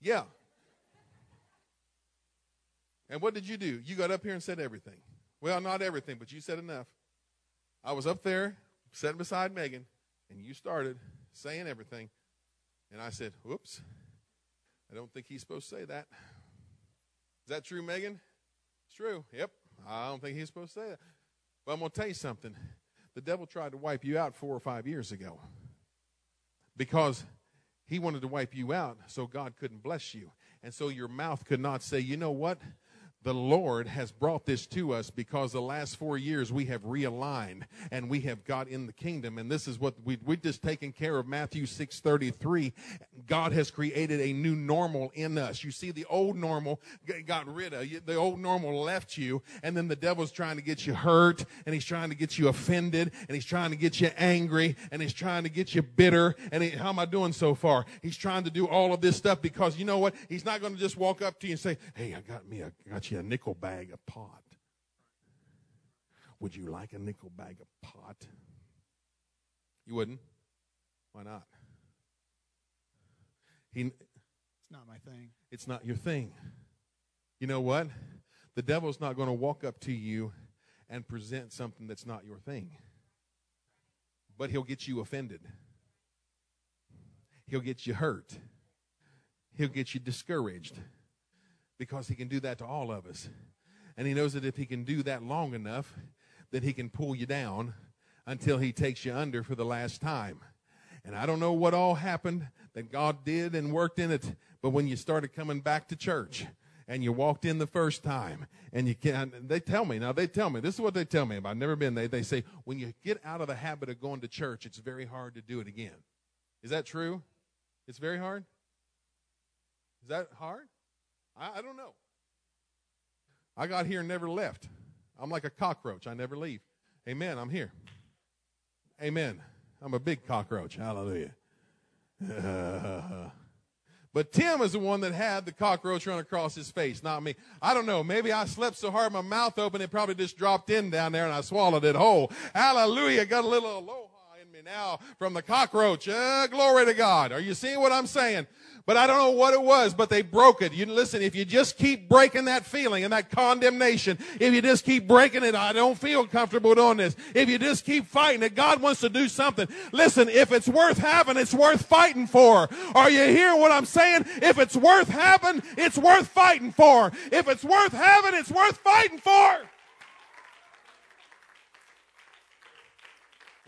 Yeah. 0.00 0.24
And 3.10 3.20
what 3.20 3.34
did 3.34 3.48
you 3.48 3.56
do? 3.56 3.80
You 3.84 3.96
got 3.96 4.10
up 4.10 4.22
here 4.22 4.32
and 4.32 4.42
said 4.42 4.60
everything. 4.60 4.98
Well, 5.40 5.60
not 5.60 5.82
everything, 5.82 6.16
but 6.18 6.32
you 6.32 6.40
said 6.40 6.58
enough. 6.58 6.86
I 7.84 7.92
was 7.92 8.06
up 8.06 8.22
there 8.22 8.56
sitting 8.92 9.16
beside 9.16 9.54
Megan, 9.54 9.86
and 10.30 10.40
you 10.40 10.52
started 10.52 10.98
saying 11.32 11.66
everything. 11.66 12.10
And 12.92 13.00
I 13.00 13.10
said, 13.10 13.32
Whoops, 13.42 13.82
I 14.90 14.94
don't 14.94 15.12
think 15.12 15.26
he's 15.28 15.40
supposed 15.40 15.68
to 15.70 15.76
say 15.76 15.84
that. 15.84 16.06
Is 17.44 17.50
that 17.50 17.64
true, 17.64 17.82
Megan? 17.82 18.20
It's 18.86 18.96
true. 18.96 19.24
Yep. 19.32 19.50
I 19.88 20.08
don't 20.08 20.20
think 20.20 20.36
he's 20.36 20.48
supposed 20.48 20.74
to 20.74 20.80
say 20.80 20.88
that. 20.90 20.98
But 21.64 21.72
I'm 21.72 21.78
going 21.78 21.90
to 21.90 21.98
tell 21.98 22.08
you 22.08 22.14
something. 22.14 22.54
The 23.14 23.20
devil 23.20 23.46
tried 23.46 23.72
to 23.72 23.78
wipe 23.78 24.04
you 24.04 24.18
out 24.18 24.34
four 24.34 24.54
or 24.54 24.60
five 24.60 24.86
years 24.86 25.12
ago 25.12 25.40
because 26.76 27.24
he 27.86 27.98
wanted 27.98 28.22
to 28.22 28.28
wipe 28.28 28.54
you 28.54 28.72
out 28.72 28.98
so 29.06 29.26
God 29.26 29.54
couldn't 29.58 29.82
bless 29.82 30.14
you. 30.14 30.30
And 30.62 30.72
so 30.74 30.88
your 30.88 31.08
mouth 31.08 31.44
could 31.44 31.60
not 31.60 31.82
say, 31.82 32.00
you 32.00 32.16
know 32.16 32.30
what? 32.30 32.58
The 33.24 33.34
Lord 33.34 33.88
has 33.88 34.12
brought 34.12 34.46
this 34.46 34.66
to 34.68 34.94
us 34.94 35.10
because 35.10 35.52
the 35.52 35.60
last 35.60 35.96
four 35.96 36.16
years 36.16 36.52
we 36.52 36.66
have 36.66 36.82
realigned 36.82 37.64
and 37.90 38.08
we 38.08 38.20
have 38.20 38.44
got 38.44 38.68
in 38.68 38.86
the 38.86 38.92
kingdom. 38.92 39.38
And 39.38 39.50
this 39.50 39.66
is 39.66 39.78
what 39.78 39.94
we, 40.04 40.18
we've 40.24 40.40
just 40.40 40.62
taken 40.62 40.92
care 40.92 41.18
of 41.18 41.26
Matthew 41.26 41.64
6.33. 41.64 42.72
God 43.26 43.52
has 43.52 43.70
created 43.70 44.20
a 44.20 44.32
new 44.32 44.54
normal 44.54 45.10
in 45.14 45.36
us. 45.36 45.64
You 45.64 45.72
see, 45.72 45.90
the 45.90 46.04
old 46.06 46.36
normal 46.36 46.80
got 47.26 47.52
rid 47.52 47.74
of 47.74 47.86
you. 47.86 48.00
The 48.04 48.14
old 48.14 48.38
normal 48.38 48.80
left 48.80 49.18
you. 49.18 49.42
And 49.64 49.76
then 49.76 49.88
the 49.88 49.96
devil's 49.96 50.30
trying 50.30 50.56
to 50.56 50.62
get 50.62 50.86
you 50.86 50.94
hurt 50.94 51.44
and 51.66 51.74
he's 51.74 51.84
trying 51.84 52.10
to 52.10 52.16
get 52.16 52.38
you 52.38 52.48
offended 52.48 53.10
and 53.28 53.34
he's 53.34 53.44
trying 53.44 53.70
to 53.70 53.76
get 53.76 54.00
you 54.00 54.10
angry 54.16 54.76
and 54.92 55.02
he's 55.02 55.12
trying 55.12 55.42
to 55.42 55.50
get 55.50 55.74
you 55.74 55.82
bitter. 55.82 56.36
And 56.52 56.62
he, 56.62 56.70
how 56.70 56.90
am 56.90 57.00
I 57.00 57.04
doing 57.04 57.32
so 57.32 57.54
far? 57.56 57.84
He's 58.00 58.16
trying 58.16 58.44
to 58.44 58.50
do 58.50 58.68
all 58.68 58.94
of 58.94 59.00
this 59.00 59.16
stuff 59.16 59.42
because 59.42 59.76
you 59.76 59.84
know 59.84 59.98
what? 59.98 60.14
He's 60.28 60.44
not 60.44 60.60
going 60.60 60.74
to 60.74 60.80
just 60.80 60.96
walk 60.96 61.20
up 61.20 61.40
to 61.40 61.48
you 61.48 61.54
and 61.54 61.60
say, 61.60 61.78
Hey, 61.94 62.14
I 62.14 62.20
got 62.20 62.48
me, 62.48 62.62
I 62.62 62.70
got 62.88 63.07
you 63.07 63.07
a 63.16 63.22
nickel 63.22 63.54
bag 63.54 63.92
of 63.92 64.04
pot. 64.06 64.42
Would 66.40 66.54
you 66.54 66.66
like 66.66 66.92
a 66.92 66.98
nickel 66.98 67.30
bag 67.30 67.58
of 67.60 67.66
pot? 67.82 68.26
You 69.86 69.94
wouldn't? 69.94 70.20
Why 71.12 71.22
not? 71.24 71.46
He, 73.72 73.82
it's 73.82 74.70
not 74.70 74.86
my 74.86 74.98
thing. 74.98 75.30
It's 75.50 75.66
not 75.66 75.84
your 75.84 75.96
thing. 75.96 76.32
You 77.40 77.46
know 77.46 77.60
what? 77.60 77.88
The 78.54 78.62
devil's 78.62 79.00
not 79.00 79.16
going 79.16 79.28
to 79.28 79.32
walk 79.32 79.64
up 79.64 79.80
to 79.80 79.92
you 79.92 80.32
and 80.88 81.06
present 81.06 81.52
something 81.52 81.86
that's 81.86 82.06
not 82.06 82.24
your 82.24 82.38
thing. 82.38 82.70
But 84.36 84.50
he'll 84.50 84.62
get 84.62 84.86
you 84.86 85.00
offended. 85.00 85.40
He'll 87.46 87.60
get 87.60 87.86
you 87.86 87.94
hurt. 87.94 88.38
He'll 89.54 89.68
get 89.68 89.94
you 89.94 90.00
discouraged 90.00 90.78
because 91.78 92.08
he 92.08 92.14
can 92.14 92.28
do 92.28 92.40
that 92.40 92.58
to 92.58 92.66
all 92.66 92.90
of 92.90 93.06
us. 93.06 93.28
And 93.96 94.06
he 94.06 94.14
knows 94.14 94.32
that 94.34 94.44
if 94.44 94.56
he 94.56 94.66
can 94.66 94.84
do 94.84 95.02
that 95.04 95.22
long 95.22 95.54
enough, 95.54 95.92
that 96.50 96.62
he 96.62 96.72
can 96.72 96.90
pull 96.90 97.14
you 97.14 97.26
down 97.26 97.74
until 98.26 98.58
he 98.58 98.72
takes 98.72 99.04
you 99.04 99.14
under 99.14 99.42
for 99.42 99.54
the 99.54 99.64
last 99.64 100.00
time. 100.00 100.40
And 101.04 101.16
I 101.16 101.26
don't 101.26 101.40
know 101.40 101.52
what 101.52 101.74
all 101.74 101.94
happened 101.94 102.48
that 102.74 102.92
God 102.92 103.24
did 103.24 103.54
and 103.54 103.72
worked 103.72 103.98
in 103.98 104.10
it, 104.10 104.36
but 104.62 104.70
when 104.70 104.86
you 104.86 104.96
started 104.96 105.32
coming 105.32 105.60
back 105.60 105.88
to 105.88 105.96
church, 105.96 106.46
and 106.88 107.04
you 107.04 107.12
walked 107.12 107.44
in 107.44 107.58
the 107.58 107.66
first 107.66 108.02
time 108.02 108.46
and 108.72 108.88
you 108.88 108.94
can 108.94 109.30
they 109.46 109.60
tell 109.60 109.84
me 109.84 109.98
now 109.98 110.10
they 110.10 110.26
tell 110.26 110.48
me 110.48 110.58
this 110.58 110.74
is 110.74 110.80
what 110.80 110.94
they 110.94 111.04
tell 111.04 111.26
me 111.26 111.38
i've 111.44 111.56
never 111.56 111.76
been 111.76 111.94
they, 111.94 112.06
they 112.06 112.22
say 112.22 112.42
when 112.64 112.78
you 112.78 112.94
get 113.04 113.20
out 113.24 113.42
of 113.42 113.46
the 113.46 113.54
habit 113.54 113.90
of 113.90 114.00
going 114.00 114.20
to 114.20 114.26
church 114.26 114.64
it's 114.64 114.78
very 114.78 115.04
hard 115.04 115.34
to 115.34 115.42
do 115.42 115.60
it 115.60 115.68
again 115.68 115.92
is 116.62 116.70
that 116.70 116.86
true 116.86 117.22
it's 117.86 117.98
very 117.98 118.18
hard 118.18 118.44
is 120.02 120.08
that 120.08 120.28
hard 120.38 120.66
i, 121.38 121.58
I 121.58 121.62
don't 121.62 121.76
know. 121.76 121.94
I 123.56 123.66
got 123.66 123.86
here 123.86 124.00
and 124.00 124.08
never 124.08 124.28
left. 124.28 124.68
I'm 125.18 125.30
like 125.30 125.44
a 125.44 125.50
cockroach. 125.50 126.06
I 126.06 126.14
never 126.14 126.36
leave. 126.36 126.60
Amen. 127.08 127.38
I'm 127.38 127.50
here. 127.50 127.72
Amen. 129.02 129.40
I'm 129.82 129.94
a 129.94 130.00
big 130.00 130.26
cockroach. 130.26 130.76
Hallelujah. 130.76 131.34
But 134.14 134.32
Tim 134.32 134.62
is 134.62 134.72
the 134.72 134.78
one 134.78 135.00
that 135.02 135.12
had 135.12 135.44
the 135.44 135.52
cockroach 135.52 136.06
run 136.06 136.18
across 136.18 136.54
his 136.54 136.70
face, 136.70 137.02
not 137.02 137.22
me. 137.22 137.36
I 137.60 137.74
don't 137.74 137.86
know. 137.86 138.02
Maybe 138.02 138.32
I 138.32 138.46
slept 138.46 138.76
so 138.76 138.90
hard, 138.90 139.12
my 139.12 139.20
mouth 139.20 139.58
open, 139.58 139.80
it 139.80 139.90
probably 139.90 140.14
just 140.14 140.36
dropped 140.36 140.70
in 140.70 140.90
down 140.90 141.12
there 141.12 141.24
and 141.24 141.32
I 141.32 141.42
swallowed 141.42 141.84
it 141.84 141.94
whole. 141.94 142.32
Hallelujah. 142.54 143.26
Got 143.26 143.44
a 143.44 143.48
little 143.48 144.07
now 144.64 144.98
from 145.18 145.34
the 145.34 145.42
cockroach. 145.42 146.08
Uh, 146.08 146.46
glory 146.48 146.84
to 146.86 146.94
God. 146.94 147.32
Are 147.32 147.40
you 147.40 147.54
seeing 147.54 147.80
what 147.80 147.92
I'm 147.92 148.06
saying? 148.06 148.46
But 148.86 148.96
I 148.96 149.06
don't 149.06 149.18
know 149.18 149.30
what 149.30 149.52
it 149.52 149.62
was, 149.62 149.92
but 149.94 150.08
they 150.08 150.22
broke 150.22 150.62
it. 150.62 150.72
You 150.72 150.86
listen, 150.86 151.20
if 151.20 151.36
you 151.36 151.44
just 151.44 151.76
keep 151.76 152.08
breaking 152.08 152.46
that 152.46 152.64
feeling 152.64 153.04
and 153.04 153.12
that 153.12 153.30
condemnation, 153.30 154.18
if 154.40 154.54
you 154.54 154.62
just 154.62 154.84
keep 154.84 155.06
breaking 155.06 155.44
it, 155.44 155.54
I 155.54 155.72
don't 155.74 155.98
feel 155.98 156.26
comfortable 156.26 156.74
doing 156.74 156.96
this. 156.96 157.14
If 157.34 157.48
you 157.48 157.58
just 157.58 157.84
keep 157.84 158.06
fighting 158.06 158.42
it, 158.42 158.54
God 158.54 158.80
wants 158.80 159.02
to 159.02 159.10
do 159.10 159.28
something. 159.28 159.68
Listen, 159.92 160.28
if 160.28 160.50
it's 160.50 160.68
worth 160.68 160.98
having, 160.98 161.36
it's 161.36 161.54
worth 161.54 161.84
fighting 161.84 162.26
for. 162.26 162.68
Are 162.94 163.10
you 163.10 163.24
hearing 163.24 163.60
what 163.60 163.70
I'm 163.70 163.84
saying? 163.84 164.24
If 164.42 164.58
it's 164.58 164.76
worth 164.76 165.08
having, 165.08 165.62
it's 165.76 165.98
worth 165.98 166.26
fighting 166.26 166.72
for. 166.72 167.12
If 167.30 167.46
it's 167.46 167.64
worth 167.64 167.92
having, 167.92 168.34
it's 168.34 168.50
worth 168.50 168.78
fighting 168.78 169.18
for. 169.18 169.58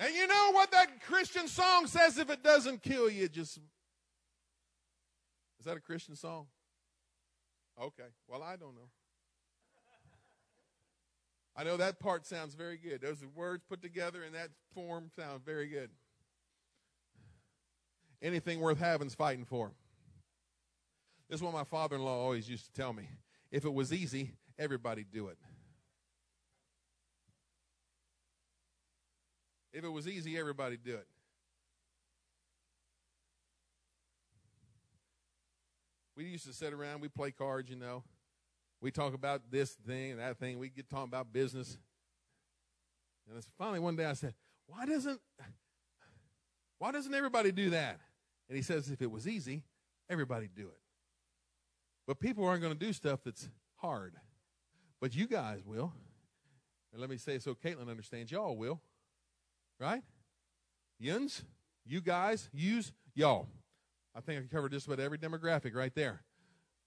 And 0.01 0.15
you 0.15 0.27
know 0.27 0.53
what 0.53 0.71
that 0.71 1.03
Christian 1.03 1.47
song 1.47 1.87
says? 1.87 2.17
If 2.17 2.31
it 2.31 2.43
doesn't 2.43 2.83
kill 2.83 3.11
you, 3.11 3.29
just 3.29 3.59
is 5.59 5.67
that 5.67 5.77
a 5.77 5.81
Christian 5.81 6.17
song? 6.17 6.47
Okay. 7.79 8.09
Well, 8.27 8.43
I 8.43 8.57
don't 8.57 8.75
know. 8.75 8.89
I 11.55 11.65
know 11.65 11.77
that 11.77 12.01
part 12.01 12.25
sounds 12.25 12.55
very 12.55 12.79
good. 12.79 13.03
Those 13.03 13.23
words 13.35 13.63
put 13.69 13.83
together 13.83 14.25
in 14.25 14.33
that 14.33 14.49
form 14.75 15.11
sound 15.15 15.45
very 15.45 15.69
good. 15.69 15.91
Anything 18.23 18.61
worth 18.61 18.79
having's 18.79 19.15
fighting 19.15 19.45
for. 19.45 19.71
This 21.29 21.41
is 21.41 21.43
what 21.43 21.53
my 21.53 21.65
father 21.65 21.97
in 21.97 22.03
law 22.03 22.23
always 22.23 22.49
used 22.49 22.65
to 22.67 22.73
tell 22.73 22.95
me. 22.95 23.07
If 23.51 23.67
it 23.67 23.75
was 23.75 23.93
easy, 23.93 24.33
everybody'd 24.59 25.11
do 25.13 25.29
it. 25.29 25.37
If 29.73 29.85
it 29.85 29.89
was 29.89 30.09
easy, 30.09 30.37
everybody'd 30.39 30.85
do 30.85 30.95
it. 30.95 31.07
we 36.21 36.27
used 36.27 36.47
to 36.47 36.53
sit 36.53 36.75
around, 36.75 37.01
we 37.01 37.09
play 37.09 37.31
cards, 37.31 37.71
you 37.71 37.77
know. 37.77 38.05
We 38.83 38.91
talk 38.91 39.15
about 39.15 39.51
this 39.51 39.71
thing 39.87 40.13
and 40.13 40.21
that 40.21 40.39
thing. 40.39 40.59
We 40.59 40.69
get 40.69 40.91
talking 40.91 41.09
about 41.09 41.33
business. 41.33 41.79
And 43.31 43.43
finally 43.57 43.79
one 43.79 43.97
day 43.97 44.05
I 44.05 44.13
said, 44.13 44.35
Why 44.67 44.85
doesn't 44.85 45.19
why 46.79 46.93
doesn't 46.93 47.15
everybody 47.15 47.53
do 47.53 47.71
that? 47.71 48.01
And 48.49 48.57
he 48.57 48.63
says, 48.63 48.91
if 48.91 49.03
it 49.03 49.11
was 49.11 49.29
easy, 49.29 49.63
everybody'd 50.09 50.55
do 50.55 50.63
it. 50.69 50.81
But 52.07 52.21
people 52.21 52.47
aren't 52.47 52.63
going 52.63 52.73
to 52.73 52.87
do 52.87 52.93
stuff 52.95 53.21
that's 53.25 53.49
hard. 53.77 54.15
But 54.99 55.15
you 55.15 55.27
guys 55.27 55.61
will. 55.65 55.93
And 56.93 57.01
let 57.01 57.11
me 57.11 57.19
say 57.19 57.39
so 57.39 57.55
Caitlin 57.55 57.89
understands, 57.89 58.33
y'all 58.33 58.57
will. 58.57 58.81
Right? 59.81 60.03
Yuns, 60.99 61.43
you 61.87 62.03
guys, 62.03 62.51
use 62.53 62.93
y'all. 63.15 63.49
I 64.15 64.21
think 64.21 64.45
I 64.45 64.55
covered 64.55 64.73
just 64.73 64.87
about 64.87 65.01
every 65.01 65.17
demographic 65.17 65.75
right 65.75 65.95
there. 65.95 66.21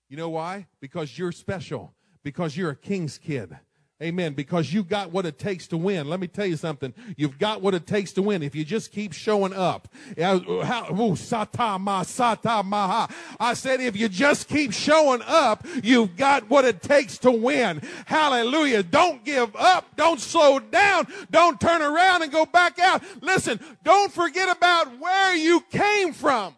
You 0.09 0.17
know 0.17 0.29
why? 0.29 0.67
Because 0.79 1.17
you're 1.17 1.31
special. 1.31 1.95
Because 2.23 2.55
you're 2.55 2.69
a 2.69 2.75
king's 2.75 3.17
kid. 3.17 3.57
Amen. 4.01 4.33
Because 4.33 4.73
you've 4.73 4.89
got 4.89 5.11
what 5.11 5.25
it 5.25 5.37
takes 5.37 5.67
to 5.67 5.77
win. 5.77 6.09
Let 6.09 6.19
me 6.19 6.27
tell 6.27 6.45
you 6.45 6.57
something. 6.57 6.93
You've 7.15 7.37
got 7.37 7.61
what 7.61 7.73
it 7.73 7.87
takes 7.87 8.11
to 8.13 8.21
win. 8.21 8.43
If 8.43 8.55
you 8.55 8.65
just 8.65 8.91
keep 8.91 9.13
showing 9.13 9.53
up. 9.53 9.87
I 10.17 10.41
said, 13.53 13.79
if 13.81 13.95
you 13.95 14.09
just 14.09 14.49
keep 14.49 14.73
showing 14.73 15.21
up, 15.25 15.65
you've 15.83 16.17
got 16.17 16.49
what 16.49 16.65
it 16.65 16.81
takes 16.81 17.17
to 17.19 17.31
win. 17.31 17.81
Hallelujah. 18.05 18.83
Don't 18.83 19.23
give 19.23 19.55
up. 19.55 19.95
Don't 19.95 20.19
slow 20.19 20.59
down. 20.59 21.07
Don't 21.31 21.61
turn 21.61 21.81
around 21.81 22.23
and 22.23 22.31
go 22.31 22.45
back 22.45 22.79
out. 22.79 23.03
Listen, 23.21 23.59
don't 23.83 24.11
forget 24.11 24.49
about 24.55 24.99
where 24.99 25.35
you 25.35 25.61
came 25.71 26.13
from. 26.13 26.55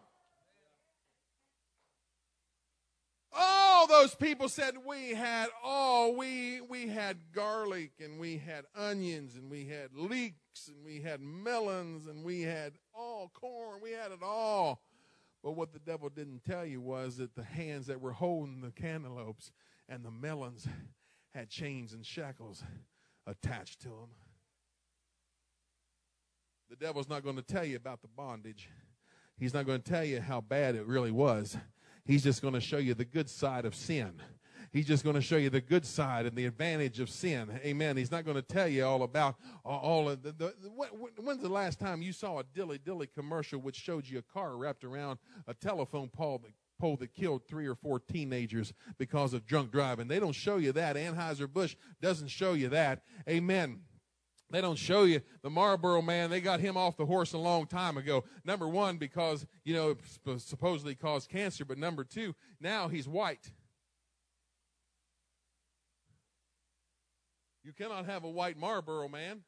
all 3.36 3.85
those 4.00 4.14
people 4.14 4.48
said 4.48 4.74
we 4.86 5.14
had 5.14 5.48
all 5.64 6.08
oh, 6.08 6.16
we 6.16 6.60
we 6.60 6.86
had 6.86 7.16
garlic 7.32 7.92
and 7.98 8.20
we 8.20 8.36
had 8.36 8.66
onions 8.74 9.36
and 9.36 9.50
we 9.50 9.66
had 9.66 9.94
leeks 9.94 10.68
and 10.68 10.84
we 10.84 11.00
had 11.00 11.20
melons 11.20 12.06
and 12.06 12.22
we 12.22 12.42
had 12.42 12.74
all 12.94 13.30
corn 13.32 13.80
we 13.82 13.92
had 13.92 14.12
it 14.12 14.22
all. 14.22 14.82
But 15.42 15.52
what 15.52 15.72
the 15.72 15.78
devil 15.78 16.10
didn't 16.10 16.44
tell 16.44 16.66
you 16.66 16.80
was 16.80 17.16
that 17.16 17.34
the 17.34 17.44
hands 17.44 17.86
that 17.86 18.00
were 18.00 18.12
holding 18.12 18.60
the 18.60 18.70
cantaloupes 18.70 19.50
and 19.88 20.04
the 20.04 20.10
melons 20.10 20.66
had 21.34 21.48
chains 21.48 21.94
and 21.94 22.04
shackles 22.04 22.62
attached 23.26 23.80
to 23.82 23.88
them 23.88 24.10
the 26.68 26.76
devil's 26.76 27.08
not 27.08 27.22
going 27.22 27.36
to 27.36 27.42
tell 27.42 27.64
you 27.64 27.76
about 27.76 28.02
the 28.02 28.08
bondage. 28.08 28.68
He's 29.38 29.54
not 29.54 29.66
going 29.66 29.80
to 29.80 29.90
tell 29.90 30.04
you 30.04 30.20
how 30.20 30.40
bad 30.40 30.74
it 30.74 30.86
really 30.86 31.12
was 31.12 31.56
He's 32.06 32.22
just 32.22 32.42
going 32.42 32.54
to 32.54 32.60
show 32.60 32.78
you 32.78 32.94
the 32.94 33.04
good 33.04 33.28
side 33.28 33.64
of 33.64 33.74
sin. 33.74 34.20
He's 34.72 34.86
just 34.86 35.04
going 35.04 35.16
to 35.16 35.22
show 35.22 35.36
you 35.36 35.48
the 35.48 35.60
good 35.60 35.86
side 35.86 36.26
and 36.26 36.36
the 36.36 36.44
advantage 36.44 37.00
of 37.00 37.08
sin. 37.08 37.48
Amen. 37.64 37.96
He's 37.96 38.10
not 38.10 38.24
going 38.24 38.36
to 38.36 38.42
tell 38.42 38.68
you 38.68 38.84
all 38.84 39.04
about 39.04 39.36
uh, 39.64 39.68
all 39.68 40.08
of 40.08 40.22
the, 40.22 40.32
the, 40.32 40.54
the, 40.62 40.68
when's 41.22 41.40
the 41.40 41.48
last 41.48 41.80
time 41.80 42.02
you 42.02 42.12
saw 42.12 42.40
a 42.40 42.44
dilly 42.54 42.78
dilly 42.78 43.06
commercial 43.06 43.60
which 43.60 43.76
showed 43.76 44.06
you 44.06 44.18
a 44.18 44.22
car 44.22 44.56
wrapped 44.56 44.84
around 44.84 45.18
a 45.46 45.54
telephone 45.54 46.08
pole 46.08 46.38
that 46.42 46.52
pole 46.78 46.96
that 46.96 47.14
killed 47.14 47.42
three 47.48 47.66
or 47.66 47.74
four 47.74 47.98
teenagers 47.98 48.72
because 48.98 49.32
of 49.32 49.46
drunk 49.46 49.72
driving. 49.72 50.08
They 50.08 50.20
don't 50.20 50.34
show 50.34 50.58
you 50.58 50.72
that. 50.72 50.96
Anheuser-Busch 50.96 51.74
doesn't 52.02 52.28
show 52.28 52.52
you 52.52 52.68
that. 52.68 53.02
Amen. 53.28 53.80
They 54.50 54.60
don't 54.60 54.78
show 54.78 55.04
you 55.04 55.22
the 55.42 55.50
Marlboro 55.50 56.00
man. 56.02 56.30
They 56.30 56.40
got 56.40 56.60
him 56.60 56.76
off 56.76 56.96
the 56.96 57.06
horse 57.06 57.32
a 57.32 57.38
long 57.38 57.66
time 57.66 57.96
ago. 57.96 58.24
Number 58.44 58.68
one, 58.68 58.96
because, 58.96 59.44
you 59.64 59.74
know, 59.74 59.90
it 59.90 60.40
supposedly 60.40 60.94
caused 60.94 61.28
cancer. 61.28 61.64
But 61.64 61.78
number 61.78 62.04
two, 62.04 62.34
now 62.60 62.86
he's 62.86 63.08
white. 63.08 63.50
You 67.64 67.72
cannot 67.72 68.06
have 68.06 68.22
a 68.22 68.30
white 68.30 68.56
Marlboro 68.56 69.08
man. 69.08 69.42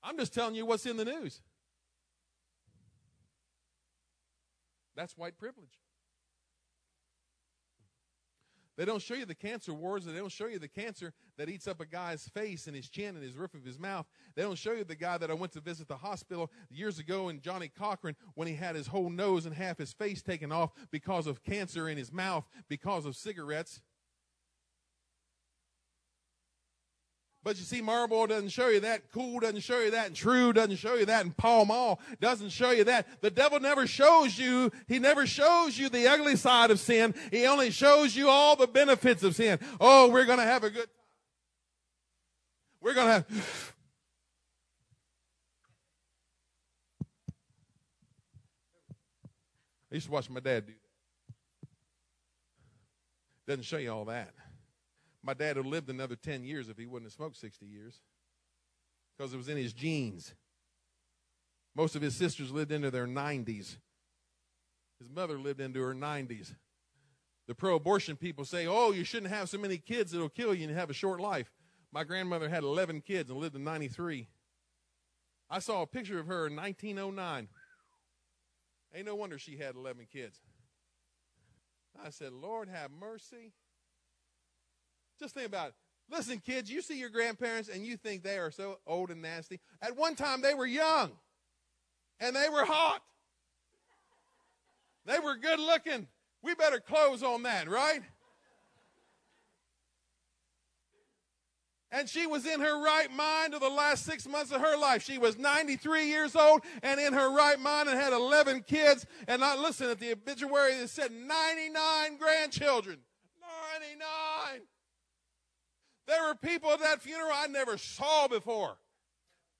I'm 0.00 0.16
just 0.16 0.32
telling 0.32 0.54
you 0.54 0.64
what's 0.64 0.86
in 0.86 0.96
the 0.96 1.04
news. 1.04 1.40
That's 4.94 5.16
white 5.18 5.36
privilege. 5.36 5.80
They 8.76 8.84
don't 8.84 9.00
show 9.00 9.14
you 9.14 9.24
the 9.24 9.34
cancer 9.34 9.72
wars. 9.72 10.04
They 10.04 10.12
don't 10.12 10.30
show 10.30 10.46
you 10.46 10.58
the 10.58 10.68
cancer 10.68 11.12
that 11.38 11.48
eats 11.48 11.66
up 11.66 11.80
a 11.80 11.86
guy's 11.86 12.28
face 12.28 12.66
and 12.66 12.76
his 12.76 12.88
chin 12.88 13.14
and 13.14 13.24
his 13.24 13.36
roof 13.36 13.54
of 13.54 13.64
his 13.64 13.78
mouth. 13.78 14.06
They 14.34 14.42
don't 14.42 14.58
show 14.58 14.72
you 14.72 14.84
the 14.84 14.94
guy 14.94 15.16
that 15.18 15.30
I 15.30 15.34
went 15.34 15.52
to 15.52 15.60
visit 15.60 15.88
the 15.88 15.96
hospital 15.96 16.50
years 16.70 16.98
ago 16.98 17.28
in 17.28 17.40
Johnny 17.40 17.68
Cochran 17.68 18.16
when 18.34 18.48
he 18.48 18.54
had 18.54 18.76
his 18.76 18.86
whole 18.86 19.08
nose 19.08 19.46
and 19.46 19.54
half 19.54 19.78
his 19.78 19.92
face 19.92 20.22
taken 20.22 20.52
off 20.52 20.72
because 20.90 21.26
of 21.26 21.42
cancer 21.42 21.88
in 21.88 21.96
his 21.96 22.12
mouth 22.12 22.44
because 22.68 23.06
of 23.06 23.16
cigarettes. 23.16 23.80
But 27.46 27.58
you 27.58 27.64
see, 27.64 27.80
Marlboro 27.80 28.26
doesn't 28.26 28.48
show 28.48 28.70
you 28.70 28.80
that. 28.80 29.12
Kool 29.12 29.38
doesn't 29.38 29.60
show 29.60 29.78
you 29.78 29.92
that. 29.92 30.08
And 30.08 30.16
True 30.16 30.52
doesn't 30.52 30.78
show 30.78 30.96
you 30.96 31.04
that. 31.06 31.24
And 31.24 31.36
Pall 31.36 31.64
Mall 31.64 32.00
doesn't 32.20 32.48
show 32.48 32.72
you 32.72 32.82
that. 32.82 33.06
The 33.20 33.30
devil 33.30 33.60
never 33.60 33.86
shows 33.86 34.36
you, 34.36 34.72
he 34.88 34.98
never 34.98 35.28
shows 35.28 35.78
you 35.78 35.88
the 35.88 36.08
ugly 36.08 36.34
side 36.34 36.72
of 36.72 36.80
sin. 36.80 37.14
He 37.30 37.46
only 37.46 37.70
shows 37.70 38.16
you 38.16 38.28
all 38.28 38.56
the 38.56 38.66
benefits 38.66 39.22
of 39.22 39.36
sin. 39.36 39.60
Oh, 39.80 40.10
we're 40.10 40.24
going 40.24 40.40
to 40.40 40.44
have 40.44 40.64
a 40.64 40.70
good 40.70 40.86
time. 40.86 41.04
We're 42.80 42.94
going 42.94 43.06
to 43.06 43.12
have. 43.12 43.74
I 49.92 49.94
used 49.94 50.06
to 50.06 50.12
watch 50.12 50.28
my 50.28 50.40
dad 50.40 50.66
do 50.66 50.72
that. 50.72 50.78
Doesn't 53.46 53.62
show 53.62 53.76
you 53.76 53.92
all 53.92 54.06
that. 54.06 54.34
My 55.26 55.34
dad 55.34 55.56
would 55.56 55.64
have 55.64 55.72
lived 55.72 55.90
another 55.90 56.14
10 56.14 56.44
years 56.44 56.68
if 56.68 56.78
he 56.78 56.86
wouldn't 56.86 57.06
have 57.06 57.12
smoked 57.12 57.36
60 57.36 57.66
years 57.66 57.98
because 59.18 59.34
it 59.34 59.36
was 59.36 59.48
in 59.48 59.56
his 59.56 59.72
genes. 59.72 60.36
Most 61.74 61.96
of 61.96 62.02
his 62.02 62.14
sisters 62.14 62.52
lived 62.52 62.70
into 62.70 62.92
their 62.92 63.08
90s. 63.08 63.76
His 65.00 65.10
mother 65.12 65.36
lived 65.36 65.60
into 65.60 65.82
her 65.82 65.94
90s. 65.94 66.54
The 67.48 67.56
pro 67.56 67.74
abortion 67.74 68.14
people 68.14 68.44
say, 68.44 68.68
oh, 68.68 68.92
you 68.92 69.02
shouldn't 69.02 69.32
have 69.32 69.48
so 69.48 69.58
many 69.58 69.78
kids, 69.78 70.14
it'll 70.14 70.28
kill 70.28 70.54
you 70.54 70.68
and 70.68 70.76
have 70.76 70.90
a 70.90 70.94
short 70.94 71.20
life. 71.20 71.50
My 71.90 72.04
grandmother 72.04 72.48
had 72.48 72.62
11 72.62 73.00
kids 73.00 73.28
and 73.28 73.40
lived 73.40 73.54
to 73.56 73.60
93. 73.60 74.28
I 75.50 75.58
saw 75.58 75.82
a 75.82 75.86
picture 75.88 76.20
of 76.20 76.28
her 76.28 76.46
in 76.46 76.54
1909. 76.54 77.48
Ain't 78.94 79.06
no 79.06 79.16
wonder 79.16 79.40
she 79.40 79.56
had 79.56 79.74
11 79.74 80.06
kids. 80.12 80.38
I 82.00 82.10
said, 82.10 82.32
Lord, 82.32 82.68
have 82.68 82.92
mercy. 82.92 83.54
Just 85.18 85.34
think 85.34 85.46
about 85.46 85.68
it. 85.68 85.74
Listen, 86.10 86.38
kids, 86.38 86.70
you 86.70 86.82
see 86.82 86.98
your 86.98 87.10
grandparents 87.10 87.68
and 87.68 87.84
you 87.84 87.96
think 87.96 88.22
they 88.22 88.38
are 88.38 88.50
so 88.50 88.78
old 88.86 89.10
and 89.10 89.22
nasty. 89.22 89.60
At 89.82 89.96
one 89.96 90.14
time, 90.14 90.40
they 90.40 90.54
were 90.54 90.66
young 90.66 91.10
and 92.20 92.34
they 92.34 92.48
were 92.48 92.64
hot. 92.64 93.02
They 95.04 95.18
were 95.18 95.36
good 95.36 95.58
looking. 95.58 96.06
We 96.42 96.54
better 96.54 96.80
close 96.80 97.22
on 97.22 97.42
that, 97.42 97.68
right? 97.68 98.02
And 101.90 102.08
she 102.08 102.26
was 102.26 102.44
in 102.44 102.60
her 102.60 102.82
right 102.82 103.10
mind 103.10 103.54
of 103.54 103.60
the 103.60 103.68
last 103.68 104.04
six 104.04 104.28
months 104.28 104.52
of 104.52 104.60
her 104.60 104.76
life. 104.76 105.02
She 105.02 105.18
was 105.18 105.38
93 105.38 106.06
years 106.06 106.36
old 106.36 106.62
and 106.82 107.00
in 107.00 107.12
her 107.12 107.34
right 107.34 107.58
mind 107.58 107.88
and 107.88 107.98
had 107.98 108.12
11 108.12 108.64
kids. 108.66 109.06
And 109.26 109.42
I 109.42 109.56
listen 109.56 109.88
at 109.88 109.98
the 109.98 110.12
obituary, 110.12 110.72
it 110.72 110.90
said 110.90 111.12
99 111.12 112.16
grandchildren. 112.18 112.98
99. 113.80 114.66
There 116.06 116.24
were 116.24 116.34
people 116.34 116.70
at 116.70 116.80
that 116.80 117.02
funeral 117.02 117.32
I 117.34 117.46
never 117.48 117.76
saw 117.76 118.28
before. 118.28 118.76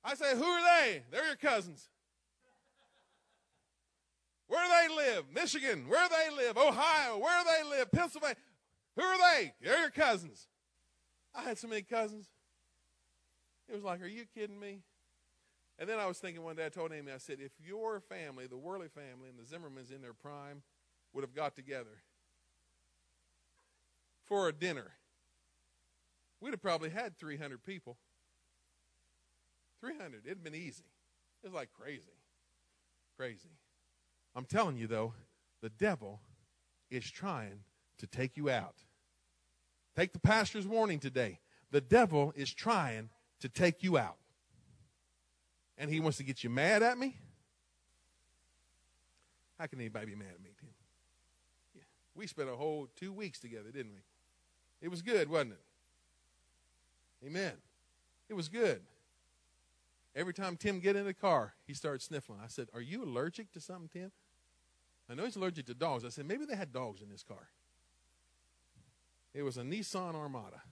I 0.04 0.14
say, 0.14 0.36
who 0.36 0.44
are 0.44 0.62
they? 0.62 1.02
They're 1.10 1.26
your 1.26 1.36
cousins. 1.36 1.88
Where 4.46 4.64
do 4.64 4.70
they 4.88 4.94
live? 4.94 5.24
Michigan. 5.34 5.88
Where 5.88 6.08
do 6.08 6.14
they 6.14 6.44
live? 6.44 6.56
Ohio. 6.56 7.18
Where 7.18 7.42
do 7.42 7.50
they 7.50 7.76
live? 7.76 7.90
Pennsylvania. 7.90 8.36
Who 8.94 9.02
are 9.02 9.18
they? 9.18 9.52
They're 9.60 9.80
your 9.80 9.90
cousins. 9.90 10.46
I 11.34 11.42
had 11.42 11.58
so 11.58 11.66
many 11.66 11.82
cousins. 11.82 12.28
It 13.68 13.74
was 13.74 13.82
like, 13.82 14.00
are 14.00 14.06
you 14.06 14.24
kidding 14.32 14.58
me? 14.58 14.82
And 15.78 15.88
then 15.88 15.98
I 15.98 16.06
was 16.06 16.18
thinking 16.18 16.42
one 16.42 16.56
day, 16.56 16.64
I 16.64 16.68
told 16.68 16.92
Amy, 16.92 17.12
I 17.12 17.18
said, 17.18 17.38
if 17.40 17.52
your 17.58 18.00
family, 18.00 18.46
the 18.46 18.56
Worley 18.56 18.88
family, 18.88 19.28
and 19.28 19.38
the 19.38 19.42
Zimmermans 19.42 19.94
in 19.94 20.00
their 20.00 20.14
prime 20.14 20.62
would 21.12 21.22
have 21.22 21.34
got 21.34 21.56
together 21.56 22.02
for 24.24 24.48
a 24.48 24.52
dinner, 24.52 24.92
we'd 26.40 26.50
have 26.50 26.62
probably 26.62 26.90
had 26.90 27.16
300 27.16 27.62
people. 27.64 27.96
300. 29.80 30.22
It'd 30.26 30.42
been 30.42 30.54
easy. 30.54 30.84
It 31.42 31.48
was 31.48 31.54
like 31.54 31.70
crazy. 31.78 32.12
Crazy. 33.16 33.50
I'm 34.34 34.44
telling 34.44 34.76
you, 34.76 34.86
though, 34.86 35.14
the 35.62 35.70
devil 35.70 36.20
is 36.90 37.10
trying 37.10 37.60
to 37.98 38.06
take 38.06 38.36
you 38.36 38.50
out. 38.50 38.76
Take 39.96 40.12
the 40.12 40.18
pastor's 40.18 40.66
warning 40.66 40.98
today. 40.98 41.40
The 41.70 41.80
devil 41.80 42.32
is 42.36 42.52
trying 42.52 43.08
to 43.40 43.48
take 43.48 43.82
you 43.82 43.96
out. 43.96 44.16
And 45.78 45.90
he 45.90 46.00
wants 46.00 46.18
to 46.18 46.24
get 46.24 46.44
you 46.44 46.50
mad 46.50 46.82
at 46.82 46.98
me. 46.98 47.16
How 49.58 49.66
can 49.66 49.80
anybody 49.80 50.06
be 50.06 50.14
mad 50.16 50.28
at 50.34 50.42
me, 50.42 50.50
Tim? 50.60 50.68
Yeah. 51.74 51.82
We 52.14 52.26
spent 52.26 52.50
a 52.50 52.56
whole 52.56 52.88
two 52.96 53.12
weeks 53.12 53.40
together, 53.40 53.70
didn't 53.70 53.92
we? 53.92 54.00
It 54.82 54.88
was 54.88 55.00
good, 55.00 55.30
wasn't 55.30 55.52
it? 55.52 55.60
Amen. 57.24 57.52
It 58.28 58.34
was 58.34 58.48
good. 58.48 58.82
Every 60.14 60.32
time 60.32 60.56
Tim 60.56 60.80
get 60.80 60.96
in 60.96 61.04
the 61.04 61.14
car, 61.14 61.54
he 61.66 61.74
started 61.74 62.02
sniffling. 62.02 62.40
I 62.42 62.48
said, 62.48 62.68
Are 62.74 62.80
you 62.80 63.04
allergic 63.04 63.52
to 63.52 63.60
something, 63.60 63.88
Tim? 63.92 64.12
I 65.08 65.14
know 65.14 65.24
he's 65.24 65.36
allergic 65.36 65.66
to 65.66 65.74
dogs. 65.74 66.04
I 66.04 66.08
said, 66.08 66.26
Maybe 66.26 66.44
they 66.46 66.56
had 66.56 66.72
dogs 66.72 67.02
in 67.02 67.10
this 67.10 67.22
car. 67.22 67.48
It 69.34 69.42
was 69.42 69.58
a 69.58 69.62
Nissan 69.62 70.14
Armada. 70.14 70.62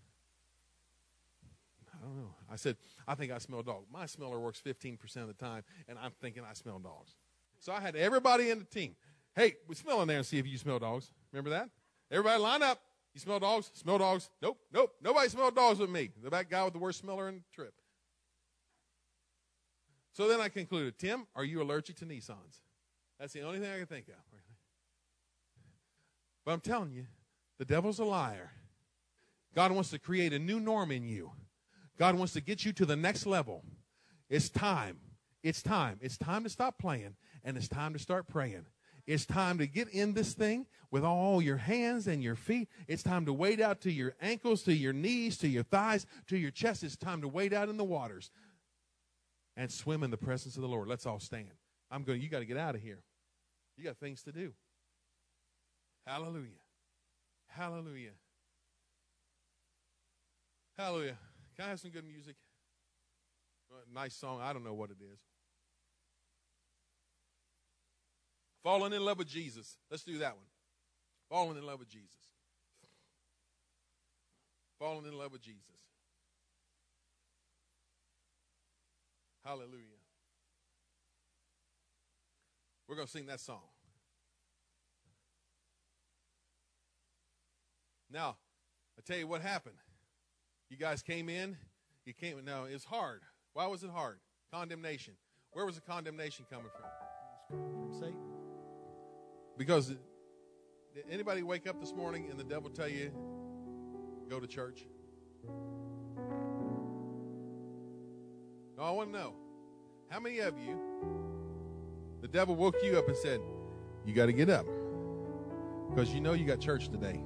I 1.93 2.07
don't 2.07 2.17
know. 2.17 2.35
I 2.51 2.57
said, 2.57 2.77
I 3.07 3.15
think 3.15 3.31
I 3.31 3.39
smell 3.39 3.63
dog. 3.63 3.85
My 3.93 4.07
smeller 4.07 4.41
works 4.41 4.61
15% 4.65 4.99
of 5.17 5.29
the 5.29 5.35
time, 5.35 5.63
and 5.89 5.99
I'm 6.03 6.13
thinking 6.21 6.43
I 6.49 6.55
smell 6.55 6.79
dogs. 6.79 7.13
So 7.61 7.73
I 7.73 7.81
had 7.81 7.95
everybody 7.95 8.51
in 8.51 8.59
the 8.59 8.65
team. 8.65 8.97
Hey, 9.35 9.57
we 9.69 9.75
smell 9.75 10.01
in 10.03 10.09
there 10.09 10.19
and 10.19 10.27
see 10.27 10.39
if 10.39 10.47
you 10.47 10.57
smell 10.59 10.79
dogs. 10.79 11.11
Remember 11.33 11.51
that? 11.51 11.69
Everybody 12.11 12.41
line 12.41 12.63
up. 12.63 12.81
You 13.15 13.21
smell 13.21 13.39
dogs? 13.39 13.71
Smell 13.75 13.99
dogs? 13.99 14.29
Nope, 14.43 14.59
nope. 14.73 14.93
Nobody 15.01 15.29
smelled 15.29 15.55
dogs 15.55 15.79
with 15.79 15.91
me. 15.91 16.11
The 16.23 16.31
back 16.31 16.51
guy 16.51 16.65
with 16.65 16.73
the 16.73 16.81
worst 16.81 17.01
smeller 17.01 17.29
in 17.29 17.37
the 17.37 17.43
trip. 17.55 17.75
So 20.13 20.29
then 20.29 20.41
I 20.41 20.49
concluded, 20.49 20.99
Tim, 20.99 21.27
are 21.35 21.45
you 21.45 21.63
allergic 21.63 21.97
to 21.97 22.07
Nissans? 22.07 22.61
That's 23.19 23.33
the 23.33 23.43
only 23.43 23.61
thing 23.61 23.73
I 23.73 23.79
can 23.79 23.87
think 23.87 24.09
of. 24.09 24.15
But 26.45 26.53
I'm 26.53 26.61
telling 26.61 26.93
you, 26.93 27.07
the 27.59 27.65
devil's 27.65 27.99
a 27.99 28.05
liar. 28.05 28.51
God 29.55 29.73
wants 29.73 29.91
to 29.91 29.99
create 29.99 30.33
a 30.33 30.39
new 30.39 30.61
norm 30.61 30.91
in 30.91 31.05
you. 31.05 31.33
God 31.99 32.17
wants 32.17 32.33
to 32.35 32.41
get 32.41 32.65
you 32.65 32.73
to 32.73 32.85
the 32.85 32.97
next 32.97 33.25
level. 33.25 33.65
It's 34.29 34.49
time. 34.49 34.99
It's 35.43 35.63
time. 35.63 35.99
It's 36.01 36.19
time 36.19 36.43
to 36.45 36.51
stop 36.51 36.79
playing 36.79 37.15
and 37.45 37.57
it's 37.57 37.69
time 37.69 37.93
to 37.93 37.99
start 37.99 38.27
praying. 38.29 38.67
It's 39.07 39.27
time 39.27 39.59
to 39.59 39.67
get 39.67 39.89
in 39.89 40.15
this 40.15 40.33
thing 40.33 40.67
with 40.91 41.05
all 41.05 41.43
your 41.43 41.59
hands 41.59 42.07
and 42.07 42.23
your 42.23 42.37
feet. 42.37 42.69
It's 42.89 43.03
time 43.03 43.27
to 43.27 43.33
wade 43.33 43.61
out 43.61 43.81
to 43.83 43.93
your 43.93 44.15
ankles, 44.21 44.63
to 44.63 44.75
your 44.75 44.93
knees, 44.93 45.37
to 45.39 45.49
your 45.49 45.63
thighs, 45.63 46.07
to 46.29 46.39
your 46.39 46.51
chest. 46.51 46.83
It's 46.83 46.97
time 46.97 47.21
to 47.21 47.29
wade 47.29 47.53
out 47.53 47.69
in 47.69 47.77
the 47.77 47.85
waters 47.85 48.31
and 49.57 49.71
swim 49.71 50.03
in 50.03 50.11
the 50.11 50.17
presence 50.17 50.57
of 50.57 50.63
the 50.63 50.69
Lord. 50.69 50.89
Let's 50.89 51.05
all 51.05 51.21
stand. 51.21 51.51
I'm 51.91 52.03
going, 52.03 52.21
you 52.23 52.29
got 52.29 52.39
to 52.39 52.47
get 52.47 52.57
out 52.57 52.75
of 52.75 52.81
here. 52.81 53.03
You 53.77 53.85
got 53.85 53.99
things 53.99 54.23
to 54.23 54.33
do. 54.33 54.53
Hallelujah. 56.07 56.63
Hallelujah. 57.49 58.11
Hallelujah. 60.79 61.19
Can 61.57 61.67
I 61.67 61.69
have 61.69 61.81
some 61.81 61.91
good 61.91 62.07
music? 62.07 62.37
Nice 63.93 64.15
song. 64.15 64.41
I 64.41 64.53
don't 64.53 64.65
know 64.65 64.75
what 64.75 64.91
it 64.91 64.97
is. 65.01 65.21
Falling 68.65 68.95
in 68.95 69.05
love 69.05 69.19
with 69.19 69.29
Jesus. 69.29 69.77
Let's 69.91 70.03
do 70.03 70.19
that 70.19 70.33
one. 70.33 70.47
Falling 71.29 71.59
in 71.59 71.67
love 71.67 71.79
with 71.79 71.89
Jesus. 71.89 72.09
Falling 74.79 75.05
in 75.05 75.17
love 75.17 75.33
with 75.33 75.43
Jesus. 75.43 75.61
Hallelujah. 79.45 79.69
We're 82.89 82.97
going 82.97 83.07
to 83.07 83.13
sing 83.13 83.27
that 83.27 83.41
song. 83.41 83.61
Now, 88.11 88.37
I 88.99 89.03
tell 89.07 89.19
you 89.19 89.27
what 89.27 89.43
happened. 89.43 89.77
You 90.71 90.79
guys 90.79 91.03
came 91.03 91.29
in. 91.29 91.57
You 92.07 92.15
came. 92.15 92.43
No, 92.45 92.65
it's 92.65 92.85
hard. 92.85 93.21
Why 93.53 93.67
was 93.67 93.83
it 93.83 93.91
hard? 93.91 94.19
Condemnation. 94.53 95.15
Where 95.53 95.67
was 95.67 95.75
the 95.75 95.83
condemnation 95.83 96.47
coming 96.51 96.71
from? 96.71 97.59
From 97.91 98.01
Satan. 98.01 98.34
Because 99.57 99.89
did 100.95 101.05
anybody 101.11 101.43
wake 101.43 101.67
up 101.67 101.81
this 101.81 101.93
morning 101.93 102.29
and 102.31 102.39
the 102.39 102.45
devil 102.45 102.71
tell 102.71 102.89
you 102.89 103.13
go 104.29 104.41
to 104.41 104.47
church? 104.47 104.87
No, 108.77 108.83
I 108.83 108.91
want 108.91 109.13
to 109.13 109.19
know 109.19 109.35
how 110.09 110.19
many 110.19 110.41
of 110.41 110.59
you 110.59 110.79
the 112.21 112.29
devil 112.29 112.57
woke 112.57 112.77
you 112.83 112.99
up 112.99 113.07
and 113.07 113.17
said, 113.17 113.41
"You 114.05 114.15
got 114.15 114.27
to 114.27 114.33
get 114.33 114.49
up 114.49 114.67
because 115.89 116.13
you 116.13 116.21
know 116.21 116.33
you 116.33 116.45
got 116.45 116.59
church 116.59 116.89
today." 116.89 117.23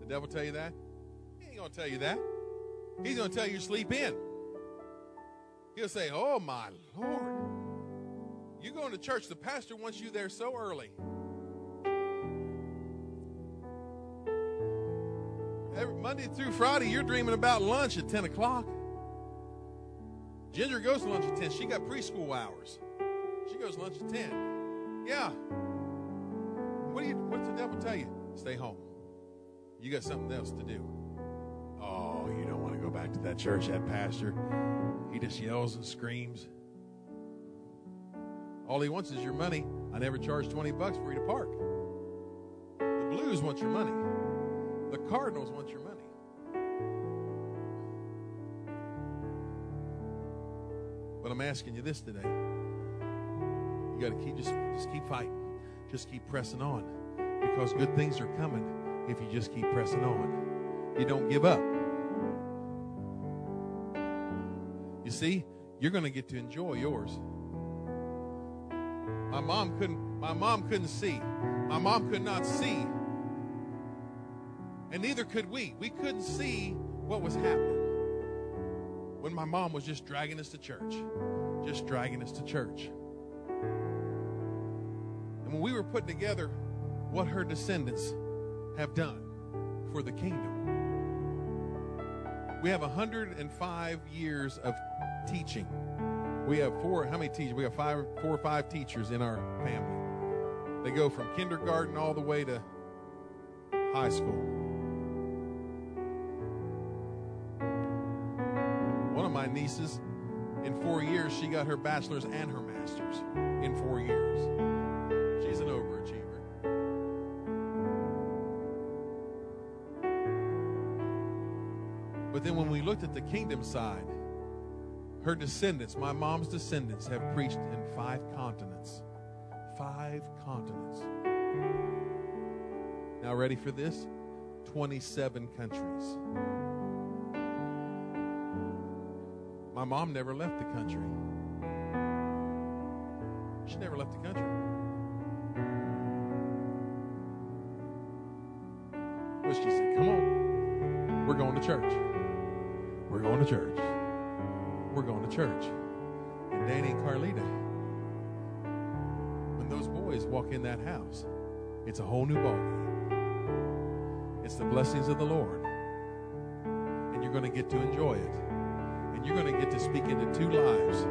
The 0.00 0.06
devil 0.06 0.26
tell 0.26 0.44
you 0.44 0.52
that? 0.52 0.72
He 1.38 1.48
ain't 1.48 1.56
gonna 1.56 1.68
tell 1.68 1.88
you 1.88 1.98
that. 1.98 2.18
He's 3.04 3.16
gonna 3.16 3.28
tell 3.28 3.46
you 3.46 3.60
sleep 3.60 3.92
in. 3.92 4.14
He'll 5.74 5.88
say, 5.88 6.10
"Oh 6.10 6.40
my 6.40 6.70
Lord, 6.96 7.37
you 8.62 8.72
going 8.72 8.92
to 8.92 8.98
church? 8.98 9.28
The 9.28 9.36
pastor 9.36 9.76
wants 9.76 10.00
you 10.00 10.10
there 10.10 10.28
so 10.28 10.56
early." 10.56 10.90
Every 15.76 15.94
Monday 15.94 16.26
through 16.34 16.50
Friday, 16.52 16.88
you're 16.88 17.04
dreaming 17.04 17.34
about 17.34 17.62
lunch 17.62 17.98
at 17.98 18.08
10 18.08 18.24
o'clock. 18.24 18.66
Ginger 20.50 20.80
goes 20.80 21.02
to 21.02 21.08
lunch 21.08 21.24
at 21.24 21.36
10. 21.36 21.50
She 21.52 21.66
got 21.66 21.82
preschool 21.82 22.36
hours. 22.36 22.80
She 23.48 23.58
goes 23.58 23.76
to 23.76 23.82
lunch 23.82 23.94
at 24.00 24.08
10. 24.08 25.04
Yeah. 25.06 25.30
What 26.92 27.02
do 27.02 27.08
you 27.08 27.16
what's 27.16 27.46
the 27.46 27.54
devil 27.54 27.78
tell 27.78 27.94
you? 27.94 28.08
Stay 28.34 28.56
home. 28.56 28.76
You 29.80 29.92
got 29.92 30.02
something 30.02 30.32
else 30.32 30.50
to 30.50 30.64
do. 30.64 30.84
Oh, 31.80 32.28
you 32.36 32.44
don't 32.44 32.60
want 32.60 32.74
to 32.74 32.80
go 32.80 32.90
back 32.90 33.12
to 33.12 33.20
that 33.20 33.38
church, 33.38 33.68
that 33.68 33.86
pastor. 33.86 34.34
He 35.12 35.20
just 35.20 35.40
yells 35.40 35.76
and 35.76 35.84
screams. 35.84 36.48
All 38.68 38.80
he 38.82 38.90
wants 38.90 39.10
is 39.10 39.24
your 39.24 39.32
money. 39.32 39.64
I 39.94 39.98
never 39.98 40.18
charge 40.18 40.50
20 40.50 40.72
bucks 40.72 40.98
for 40.98 41.10
you 41.10 41.18
to 41.18 41.24
park. 41.26 41.50
The 42.78 43.08
Blues 43.10 43.40
want 43.40 43.58
your 43.60 43.70
money. 43.70 43.92
The 44.90 44.98
Cardinals 45.08 45.50
want 45.50 45.70
your 45.70 45.80
money. 45.80 46.02
But 51.22 51.32
I'm 51.32 51.40
asking 51.40 51.76
you 51.76 51.82
this 51.82 52.02
today. 52.02 52.20
You 52.22 53.98
got 53.98 54.18
to 54.18 54.24
keep 54.24 54.36
just 54.36 54.52
just 54.74 54.92
keep 54.92 55.08
fighting. 55.08 55.34
Just 55.90 56.10
keep 56.10 56.28
pressing 56.28 56.60
on 56.60 56.84
because 57.40 57.72
good 57.72 57.96
things 57.96 58.20
are 58.20 58.28
coming 58.36 58.64
if 59.08 59.18
you 59.18 59.28
just 59.32 59.54
keep 59.54 59.64
pressing 59.72 60.04
on. 60.04 60.94
You 60.98 61.06
don't 61.06 61.28
give 61.30 61.46
up. 61.46 61.60
You 65.04 65.10
see, 65.10 65.46
you're 65.80 65.90
going 65.90 66.04
to 66.04 66.10
get 66.10 66.28
to 66.28 66.36
enjoy 66.36 66.74
yours. 66.74 67.18
My 69.30 69.40
mom 69.40 69.78
couldn't 69.78 70.08
my 70.20 70.32
mom 70.32 70.68
couldn't 70.68 70.88
see. 70.88 71.20
My 71.68 71.78
mom 71.78 72.10
could 72.10 72.22
not 72.22 72.44
see. 72.44 72.86
And 74.90 75.02
neither 75.02 75.24
could 75.24 75.48
we. 75.50 75.74
We 75.78 75.90
couldn't 75.90 76.22
see 76.22 76.70
what 76.72 77.22
was 77.22 77.34
happening. 77.34 77.76
When 79.20 79.34
my 79.34 79.44
mom 79.44 79.72
was 79.72 79.84
just 79.84 80.06
dragging 80.06 80.40
us 80.40 80.48
to 80.50 80.58
church. 80.58 80.96
Just 81.64 81.86
dragging 81.86 82.22
us 82.22 82.32
to 82.32 82.42
church. 82.42 82.90
And 85.44 85.52
when 85.52 85.60
we 85.60 85.72
were 85.72 85.84
putting 85.84 86.08
together 86.08 86.48
what 87.10 87.28
her 87.28 87.44
descendants 87.44 88.14
have 88.76 88.94
done 88.94 89.22
for 89.92 90.02
the 90.02 90.12
kingdom, 90.12 90.54
we 92.62 92.70
have 92.70 92.80
105 92.80 94.00
years 94.12 94.58
of 94.58 94.74
teaching. 95.28 95.66
We 96.48 96.56
have 96.60 96.80
four, 96.80 97.04
how 97.04 97.18
many 97.18 97.28
teachers? 97.28 97.52
We 97.52 97.62
have 97.64 97.74
five, 97.74 98.06
four 98.22 98.30
or 98.30 98.38
five 98.38 98.70
teachers 98.70 99.10
in 99.10 99.20
our 99.20 99.36
family. 99.62 100.82
They 100.82 100.96
go 100.96 101.10
from 101.10 101.28
kindergarten 101.36 101.98
all 101.98 102.14
the 102.14 102.22
way 102.22 102.42
to 102.44 102.62
high 103.92 104.08
school. 104.08 104.32
One 109.12 109.26
of 109.26 109.30
my 109.30 109.44
nieces, 109.46 110.00
in 110.64 110.74
four 110.80 111.02
years, 111.02 111.36
she 111.38 111.48
got 111.48 111.66
her 111.66 111.76
bachelor's 111.76 112.24
and 112.24 112.50
her 112.50 112.62
master's 112.62 113.18
in 113.62 113.76
four 113.76 114.00
years. 114.00 114.38
She's 115.44 115.60
an 115.60 115.66
overachiever. 115.66 116.40
But 122.32 122.42
then 122.42 122.56
when 122.56 122.70
we 122.70 122.80
looked 122.80 123.02
at 123.02 123.12
the 123.12 123.20
kingdom 123.20 123.62
side, 123.62 124.06
her 125.22 125.34
descendants, 125.34 125.96
my 125.96 126.12
mom's 126.12 126.48
descendants, 126.48 127.06
have 127.06 127.22
preached 127.34 127.56
in 127.56 127.82
five 127.94 128.20
continents. 128.34 129.02
Five 129.76 130.22
continents. 130.44 131.00
Now, 133.22 133.34
ready 133.34 133.56
for 133.56 133.70
this? 133.70 134.06
27 134.72 135.48
countries. 135.56 136.18
My 139.74 139.84
mom 139.84 140.12
never 140.12 140.34
left 140.34 140.58
the 140.58 140.64
country. 140.66 141.02
She 143.66 143.76
never 143.76 143.96
left 143.96 144.12
the 144.12 144.18
country. 144.18 144.42
But 149.42 149.56
she 149.56 149.70
said, 149.70 149.96
Come 149.96 150.08
on, 150.08 151.26
we're 151.26 151.34
going 151.34 151.54
to 151.54 151.66
church. 151.66 151.92
We're 153.10 153.20
going 153.20 153.38
to 153.38 153.46
church. 153.48 153.77
Church. 155.38 155.70
And 156.50 156.66
Danny 156.66 156.90
and 156.90 157.06
Carlita, 157.06 157.46
when 159.56 159.68
those 159.68 159.86
boys 159.86 160.26
walk 160.26 160.50
in 160.50 160.62
that 160.62 160.80
house, 160.80 161.26
it's 161.86 162.00
a 162.00 162.02
whole 162.02 162.26
new 162.26 162.34
ballgame. 162.34 162.74
It's 164.44 164.56
the 164.56 164.64
blessings 164.64 165.06
of 165.06 165.20
the 165.20 165.24
Lord. 165.24 165.64
And 166.64 167.22
you're 167.22 167.30
going 167.30 167.44
to 167.44 167.56
get 167.56 167.70
to 167.70 167.76
enjoy 167.76 168.14
it. 168.14 168.34
And 169.14 169.24
you're 169.24 169.36
going 169.40 169.54
to 169.54 169.60
get 169.60 169.70
to 169.70 169.78
speak 169.78 170.02
into 170.06 170.26
two 170.34 170.50
lives 170.50 171.06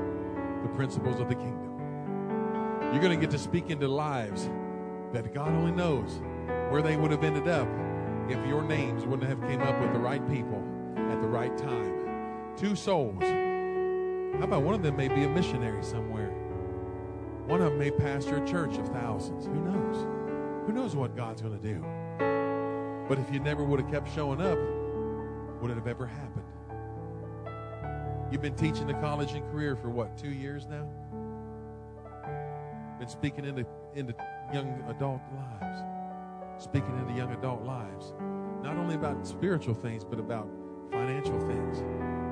the 0.61 0.75
principles 0.75 1.21
of 1.21 1.29
the 1.29 1.35
kingdom. 1.35 1.79
You're 2.91 2.99
going 2.99 3.17
to 3.17 3.21
get 3.21 3.31
to 3.31 3.39
speak 3.39 3.69
into 3.69 3.87
lives 3.87 4.49
that 5.13 5.33
God 5.33 5.53
only 5.53 5.71
knows 5.71 6.19
where 6.69 6.81
they 6.81 6.97
would 6.97 7.11
have 7.11 7.23
ended 7.23 7.47
up 7.47 7.69
if 8.29 8.45
your 8.45 8.61
names 8.61 9.05
wouldn't 9.05 9.29
have 9.29 9.39
came 9.47 9.61
up 9.61 9.79
with 9.79 9.93
the 9.93 9.99
right 9.99 10.29
people 10.29 10.61
at 10.97 11.21
the 11.21 11.29
right 11.29 11.57
time. 11.57 12.57
Two 12.57 12.75
souls. 12.75 13.23
How 14.37 14.43
about 14.43 14.61
one 14.61 14.75
of 14.75 14.83
them 14.83 14.95
may 14.95 15.07
be 15.07 15.23
a 15.23 15.29
missionary 15.29 15.83
somewhere? 15.83 16.29
One 17.47 17.59
of 17.59 17.71
them 17.71 17.79
may 17.79 17.89
pastor 17.89 18.43
a 18.43 18.47
church 18.47 18.77
of 18.77 18.87
thousands. 18.89 19.47
Who 19.47 19.55
knows? 19.55 20.05
Who 20.67 20.73
knows 20.73 20.95
what 20.95 21.15
God's 21.15 21.41
going 21.41 21.59
to 21.59 21.67
do? 21.67 21.83
But 23.09 23.17
if 23.17 23.33
you 23.33 23.39
never 23.39 23.63
would 23.63 23.79
have 23.79 23.89
kept 23.89 24.13
showing 24.13 24.39
up, 24.39 24.59
would 25.59 25.71
it 25.71 25.75
have 25.75 25.87
ever 25.87 26.05
happened? 26.05 26.45
You've 28.31 28.43
been 28.43 28.55
teaching 28.55 28.85
the 28.85 28.93
college 28.93 29.31
and 29.31 29.43
career 29.49 29.75
for 29.75 29.89
what, 29.89 30.15
two 30.15 30.29
years 30.29 30.67
now? 30.67 30.87
Been 32.99 33.07
speaking 33.07 33.43
into, 33.43 33.65
into 33.95 34.13
young 34.53 34.83
adult 34.87 35.21
lives. 35.33 35.79
Speaking 36.63 36.95
into 36.99 37.13
young 37.13 37.31
adult 37.31 37.63
lives. 37.63 38.13
Not 38.61 38.77
only 38.77 38.93
about 38.93 39.25
spiritual 39.25 39.73
things, 39.73 40.03
but 40.03 40.19
about 40.19 40.47
financial 40.91 41.39
things, 41.39 41.81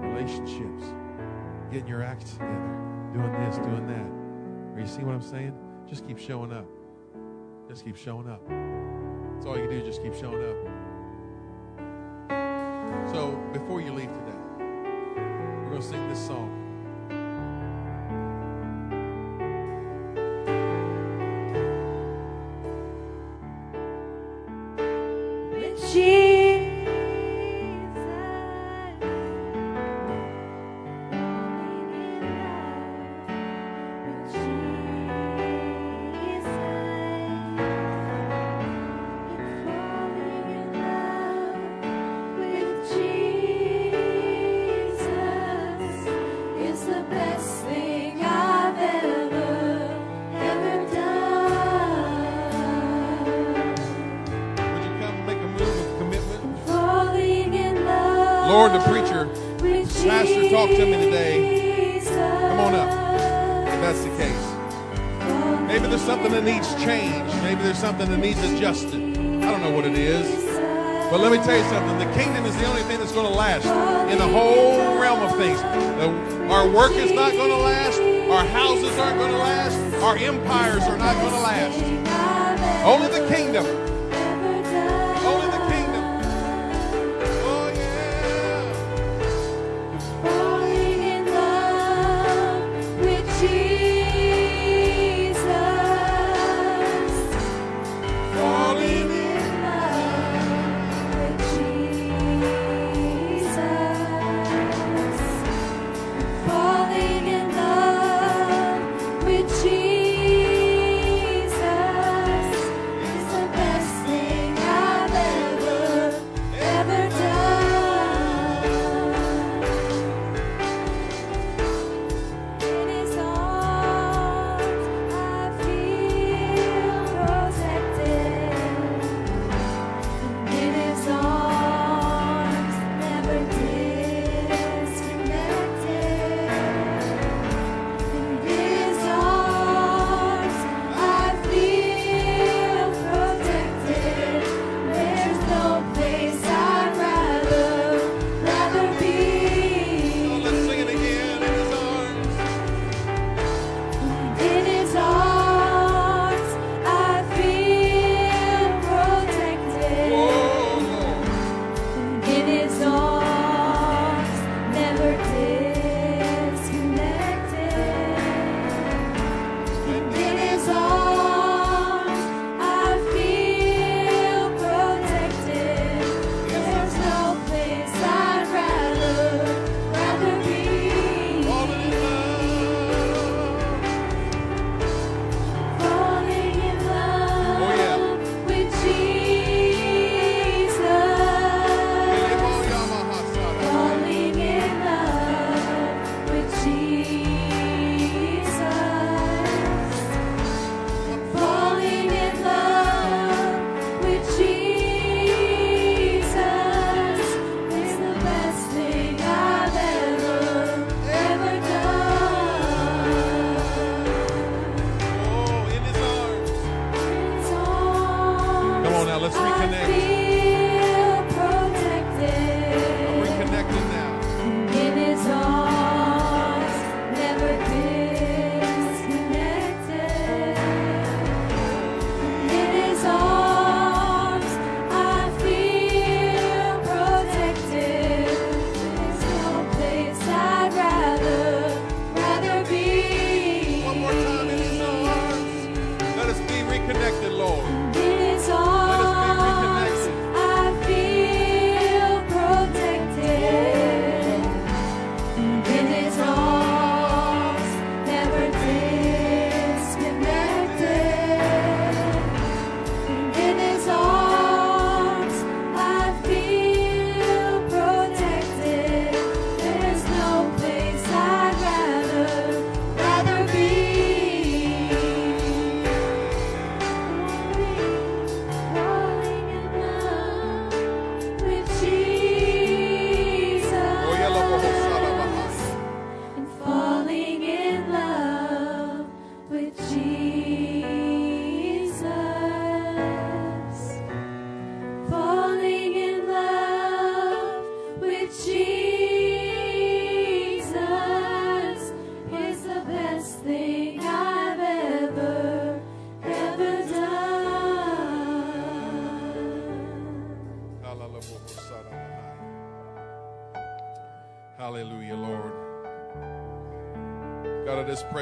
relationships, 0.04 0.94
getting 1.72 1.88
your 1.88 2.04
acts 2.04 2.34
together, 2.34 3.10
doing 3.14 3.32
this, 3.34 3.58
doing 3.58 3.88
that. 3.88 4.76
Are 4.76 4.80
you 4.80 4.88
see 4.88 5.04
what 5.04 5.16
I'm 5.16 5.22
saying? 5.22 5.54
Just 5.88 6.06
keep 6.08 6.18
showing 6.18 6.52
up. 6.52 6.66
Just 7.68 7.86
keep 7.86 7.98
showing 7.98 8.30
up. 8.30 8.42
That's 8.48 9.46
all 9.46 9.58
you 9.58 9.68
can 9.68 9.80
do, 9.80 9.86
just 9.86 10.02
keep 10.02 10.14
showing 10.14 10.44
up. 10.44 10.56
So 13.12 13.36
before 13.54 13.82
you 13.82 13.94
leave 13.94 14.12
today, 14.12 14.38
we're 14.58 15.70
going 15.70 15.82
to 15.82 15.88
sing 15.88 16.08
this 16.10 16.26
song. 16.26 16.65
Talked 60.66 60.78
to 60.78 60.86
me 60.88 60.98
today. 60.98 62.02
Come 62.10 62.60
on 62.60 62.74
up. 62.74 62.90
If 63.68 63.82
that's 63.82 64.04
the 64.04 64.10
case. 64.18 65.68
Maybe 65.68 65.86
there's 65.86 66.02
something 66.02 66.32
that 66.32 66.44
needs 66.44 66.74
change. 66.84 67.32
Maybe 67.44 67.62
there's 67.62 67.78
something 67.78 68.10
that 68.10 68.18
needs 68.18 68.40
adjusted. 68.40 68.96
I 68.96 69.52
don't 69.52 69.62
know 69.62 69.70
what 69.70 69.86
it 69.86 69.94
is. 69.94 70.26
But 71.12 71.20
let 71.20 71.32
me 71.32 71.38
tell 71.38 71.56
you 71.56 71.64
something. 71.66 72.00
The 72.00 72.12
kingdom 72.16 72.46
is 72.46 72.58
the 72.58 72.66
only 72.66 72.82
thing 72.82 72.98
that's 72.98 73.12
going 73.12 73.28
to 73.28 73.38
last 73.38 73.68
in 74.12 74.18
the 74.18 74.28
whole 74.28 75.00
realm 75.00 75.22
of 75.22 75.38
things. 75.38 75.62
Our 76.50 76.68
work 76.68 76.94
is 76.94 77.12
not 77.12 77.34
going 77.34 77.52
to 77.52 77.58
last. 77.58 78.00
Our 78.32 78.46
houses 78.48 78.98
aren't 78.98 79.20
going 79.20 79.34
to 79.34 79.38
last. 79.38 79.78
Our 80.02 80.18
empires 80.18 80.82
are 80.82 80.98
not 80.98 81.14
going 81.22 81.34
to 81.34 81.42
last. 81.42 81.78
Only 82.84 83.08
the 83.20 83.28
kingdom. 83.32 83.66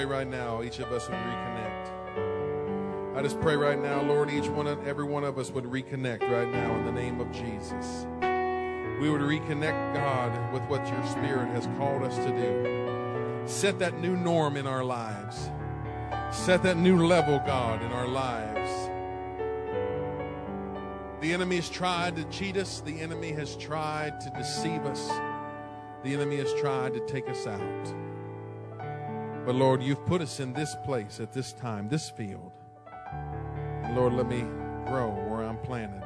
Pray 0.04 0.18
right 0.18 0.28
now 0.28 0.62
each 0.62 0.80
of 0.80 0.91
us 0.91 1.08
would 1.08 1.18
reconnect. 1.18 3.16
I 3.16 3.22
just 3.22 3.39
pray 3.39 3.56
right 3.56 3.80
now, 3.82 4.01
Lord, 4.01 4.30
each 4.30 4.49
one 4.49 4.68
every 4.86 5.06
one 5.06 5.24
of 5.24 5.38
us 5.38 5.49
would 5.51 5.64
reconnect 5.64 6.30
right 6.30 6.51
now 6.51 6.76
in 6.76 6.86
the 6.86 6.91
name 6.91 7.22
of 7.22 7.32
Jesus. 7.32 8.06
We 8.99 9.10
would 9.10 9.22
reconnect, 9.22 9.93
God, 9.93 10.54
with 10.54 10.62
what 10.64 10.86
your 10.88 11.06
Spirit 11.06 11.47
has 11.49 11.68
called 11.78 12.04
us 12.04 12.16
to 12.18 12.32
do. 12.32 13.47
Set 13.47 13.80
that 13.80 14.01
new 14.01 14.18
norm 14.18 14.58
in 14.58 14.68
our 14.68 14.84
lives. 14.84 15.49
Set 16.32 16.64
that 16.64 16.76
new 16.76 17.06
level, 17.06 17.39
God, 17.45 17.82
in 17.82 17.91
our 17.93 18.08
lives. 18.08 18.72
The 21.22 21.32
enemy 21.32 21.58
has 21.58 21.70
tried 21.70 22.18
to 22.18 22.26
cheat 22.26 22.58
us. 22.58 22.82
The 22.82 22.99
enemy 22.99 23.32
has 23.32 23.56
tried 23.56 24.20
to 24.22 24.30
deceive 24.32 24.86
us. 24.86 25.08
The 26.04 26.14
enemy 26.14 26.38
has 26.38 26.54
tried 26.56 26.93
to 26.93 26.99
take 27.06 27.30
us 27.30 27.47
out. 27.47 28.03
But 29.46 29.56
Lord, 29.56 29.84
you've 29.84 30.06
put 30.06 30.22
us 30.22 30.39
in 30.39 30.54
this 30.54 30.76
place 30.86 31.20
at 31.20 31.34
this 31.34 31.52
time, 31.52 31.89
this 31.89 32.10
field. 32.10 32.52
Lord, 33.91 34.14
let 34.14 34.28
me 34.28 34.41
grow 34.86 35.10
where 35.10 35.44
I'm 35.44 35.58
planted. 35.58 36.03